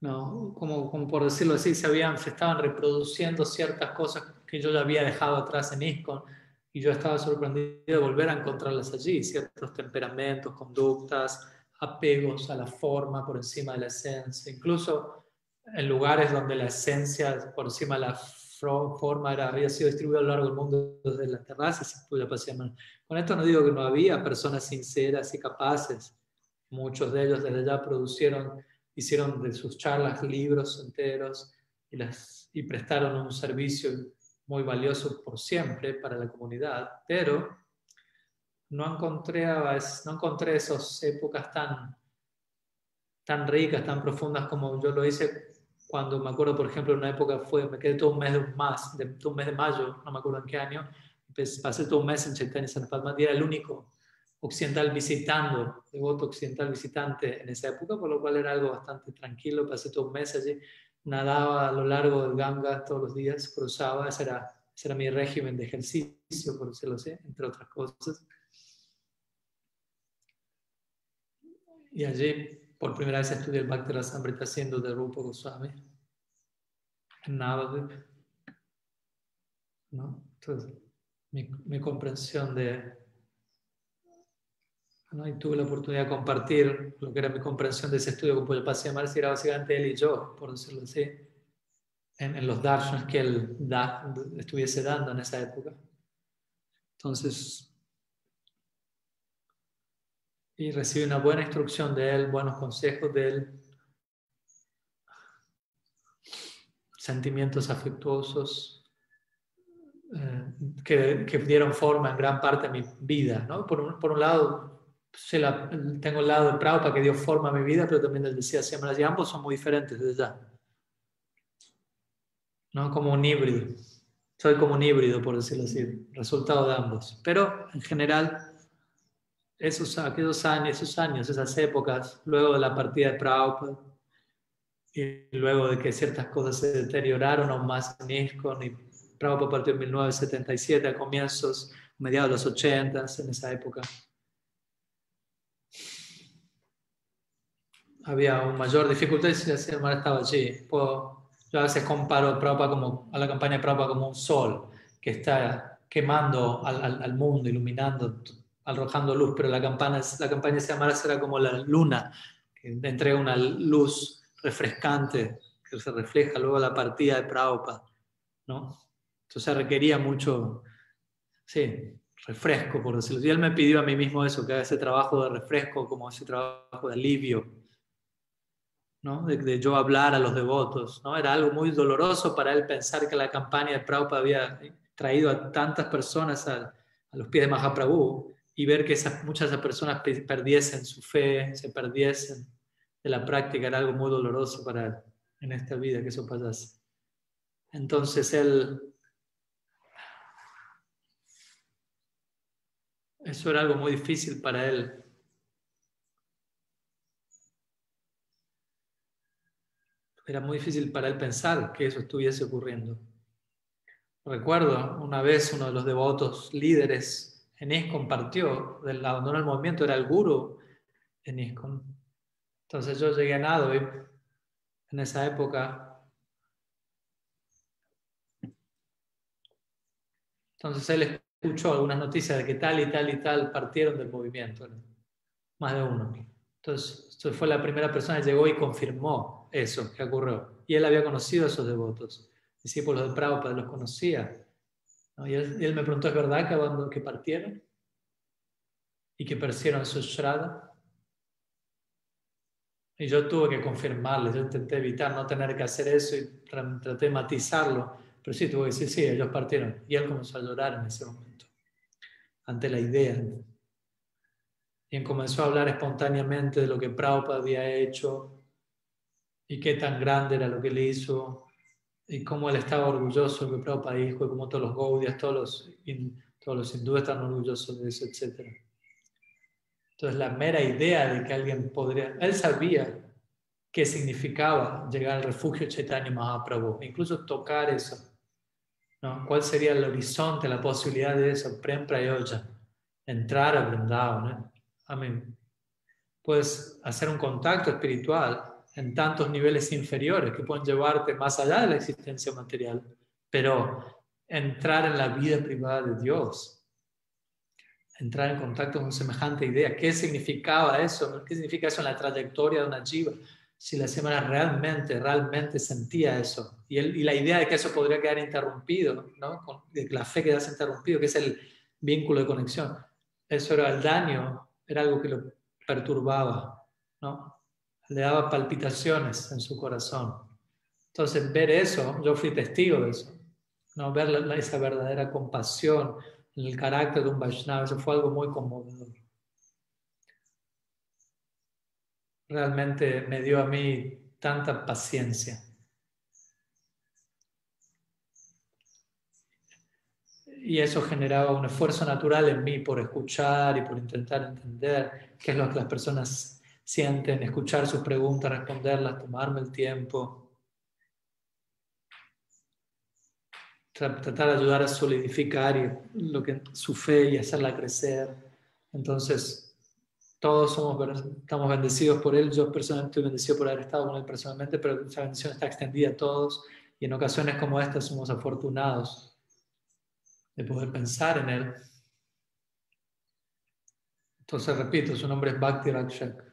¿no? 0.00 0.52
Como, 0.54 0.90
como, 0.90 1.08
por 1.08 1.24
decirlo 1.24 1.54
así, 1.54 1.74
se, 1.74 1.86
habían, 1.86 2.18
se 2.18 2.30
estaban 2.30 2.58
reproduciendo 2.58 3.44
ciertas 3.46 3.92
cosas 3.92 4.24
que 4.46 4.60
yo 4.60 4.70
ya 4.70 4.80
había 4.80 5.04
dejado 5.04 5.36
atrás 5.36 5.72
en 5.72 5.82
ISKCON 5.82 6.24
y 6.72 6.80
yo 6.80 6.90
estaba 6.90 7.18
sorprendido 7.18 7.82
de 7.86 7.96
volver 7.96 8.28
a 8.28 8.34
encontrarlas 8.34 8.92
allí, 8.92 9.22
ciertos 9.22 9.72
temperamentos, 9.72 10.54
conductas, 10.54 11.48
apegos 11.80 12.50
a 12.50 12.56
la 12.56 12.66
forma 12.66 13.24
por 13.24 13.36
encima 13.36 13.72
de 13.72 13.78
la 13.78 13.86
esencia, 13.86 14.52
incluso 14.52 15.24
en 15.64 15.88
lugares 15.88 16.32
donde 16.32 16.56
la 16.56 16.66
esencia 16.66 17.54
por 17.54 17.66
encima 17.66 17.94
de 17.94 18.00
la 18.02 18.14
forma 18.62 19.32
era, 19.32 19.48
había 19.48 19.68
sido 19.68 19.88
distribuida 19.88 20.20
a 20.20 20.22
lo 20.22 20.28
largo 20.28 20.46
del 20.46 20.54
mundo 20.54 21.00
desde 21.04 21.26
las 21.26 21.44
terrazas 21.44 22.06
y 22.10 22.16
la 22.16 22.28
Con 23.06 23.18
esto 23.18 23.36
no 23.36 23.44
digo 23.44 23.64
que 23.64 23.72
no 23.72 23.82
había 23.82 24.22
personas 24.22 24.64
sinceras 24.64 25.34
y 25.34 25.38
capaces, 25.40 26.16
muchos 26.70 27.12
de 27.12 27.24
ellos 27.24 27.42
desde 27.42 27.58
allá 27.60 27.82
produjeron 27.82 28.64
hicieron 28.94 29.42
de 29.42 29.52
sus 29.52 29.78
charlas 29.78 30.22
libros 30.22 30.82
enteros 30.84 31.52
y, 31.90 31.96
las, 31.96 32.50
y 32.52 32.62
prestaron 32.62 33.16
un 33.16 33.32
servicio 33.32 33.90
muy 34.46 34.62
valioso 34.62 35.22
por 35.24 35.38
siempre 35.38 35.94
para 35.94 36.16
la 36.16 36.28
comunidad, 36.28 36.88
pero 37.06 37.56
no 38.70 38.94
encontré, 38.94 39.46
no 39.46 40.12
encontré 40.12 40.56
esas 40.56 41.02
épocas 41.02 41.50
tan, 41.52 41.96
tan 43.24 43.46
ricas, 43.46 43.84
tan 43.84 44.02
profundas 44.02 44.48
como 44.48 44.80
yo 44.82 44.90
lo 44.90 45.04
hice 45.04 45.51
cuando 45.92 46.18
me 46.18 46.30
acuerdo, 46.30 46.56
por 46.56 46.64
ejemplo, 46.64 46.94
en 46.94 47.00
una 47.00 47.10
época 47.10 47.40
fue, 47.40 47.68
me 47.68 47.78
quedé 47.78 47.96
todo 47.96 48.12
un 48.12 48.18
mes 48.18 48.56
más, 48.56 48.96
de, 48.96 49.04
todo 49.04 49.28
un 49.28 49.36
mes 49.36 49.44
de 49.44 49.52
mayo, 49.52 50.00
no 50.02 50.10
me 50.10 50.20
acuerdo 50.20 50.38
en 50.38 50.46
qué 50.46 50.56
año, 50.56 50.88
pasé 51.62 51.84
todo 51.84 52.00
un 52.00 52.06
mes 52.06 52.26
en 52.26 52.32
Chaitanya 52.32 52.66
San 52.66 52.88
y 53.18 53.22
era 53.22 53.32
el 53.32 53.42
único 53.42 53.92
occidental 54.40 54.90
visitando, 54.90 55.84
devoto 55.92 56.24
occidental 56.24 56.70
visitante 56.70 57.42
en 57.42 57.50
esa 57.50 57.68
época, 57.68 57.98
por 57.98 58.08
lo 58.08 58.22
cual 58.22 58.38
era 58.38 58.52
algo 58.52 58.70
bastante 58.70 59.12
tranquilo, 59.12 59.68
pasé 59.68 59.90
todo 59.90 60.06
un 60.06 60.14
mes 60.14 60.34
allí, 60.34 60.58
nadaba 61.04 61.68
a 61.68 61.72
lo 61.72 61.84
largo 61.84 62.22
del 62.22 62.38
Ganga 62.38 62.86
todos 62.86 63.02
los 63.02 63.14
días, 63.14 63.52
cruzaba, 63.54 64.08
ese 64.08 64.22
era, 64.22 64.50
ese 64.74 64.88
era 64.88 64.94
mi 64.94 65.10
régimen 65.10 65.58
de 65.58 65.66
ejercicio, 65.66 66.56
por 66.56 66.70
decirlo 66.70 66.94
así, 66.94 67.10
entre 67.10 67.48
otras 67.48 67.68
cosas. 67.68 68.26
Y 71.90 72.06
allí, 72.06 72.61
por 72.82 72.96
primera 72.96 73.18
vez, 73.18 73.30
estudié 73.30 73.60
el 73.60 73.68
Bhakti 73.68 73.92
Rasamrita 73.92 74.42
haciendo 74.42 74.80
de 74.80 74.92
Rupa 74.92 75.20
Goswami, 75.20 75.68
en 77.26 77.38
Navadvip. 77.38 77.92
¿No? 79.92 80.24
Entonces, 80.34 80.82
mi, 81.30 81.48
mi 81.64 81.78
comprensión 81.78 82.56
de, 82.56 82.98
y 85.12 85.32
tuve 85.38 85.58
la 85.58 85.62
oportunidad 85.62 86.02
de 86.02 86.08
compartir 86.08 86.96
lo 86.98 87.12
que 87.12 87.20
era 87.20 87.28
mi 87.28 87.38
comprensión 87.38 87.88
de 87.88 87.98
ese 87.98 88.10
estudio 88.10 88.34
con 88.34 88.46
Puyapasi 88.46 88.90
Marci, 88.90 89.20
era 89.20 89.28
básicamente 89.28 89.76
él 89.76 89.92
y 89.92 89.94
yo, 89.94 90.34
por 90.34 90.50
decirlo 90.50 90.82
así, 90.82 91.08
en, 92.18 92.44
los 92.44 92.60
darshans 92.60 93.04
que 93.04 93.20
él 93.20 93.56
da, 93.60 94.12
estuviese 94.38 94.82
dando 94.82 95.12
en 95.12 95.20
esa 95.20 95.40
época. 95.40 95.72
Entonces, 96.96 97.71
y 100.56 100.70
recibí 100.70 101.04
una 101.04 101.18
buena 101.18 101.42
instrucción 101.42 101.94
de 101.94 102.14
él, 102.14 102.30
buenos 102.30 102.58
consejos 102.58 103.12
de 103.12 103.28
él, 103.28 103.60
sentimientos 106.96 107.68
afectuosos 107.68 108.84
eh, 110.14 110.52
que, 110.84 111.26
que, 111.26 111.38
dieron 111.38 111.72
forma 111.72 112.10
en 112.10 112.16
gran 112.16 112.40
parte 112.40 112.66
a 112.66 112.70
mi 112.70 112.84
vida. 113.00 113.44
¿no? 113.48 113.66
Por, 113.66 113.98
por 113.98 114.12
un 114.12 114.20
lado, 114.20 114.72
tengo 116.00 116.20
el 116.20 116.28
lado 116.28 116.52
de 116.52 116.58
Prabhupada 116.58 116.94
que 116.94 117.00
dio 117.00 117.14
forma 117.14 117.48
a 117.48 117.52
mi 117.52 117.64
vida, 117.64 117.86
pero 117.86 118.00
también 118.00 118.26
él 118.26 118.36
decía 118.36 118.62
siempre, 118.62 118.90
y 118.98 119.02
ambos 119.02 119.28
son 119.28 119.42
muy 119.42 119.56
diferentes 119.56 119.98
desde 119.98 120.14
ya. 120.14 120.40
¿No? 122.72 122.90
Como 122.90 123.12
un 123.12 123.24
híbrido. 123.24 123.74
Soy 124.38 124.56
como 124.56 124.74
un 124.74 124.82
híbrido, 124.82 125.22
por 125.22 125.36
decirlo 125.36 125.64
así, 125.64 126.08
resultado 126.12 126.68
de 126.68 126.74
ambos. 126.74 127.20
Pero 127.22 127.66
en 127.74 127.80
general, 127.80 128.51
esos, 129.62 129.96
aquellos 129.98 130.44
años, 130.44 130.82
esos 130.82 130.98
años, 130.98 131.30
esas 131.30 131.56
épocas, 131.58 132.20
luego 132.24 132.54
de 132.54 132.58
la 132.58 132.74
partida 132.74 133.12
de 133.12 133.18
Prabhupada, 133.18 133.78
y 134.94 135.28
luego 135.38 135.68
de 135.68 135.78
que 135.78 135.92
ciertas 135.92 136.26
cosas 136.26 136.58
se 136.58 136.72
deterioraron 136.72 137.50
aún 137.50 137.66
más 137.66 137.96
en 138.00 138.10
ISKCON, 138.10 138.62
y 138.62 138.70
Prabhupada 139.18 139.50
partió 139.50 139.72
en 139.74 139.78
1977, 139.78 140.88
a 140.88 140.98
comienzos, 140.98 141.72
mediados 141.98 142.28
de 142.28 142.32
los 142.32 142.46
80, 142.46 142.98
en 143.18 143.30
esa 143.30 143.52
época 143.52 143.82
había 148.04 148.40
una 148.42 148.58
mayor 148.58 148.88
dificultad 148.88 149.28
y 149.28 149.70
el 149.70 149.80
mar 149.80 149.98
estaba 149.98 150.18
allí. 150.18 150.66
Puedo, 150.68 151.28
yo 151.52 151.60
a 151.60 151.62
veces 151.62 151.84
comparo 151.84 152.38
como, 152.40 153.10
a 153.12 153.18
la 153.18 153.28
campaña 153.28 153.56
de 153.56 153.62
Prabhupada 153.62 153.88
como 153.90 154.08
un 154.08 154.14
sol 154.14 154.70
que 155.00 155.10
está 155.10 155.78
quemando 155.88 156.64
al, 156.64 157.02
al, 157.02 157.14
mundo, 157.14 157.48
iluminando, 157.48 158.22
arrojando 158.64 159.14
luz, 159.14 159.34
pero 159.36 159.48
la 159.48 159.60
campaña, 159.60 160.00
la 160.18 160.30
campaña 160.30 160.56
de 160.56 160.72
Amara 160.72 160.94
será 160.94 161.18
como 161.20 161.38
la 161.38 161.58
luna, 161.58 162.12
que 162.54 162.68
entrega 162.82 163.18
una 163.18 163.36
luz 163.36 164.22
refrescante 164.42 165.38
que 165.68 165.80
se 165.80 165.90
refleja 165.90 166.38
luego 166.38 166.56
a 166.56 166.60
la 166.60 166.74
partida 166.74 167.16
de 167.16 167.28
Prabhupada. 167.28 167.82
¿no? 168.46 168.78
Entonces 169.28 169.56
requería 169.56 169.98
mucho, 169.98 170.62
sí, 171.44 171.98
refresco, 172.26 172.82
por 172.82 172.96
decirlo. 172.96 173.24
Y 173.24 173.30
él 173.30 173.38
me 173.38 173.50
pidió 173.50 173.80
a 173.80 173.82
mí 173.82 173.96
mismo 173.96 174.24
eso, 174.24 174.46
que 174.46 174.52
haga 174.52 174.62
ese 174.62 174.76
trabajo 174.76 175.22
de 175.24 175.30
refresco, 175.30 175.88
como 175.88 176.08
ese 176.08 176.24
trabajo 176.24 176.88
de 176.88 176.94
alivio 176.94 177.62
de, 179.02 179.60
yo 179.60 179.74
hablar 179.74 180.14
a 180.14 180.18
los 180.18 180.34
devotos. 180.34 181.02
¿no? 181.04 181.16
Era 181.16 181.32
algo 181.32 181.50
muy 181.52 181.70
doloroso 181.72 182.34
para 182.36 182.52
él 182.52 182.66
pensar 182.66 183.08
que 183.08 183.16
la 183.16 183.30
campaña 183.30 183.72
de 183.72 183.80
Prabhupada 183.80 184.20
había 184.20 184.60
traído 184.94 185.30
a 185.30 185.50
tantas 185.50 185.86
personas 185.86 186.46
a, 186.48 186.72
los 187.12 187.28
pies 187.28 187.44
de 187.44 187.50
Mahaprabhu 187.50 188.31
y 188.54 188.66
ver 188.66 188.84
que 188.84 188.94
muchas 189.24 189.50
de 189.50 189.56
esas 189.56 189.62
personas 189.62 190.02
perdiesen 190.02 190.84
su 190.84 191.00
fe, 191.02 191.54
se 191.54 191.70
perdiesen 191.70 192.46
de 193.02 193.10
la 193.10 193.24
práctica, 193.24 193.66
era 193.66 193.78
algo 193.78 193.92
muy 193.92 194.10
doloroso 194.10 194.64
para 194.64 194.86
él 194.86 194.94
en 195.40 195.52
esta 195.52 195.74
vida 195.76 196.02
que 196.02 196.08
eso 196.08 196.26
pasase. 196.26 196.80
Entonces 197.70 198.32
él... 198.34 198.80
Eso 203.24 203.50
era 203.50 203.60
algo 203.60 203.76
muy 203.76 203.92
difícil 203.92 204.40
para 204.40 204.66
él 204.68 205.02
era 210.26 210.40
muy 210.40 210.58
difícil 210.58 210.90
para 210.92 211.08
él 211.08 211.18
pensar 211.18 211.72
que 211.72 211.86
eso 211.86 212.00
estuviese 212.00 212.44
ocurriendo. 212.44 212.98
Recuerdo 214.24 215.02
una 215.02 215.20
vez 215.20 215.52
uno 215.52 215.66
de 215.66 215.72
los 215.72 215.84
devotos 215.84 216.54
líderes 216.54 217.31
en 217.62 217.70
ISKCON 217.70 218.00
compartió 218.00 218.80
del 218.84 219.04
abandono 219.04 219.38
del 219.38 219.46
movimiento, 219.46 219.84
era 219.84 219.94
el 219.94 220.08
guru 220.08 220.58
en 221.22 221.38
ISKCON. 221.38 221.96
Entonces 222.62 222.98
yo 222.98 223.16
llegué 223.16 223.34
a 223.34 223.38
Nado 223.38 223.72
en 223.72 224.98
esa 224.98 225.24
época. 225.24 226.02
Entonces 230.56 230.90
él 230.90 231.20
escuchó 231.40 231.74
algunas 231.74 231.98
noticias 231.98 232.38
de 232.38 232.44
que 232.44 232.56
tal 232.56 232.80
y 232.80 232.90
tal 232.90 233.10
y 233.10 233.22
tal 233.22 233.52
partieron 233.52 233.96
del 233.96 234.10
movimiento, 234.10 234.68
más 235.60 235.74
de 235.74 235.82
uno. 235.84 236.12
Entonces, 236.56 237.16
fue 237.32 237.46
la 237.46 237.62
primera 237.62 237.92
persona 237.92 238.18
que 238.18 238.26
llegó 238.26 238.48
y 238.48 238.56
confirmó 238.56 239.48
eso 239.52 239.92
que 239.94 240.02
ocurrió. 240.02 240.64
Y 240.66 240.74
él 240.74 240.84
había 240.84 241.04
conocido 241.04 241.44
a 241.44 241.48
esos 241.48 241.64
devotos, 241.64 242.28
discípulos 242.60 243.08
de 243.08 243.14
Prabhupada, 243.14 243.54
los 243.54 243.70
conocía. 243.70 244.41
Y, 245.18 245.34
él, 245.34 245.74
me 245.74 245.82
preguntó, 245.82 246.08
¿es 246.08 246.14
verdad 246.14 246.48
que, 246.48 246.90
que 246.90 247.00
partieron? 247.00 247.62
Y 249.18 249.24
que 249.24 249.36
persieron 249.36 249.84
su 249.86 250.00
Shraddha. 250.00 250.72
Y 252.98 253.06
yo 253.06 253.28
tuve 253.28 253.56
que 253.56 253.60
confirmarle, 253.60 254.32
yo 254.32 254.40
intenté 254.40 254.76
evitar 254.76 255.14
no 255.14 255.26
tener 255.26 255.56
que 255.56 255.62
hacer 255.62 255.88
eso 255.88 256.16
y 256.16 256.44
traté 256.46 257.06
de 257.06 257.10
matizarlo, 257.10 257.96
pero 258.22 258.32
sí 258.32 258.48
tuve 258.48 258.64
que 258.64 258.74
decir, 258.74 258.88
sí, 258.88 259.04
ellos 259.04 259.28
partieron. 259.28 259.84
Y 259.88 259.96
él 259.96 260.08
comenzó 260.08 260.38
a 260.38 260.42
llorar 260.42 260.74
en 260.74 260.86
ese 260.86 261.04
momento, 261.06 261.46
ante 262.46 262.68
la 262.68 262.78
idea 262.78 263.16
y 264.94 265.02
comenzó 265.02 265.42
a 265.42 265.46
hablar 265.46 265.68
espontáneamente 265.68 266.60
de 266.60 266.66
lo 266.66 266.78
que 266.78 266.90
Prabhupada 266.90 267.38
había 267.38 267.66
hecho 267.66 268.44
y 269.48 269.58
qué 269.58 269.74
tan 269.74 269.98
grande 269.98 270.36
era 270.36 270.48
lo 270.48 270.60
que 270.60 270.68
él 270.68 270.76
hizo 270.76 271.41
y 272.12 272.22
cómo 272.22 272.50
él 272.50 272.56
estaba 272.56 272.88
orgulloso 272.88 273.50
que 273.50 273.56
Prabhupada 273.56 273.96
dijo 273.96 274.26
y 274.26 274.28
cómo 274.28 274.46
todos 274.46 274.64
los 274.64 274.76
Gaudias, 274.76 275.16
todos 275.16 275.34
los, 275.34 275.70
todos 276.38 276.58
los 276.58 276.74
hindúes 276.74 277.02
están 277.02 277.24
orgullosos 277.24 277.80
de 277.80 277.88
eso, 277.88 278.04
etc. 278.04 278.40
Entonces 279.92 280.18
la 280.18 280.28
mera 280.28 280.60
idea 280.60 281.14
de 281.14 281.24
que 281.24 281.32
alguien 281.32 281.72
podría, 281.72 282.18
él 282.20 282.34
sabía 282.34 283.02
qué 283.70 283.86
significaba 283.86 284.90
llegar 284.90 285.16
al 285.16 285.22
refugio 285.22 285.66
Chaitanya 285.66 286.10
Mahaprabhu, 286.10 286.82
incluso 286.82 287.24
tocar 287.24 287.70
eso. 287.70 287.96
¿no? 289.00 289.24
¿Cuál 289.26 289.42
sería 289.42 289.72
el 289.72 289.82
horizonte, 289.82 290.48
la 290.48 290.60
posibilidad 290.60 291.16
de 291.16 291.30
eso? 291.30 291.62
Prem 291.62 291.86
Prayoja, 291.86 292.46
entrar 293.06 293.56
a 293.56 293.70
Vrindavan. 293.70 294.52
Amén. 294.86 295.34
Puedes 296.22 296.78
hacer 296.84 297.08
un 297.08 297.16
contacto 297.16 297.70
espiritual 297.70 298.51
en 298.74 298.94
tantos 298.94 299.28
niveles 299.30 299.70
inferiores 299.72 300.32
que 300.34 300.44
pueden 300.44 300.64
llevarte 300.64 301.14
más 301.14 301.38
allá 301.38 301.62
de 301.62 301.66
la 301.68 301.76
existencia 301.76 302.32
material, 302.32 302.82
pero 303.30 303.84
entrar 304.26 304.86
en 304.86 304.96
la 304.96 305.08
vida 305.08 305.38
privada 305.38 305.82
de 305.82 306.02
Dios, 306.02 306.64
entrar 307.98 308.30
en 308.30 308.40
contacto 308.40 308.80
con 308.80 308.92
semejante 308.92 309.46
idea, 309.46 309.76
¿qué 309.76 309.92
significaba 309.92 310.78
eso? 310.78 311.24
¿Qué 311.24 311.34
significa 311.34 311.68
eso 311.68 311.80
en 311.82 311.84
la 311.84 311.96
trayectoria 311.96 312.62
de 312.62 312.66
una 312.66 312.84
jiva? 312.84 313.12
Si 313.56 313.76
la 313.76 313.86
semana 313.86 314.20
realmente, 314.22 314.98
realmente 314.98 315.58
sentía 315.58 316.18
eso, 316.18 316.64
y, 316.68 316.78
y 316.78 317.02
la 317.04 317.14
idea 317.14 317.38
de 317.38 317.46
que 317.46 317.54
eso 317.54 317.72
podría 317.72 318.00
quedar 318.00 318.18
interrumpido, 318.18 319.12
¿no? 319.18 319.66
de 319.70 319.86
que 319.86 319.94
la 319.94 320.04
fe 320.04 320.22
quedase 320.22 320.50
interrumpido, 320.50 320.98
que 320.98 321.06
es 321.06 321.16
el 321.16 321.38
vínculo 321.78 322.20
de 322.20 322.26
conexión, 322.26 322.76
eso 323.28 323.54
era 323.54 323.68
el 323.70 323.82
daño, 323.82 324.48
era 324.66 324.80
algo 324.80 325.00
que 325.00 325.08
lo 325.08 325.22
perturbaba, 325.66 326.66
¿no? 327.00 327.31
Le 327.92 328.00
daba 328.00 328.30
palpitaciones 328.30 329.30
en 329.32 329.40
su 329.40 329.56
corazón. 329.56 330.14
Entonces, 330.88 331.32
ver 331.32 331.50
eso, 331.50 332.02
yo 332.02 332.14
fui 332.14 332.34
testigo 332.34 332.80
de 332.80 332.90
eso, 332.90 333.18
¿no? 333.76 333.92
ver 333.92 334.08
esa 334.38 334.58
verdadera 334.58 335.10
compasión 335.10 335.96
en 336.36 336.46
el 336.46 336.56
carácter 336.56 337.04
de 337.04 337.10
un 337.10 337.18
Vaishnava, 337.18 337.64
eso 337.64 337.78
fue 337.78 337.94
algo 337.94 338.10
muy 338.10 338.28
conmovedor. 338.28 338.88
Realmente 342.28 343.02
me 343.02 343.20
dio 343.20 343.40
a 343.40 343.44
mí 343.44 343.98
tanta 344.18 344.64
paciencia. 344.64 345.42
Y 350.26 350.58
eso 350.58 350.82
generaba 350.82 351.30
un 351.32 351.44
esfuerzo 351.44 351.84
natural 351.84 352.28
en 352.28 352.42
mí 352.42 352.58
por 352.58 352.80
escuchar 352.80 353.56
y 353.58 353.62
por 353.62 353.78
intentar 353.78 354.24
entender 354.24 355.16
qué 355.18 355.32
es 355.32 355.36
lo 355.36 355.48
que 355.48 355.54
las 355.56 355.66
personas 355.66 356.31
sienten, 356.64 357.22
escuchar 357.22 357.66
sus 357.66 357.82
preguntas, 357.82 358.30
responderlas, 358.30 358.98
tomarme 358.98 359.40
el 359.40 359.50
tiempo, 359.50 360.32
tratar 363.72 364.28
de 364.28 364.36
ayudar 364.36 364.62
a 364.62 364.68
solidificar 364.68 365.88
lo 365.94 366.22
que, 366.22 366.42
su 366.52 366.74
fe 366.74 367.10
y 367.10 367.16
hacerla 367.16 367.56
crecer. 367.56 368.14
Entonces, 368.72 369.56
todos 370.18 370.54
somos, 370.54 371.04
estamos 371.18 371.48
bendecidos 371.48 372.00
por 372.00 372.14
Él. 372.14 372.30
Yo 372.30 372.52
personalmente 372.52 372.92
estoy 372.92 373.02
bendecido 373.02 373.38
por 373.38 373.48
haber 373.48 373.60
estado 373.60 373.88
con 373.88 373.96
Él 373.96 374.04
personalmente, 374.04 374.58
pero 374.58 374.86
esa 374.86 375.02
bendición 375.02 375.32
está 375.32 375.46
extendida 375.46 375.90
a 375.90 375.96
todos 375.96 376.44
y 376.78 376.84
en 376.84 376.92
ocasiones 376.92 377.36
como 377.36 377.60
esta 377.60 377.80
somos 377.80 378.10
afortunados 378.10 379.16
de 380.36 380.44
poder 380.44 380.70
pensar 380.70 381.18
en 381.18 381.28
Él. 381.28 381.54
Entonces, 384.20 384.56
repito, 384.56 384.96
su 384.96 385.08
nombre 385.08 385.32
es 385.32 385.40
Bhakti 385.40 385.70
Rakshak. 385.70 386.31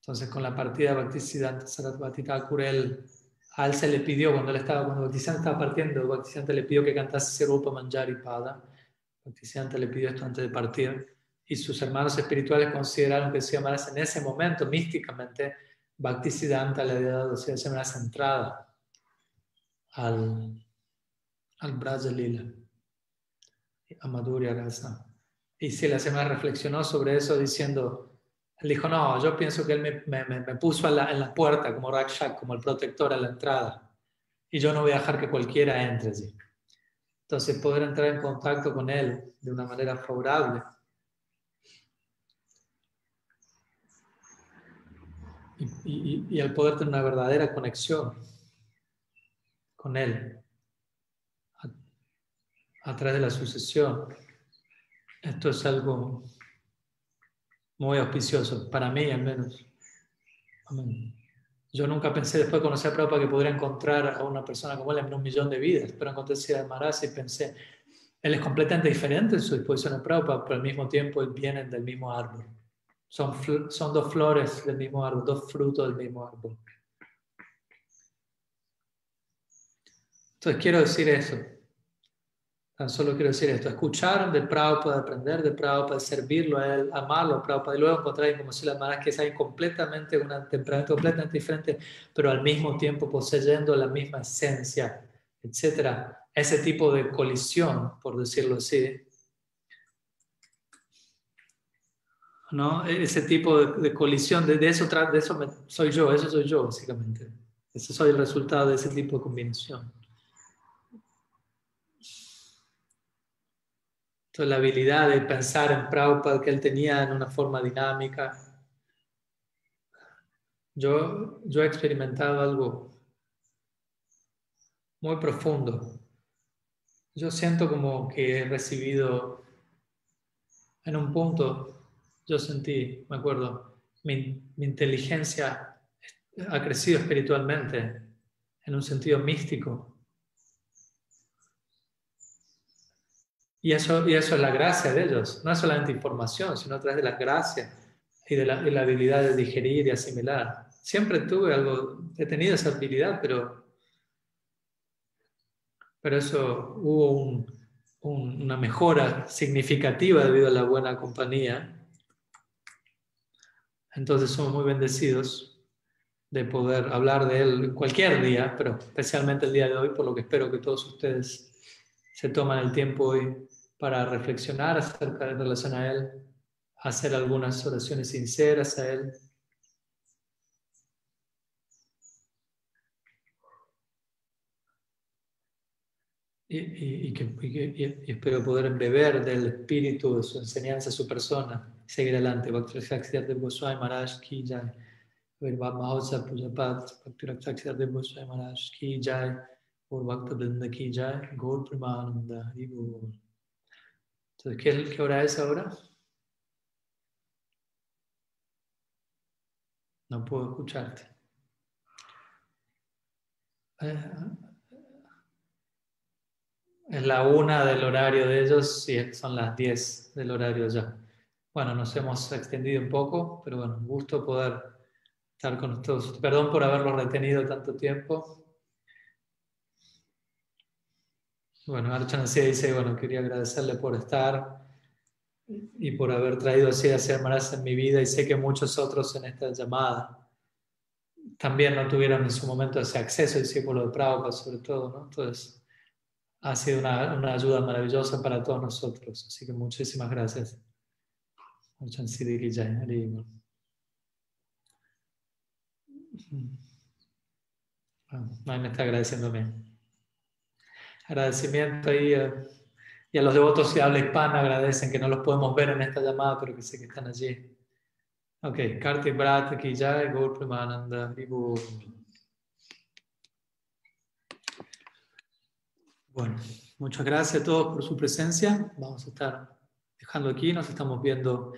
Entonces, 0.00 0.28
con 0.30 0.42
la 0.42 0.54
partida 0.54 0.90
de 0.90 1.02
Bhaktisiddhanta 1.02 1.66
Sarasvati 1.66 2.22
Thakur, 2.22 2.62
él, 2.62 3.04
a 3.56 3.66
él 3.66 3.74
se 3.74 3.86
le 3.86 4.00
pidió, 4.00 4.32
cuando 4.32 4.50
él 4.50 4.56
estaba, 4.56 4.86
cuando 4.86 5.02
Bhaktisiddhanta 5.02 5.40
estaba 5.40 5.58
partiendo, 5.58 6.08
Bhaktisiddhanta 6.08 6.52
le 6.54 6.62
pidió 6.64 6.82
que 6.82 6.94
cantase 6.94 7.36
Sirupa 7.36 7.70
Manjari 7.70 8.16
Pada. 8.16 8.62
Bhaktisiddhanta 9.24 9.76
le 9.76 9.88
pidió 9.88 10.08
esto 10.08 10.24
antes 10.24 10.42
de 10.42 10.50
partir. 10.50 11.16
Y 11.46 11.56
sus 11.56 11.80
hermanos 11.82 12.16
espirituales 12.16 12.72
consideraron 12.72 13.32
que 13.32 13.42
se 13.42 13.56
en 13.56 13.98
ese 13.98 14.20
momento, 14.22 14.66
místicamente, 14.66 15.54
Bhaktisiddhanta 15.98 16.82
le 16.82 16.92
había 16.92 17.10
dado 17.10 17.34
una 17.34 17.82
entrada 17.82 18.74
al, 19.92 20.64
al 21.58 21.72
Braja 21.72 22.10
Lila, 22.10 22.44
a 24.00 24.08
Madhurya 24.08 24.54
Rasa. 24.54 25.06
Y 25.58 25.86
la 25.88 25.98
semana 25.98 26.30
reflexionó 26.30 26.82
sobre 26.82 27.16
eso 27.16 27.36
diciendo, 27.36 28.09
él 28.60 28.68
dijo, 28.68 28.88
no, 28.88 29.22
yo 29.22 29.36
pienso 29.36 29.66
que 29.66 29.72
él 29.72 30.04
me, 30.06 30.54
puso 30.56 30.86
en 30.86 30.96
la, 30.96 31.34
puerta 31.34 31.74
como 31.74 31.90
Rakshak, 31.90 32.38
como 32.38 32.52
el 32.52 32.60
protector 32.60 33.12
a 33.12 33.16
la 33.16 33.28
entrada. 33.28 33.90
Y 34.50 34.58
yo 34.58 34.74
no 34.74 34.82
voy 34.82 34.92
a 34.92 34.98
dejar 34.98 35.18
que 35.18 35.30
cualquiera 35.30 35.82
entre 35.82 36.10
allí. 36.10 36.36
Entonces, 37.22 37.58
poder 37.58 37.84
entrar 37.84 38.08
en 38.08 38.20
contacto 38.20 38.74
con 38.74 38.90
él 38.90 39.34
de 39.40 39.50
una 39.50 39.64
manera 39.64 39.96
favorable. 39.96 40.62
Y, 45.84 46.26
y, 46.28 46.40
el 46.40 46.52
poder 46.52 46.74
tener 46.76 46.88
una 46.88 47.02
verdadera 47.02 47.54
conexión 47.54 48.14
con 49.76 49.96
él 49.96 50.38
a 52.84 52.96
través 52.96 53.14
de 53.14 53.20
la 53.20 53.30
sucesión. 53.30 54.14
Esto 55.22 55.50
es 55.50 55.64
algo 55.66 56.24
muy 57.80 57.96
auspicioso, 57.96 58.70
para 58.70 58.90
mí 58.90 59.10
al 59.10 59.22
menos. 59.22 59.66
Yo 61.72 61.86
nunca 61.86 62.12
pensé 62.12 62.38
después 62.38 62.60
de 62.60 62.66
conocer 62.68 62.92
a 62.92 62.94
Prabhupada 62.94 63.22
que 63.22 63.28
podría 63.28 63.50
encontrar 63.52 64.18
a 64.18 64.22
una 64.22 64.44
persona 64.44 64.76
como 64.76 64.92
él 64.92 64.98
en 64.98 65.14
un 65.14 65.22
millón 65.22 65.48
de 65.48 65.58
vidas, 65.58 65.92
pero 65.98 66.10
encontré 66.10 66.36
a 66.56 66.66
Maharaj 66.66 66.96
y 67.04 67.08
pensé, 67.08 67.56
él 68.20 68.34
es 68.34 68.40
completamente 68.40 68.90
diferente 68.90 69.36
en 69.36 69.40
su 69.40 69.56
disposición 69.56 69.94
a 69.94 70.02
Prabhupada, 70.02 70.44
pero 70.44 70.56
al 70.56 70.62
mismo 70.62 70.88
tiempo 70.88 71.26
vienen 71.26 71.70
del 71.70 71.82
mismo 71.82 72.12
árbol. 72.12 72.44
Son, 73.08 73.34
son 73.70 73.94
dos 73.94 74.12
flores 74.12 74.66
del 74.66 74.76
mismo 74.76 75.04
árbol, 75.04 75.24
dos 75.24 75.50
frutos 75.50 75.88
del 75.88 75.96
mismo 75.96 76.26
árbol. 76.26 76.58
Entonces 80.34 80.62
quiero 80.62 80.80
decir 80.80 81.08
eso. 81.08 81.36
Tan 82.80 82.88
solo 82.88 83.12
quiero 83.12 83.28
decir 83.28 83.50
esto, 83.50 83.68
escucharon 83.68 84.32
de 84.32 84.40
Prabhupada, 84.40 85.00
aprender 85.00 85.42
de 85.42 85.50
Prabhupada, 85.50 86.00
servirlo 86.00 86.56
a 86.56 86.76
él, 86.76 86.90
amarlo 86.94 87.34
a 87.34 87.42
Prabhupada, 87.42 87.76
y 87.76 87.80
luego 87.80 87.98
encontrar 87.98 88.38
como 88.38 88.52
si 88.52 88.64
las 88.64 88.80
manas 88.80 89.04
que 89.04 89.12
saben 89.12 89.34
completamente, 89.34 90.16
un 90.16 90.30
temperamento 90.48 90.94
completamente 90.94 91.30
diferente, 91.30 91.78
pero 92.14 92.30
al 92.30 92.40
mismo 92.40 92.78
tiempo 92.78 93.10
poseyendo 93.10 93.76
la 93.76 93.86
misma 93.86 94.22
esencia, 94.22 95.06
etc. 95.42 96.06
Ese 96.34 96.60
tipo 96.60 96.90
de 96.90 97.10
colisión, 97.10 98.00
por 98.00 98.16
decirlo 98.16 98.56
así, 98.56 98.98
¿no? 102.52 102.86
Ese 102.86 103.20
tipo 103.20 103.62
de, 103.62 103.92
colisión, 103.92 104.46
de, 104.46 104.54
eso, 104.66 104.86
de 104.86 105.18
eso 105.18 105.64
soy 105.66 105.90
yo, 105.90 106.14
eso 106.14 106.30
soy 106.30 106.44
yo, 106.44 106.64
básicamente. 106.64 107.30
Ese 107.74 107.92
soy 107.92 108.08
el 108.08 108.16
resultado 108.16 108.70
de 108.70 108.76
ese 108.76 108.88
tipo 108.88 109.18
de 109.18 109.22
combinación. 109.22 109.99
La 114.44 114.56
habilidad 114.56 115.08
de 115.08 115.20
pensar 115.20 115.72
en 115.72 115.88
Prabhupada 115.88 116.40
que 116.40 116.50
él 116.50 116.60
tenía 116.60 117.02
en 117.02 117.12
una 117.12 117.30
forma 117.30 117.62
dinámica. 117.62 118.38
Yo, 120.74 121.40
yo 121.44 121.62
he 121.62 121.66
experimentado 121.66 122.40
algo 122.40 122.90
muy 125.00 125.16
profundo. 125.16 125.80
Yo 127.14 127.30
siento 127.30 127.68
como 127.68 128.08
que 128.08 128.38
he 128.38 128.44
recibido, 128.44 129.42
en 130.84 130.96
un 130.96 131.12
punto, 131.12 131.90
yo 132.26 132.38
sentí, 132.38 133.04
me 133.08 133.16
acuerdo, 133.16 133.82
mi, 134.04 134.42
mi 134.56 134.64
inteligencia 134.66 135.80
ha 136.48 136.62
crecido 136.62 137.00
espiritualmente 137.00 138.02
en 138.64 138.74
un 138.74 138.82
sentido 138.82 139.18
místico. 139.18 139.99
Y 143.62 143.72
eso, 143.72 144.08
y 144.08 144.14
eso 144.14 144.34
es 144.34 144.40
la 144.40 144.50
gracia 144.50 144.92
de 144.92 145.04
ellos. 145.04 145.42
No 145.44 145.52
es 145.52 145.58
solamente 145.58 145.92
información, 145.92 146.56
sino 146.56 146.76
a 146.76 146.80
través 146.80 146.96
de 146.96 147.10
la 147.10 147.16
gracia 147.16 147.72
y 148.26 148.34
de 148.34 148.46
la, 148.46 148.62
la 148.62 148.82
habilidad 148.82 149.22
de 149.22 149.36
digerir 149.36 149.86
y 149.86 149.90
asimilar. 149.90 150.68
Siempre 150.82 151.20
tuve 151.20 151.52
algo, 151.52 152.10
he 152.16 152.26
tenido 152.26 152.54
esa 152.54 152.70
habilidad, 152.70 153.20
pero, 153.20 153.66
pero 156.00 156.16
eso 156.16 156.74
hubo 156.78 157.12
un, 157.12 157.60
una 158.02 158.56
mejora 158.56 159.26
significativa 159.26 160.24
debido 160.24 160.48
a 160.48 160.50
la 160.50 160.62
buena 160.62 160.96
compañía. 160.96 161.76
Entonces 163.94 164.30
somos 164.30 164.54
muy 164.54 164.64
bendecidos 164.64 165.60
de 166.30 166.44
poder 166.44 166.92
hablar 166.92 167.28
de 167.28 167.40
él 167.40 167.74
cualquier 167.74 168.22
día, 168.22 168.54
pero 168.56 168.78
especialmente 168.78 169.46
el 169.46 169.52
día 169.52 169.68
de 169.68 169.76
hoy, 169.76 169.90
por 169.90 170.06
lo 170.06 170.14
que 170.14 170.22
espero 170.22 170.50
que 170.50 170.58
todos 170.58 170.84
ustedes 170.86 171.52
se 172.14 172.28
toman 172.28 172.60
el 172.60 172.72
tiempo 172.72 173.06
hoy 173.06 173.48
para 173.80 174.04
reflexionar 174.04 174.76
acerca 174.76 175.26
de 175.26 175.34
relación 175.34 175.72
a 175.74 175.90
Él, 175.90 176.10
hacer 176.76 177.14
algunas 177.14 177.66
oraciones 177.66 178.10
sinceras 178.10 178.78
a 178.78 178.92
Él. 178.92 179.12
Y, 186.52 187.14
espero 188.10 188.44
poder 188.44 188.74
beber 188.74 189.24
del 189.24 189.46
espíritu 189.46 190.16
de 190.16 190.22
su 190.24 190.40
enseñanza, 190.40 190.90
su 190.90 191.06
persona, 191.06 191.72
seguir 191.86 192.16
adelante. 192.16 192.50
Maharaj 192.50 194.20
ki 194.20 194.42
Maharaj 197.78 198.60
Ki 198.78 199.00
Jai 199.00 199.36
Ki 200.72 200.90
Jai 200.92 201.20
Entonces, 204.42 204.62
¿qué, 204.62 204.96
¿qué 204.96 205.02
hora 205.02 205.22
es 205.22 205.38
ahora? 205.38 205.70
No 210.08 210.24
puedo 210.24 210.50
escucharte. 210.50 211.02
Eh, 213.82 213.98
es 216.88 217.06
la 217.06 217.28
una 217.28 217.66
del 217.66 217.84
horario 217.84 218.26
de 218.26 218.40
ellos 218.40 218.88
y 218.88 219.12
son 219.12 219.36
las 219.36 219.54
diez 219.56 220.14
del 220.14 220.30
horario 220.30 220.68
ya. 220.68 220.96
Bueno, 221.52 221.74
nos 221.74 221.94
hemos 221.96 222.32
extendido 222.32 222.80
un 222.80 222.88
poco, 222.88 223.42
pero 223.44 223.58
bueno, 223.58 223.76
un 223.76 223.86
gusto 223.86 224.24
poder 224.24 224.62
estar 225.36 225.58
con 225.58 225.72
ustedes. 225.72 226.18
Perdón 226.18 226.50
por 226.50 226.64
haberlo 226.64 226.96
retenido 226.96 227.44
tanto 227.44 227.76
tiempo. 227.76 228.39
Bueno, 231.70 231.94
Archana 231.94 232.24
dice, 232.24 232.72
bueno, 232.72 232.96
quería 232.96 233.20
agradecerle 233.20 233.76
por 233.76 233.94
estar 233.94 234.66
y 235.46 235.92
por 235.92 236.10
haber 236.10 236.36
traído 236.36 236.68
así 236.68 236.88
a 236.88 236.98
ser 236.98 237.20
en 237.20 237.62
mi 237.62 237.76
vida 237.76 238.02
y 238.02 238.06
sé 238.06 238.26
que 238.26 238.34
muchos 238.34 238.76
otros 238.76 239.14
en 239.14 239.26
esta 239.26 239.52
llamada 239.52 240.28
también 241.38 241.76
no 241.76 241.86
tuvieron 241.86 242.24
en 242.24 242.30
su 242.32 242.44
momento 242.48 242.80
ese 242.80 242.98
acceso 242.98 243.38
discípulo 243.38 243.86
de 243.86 243.92
Prabhupada 243.92 244.32
sobre 244.32 244.58
todo, 244.58 244.88
¿no? 244.90 245.04
Entonces, 245.04 245.64
ha 246.40 246.56
sido 246.56 246.80
una, 246.80 247.14
una 247.14 247.34
ayuda 247.34 247.60
maravillosa 247.60 248.20
para 248.20 248.42
todos 248.42 248.60
nosotros, 248.60 249.24
así 249.28 249.46
que 249.46 249.52
muchísimas 249.52 250.10
gracias. 250.10 250.60
Ahí 258.44 258.58
me 258.58 258.66
está 258.66 258.82
agradeciéndome. 258.82 259.69
Agradecimiento 261.10 261.90
ahí 261.90 262.14
y 263.10 263.18
a 263.18 263.22
los 263.22 263.34
devotos 263.34 263.74
que 263.74 263.82
habla 263.82 263.98
hispana 263.98 264.38
agradecen 264.38 264.92
que 264.92 264.98
no 265.00 265.08
los 265.08 265.24
podemos 265.24 265.52
ver 265.56 265.70
en 265.70 265.82
esta 265.82 266.00
llamada, 266.00 266.38
pero 266.38 266.54
que 266.54 266.62
sé 266.62 266.78
que 266.78 266.84
están 266.84 267.08
allí. 267.08 267.50
Ok, 268.42 268.56
Kartik 268.80 269.16
Bharat 269.16 269.60
ki 269.60 269.74
jai, 269.74 270.12
Gaur 270.12 270.38
Pramananda, 270.38 271.12
Bueno, 276.12 276.36
muchas 276.78 277.04
gracias 277.04 277.42
a 277.42 277.44
todos 277.44 277.74
por 277.74 277.82
su 277.82 277.96
presencia. 277.96 278.72
Vamos 278.78 279.04
a 279.04 279.08
estar 279.08 279.58
dejando 279.98 280.30
aquí, 280.30 280.52
nos 280.52 280.68
estamos 280.68 281.02
viendo 281.02 281.54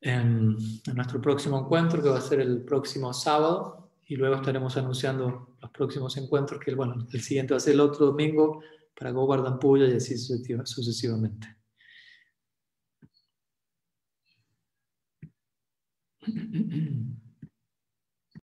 en, 0.00 0.56
nuestro 0.94 1.20
próximo 1.20 1.58
encuentro, 1.58 2.00
que 2.00 2.08
va 2.08 2.18
a 2.18 2.20
ser 2.20 2.38
el 2.38 2.62
próximo 2.62 3.12
sábado, 3.12 3.90
y 4.06 4.14
luego 4.14 4.36
estaremos 4.36 4.76
anunciando 4.76 5.49
los 5.60 5.70
próximos 5.70 6.16
encuentros, 6.16 6.60
que 6.60 6.74
bueno, 6.74 7.06
el 7.12 7.20
siguiente 7.20 7.54
va 7.54 7.58
a 7.58 7.60
ser 7.60 7.74
el 7.74 7.80
otro 7.80 8.06
domingo 8.06 8.62
para 8.96 9.10
Govardhan 9.10 9.58
Puya 9.58 9.86
y 9.86 9.92
así 9.94 10.16
sucesivamente. 10.16 11.56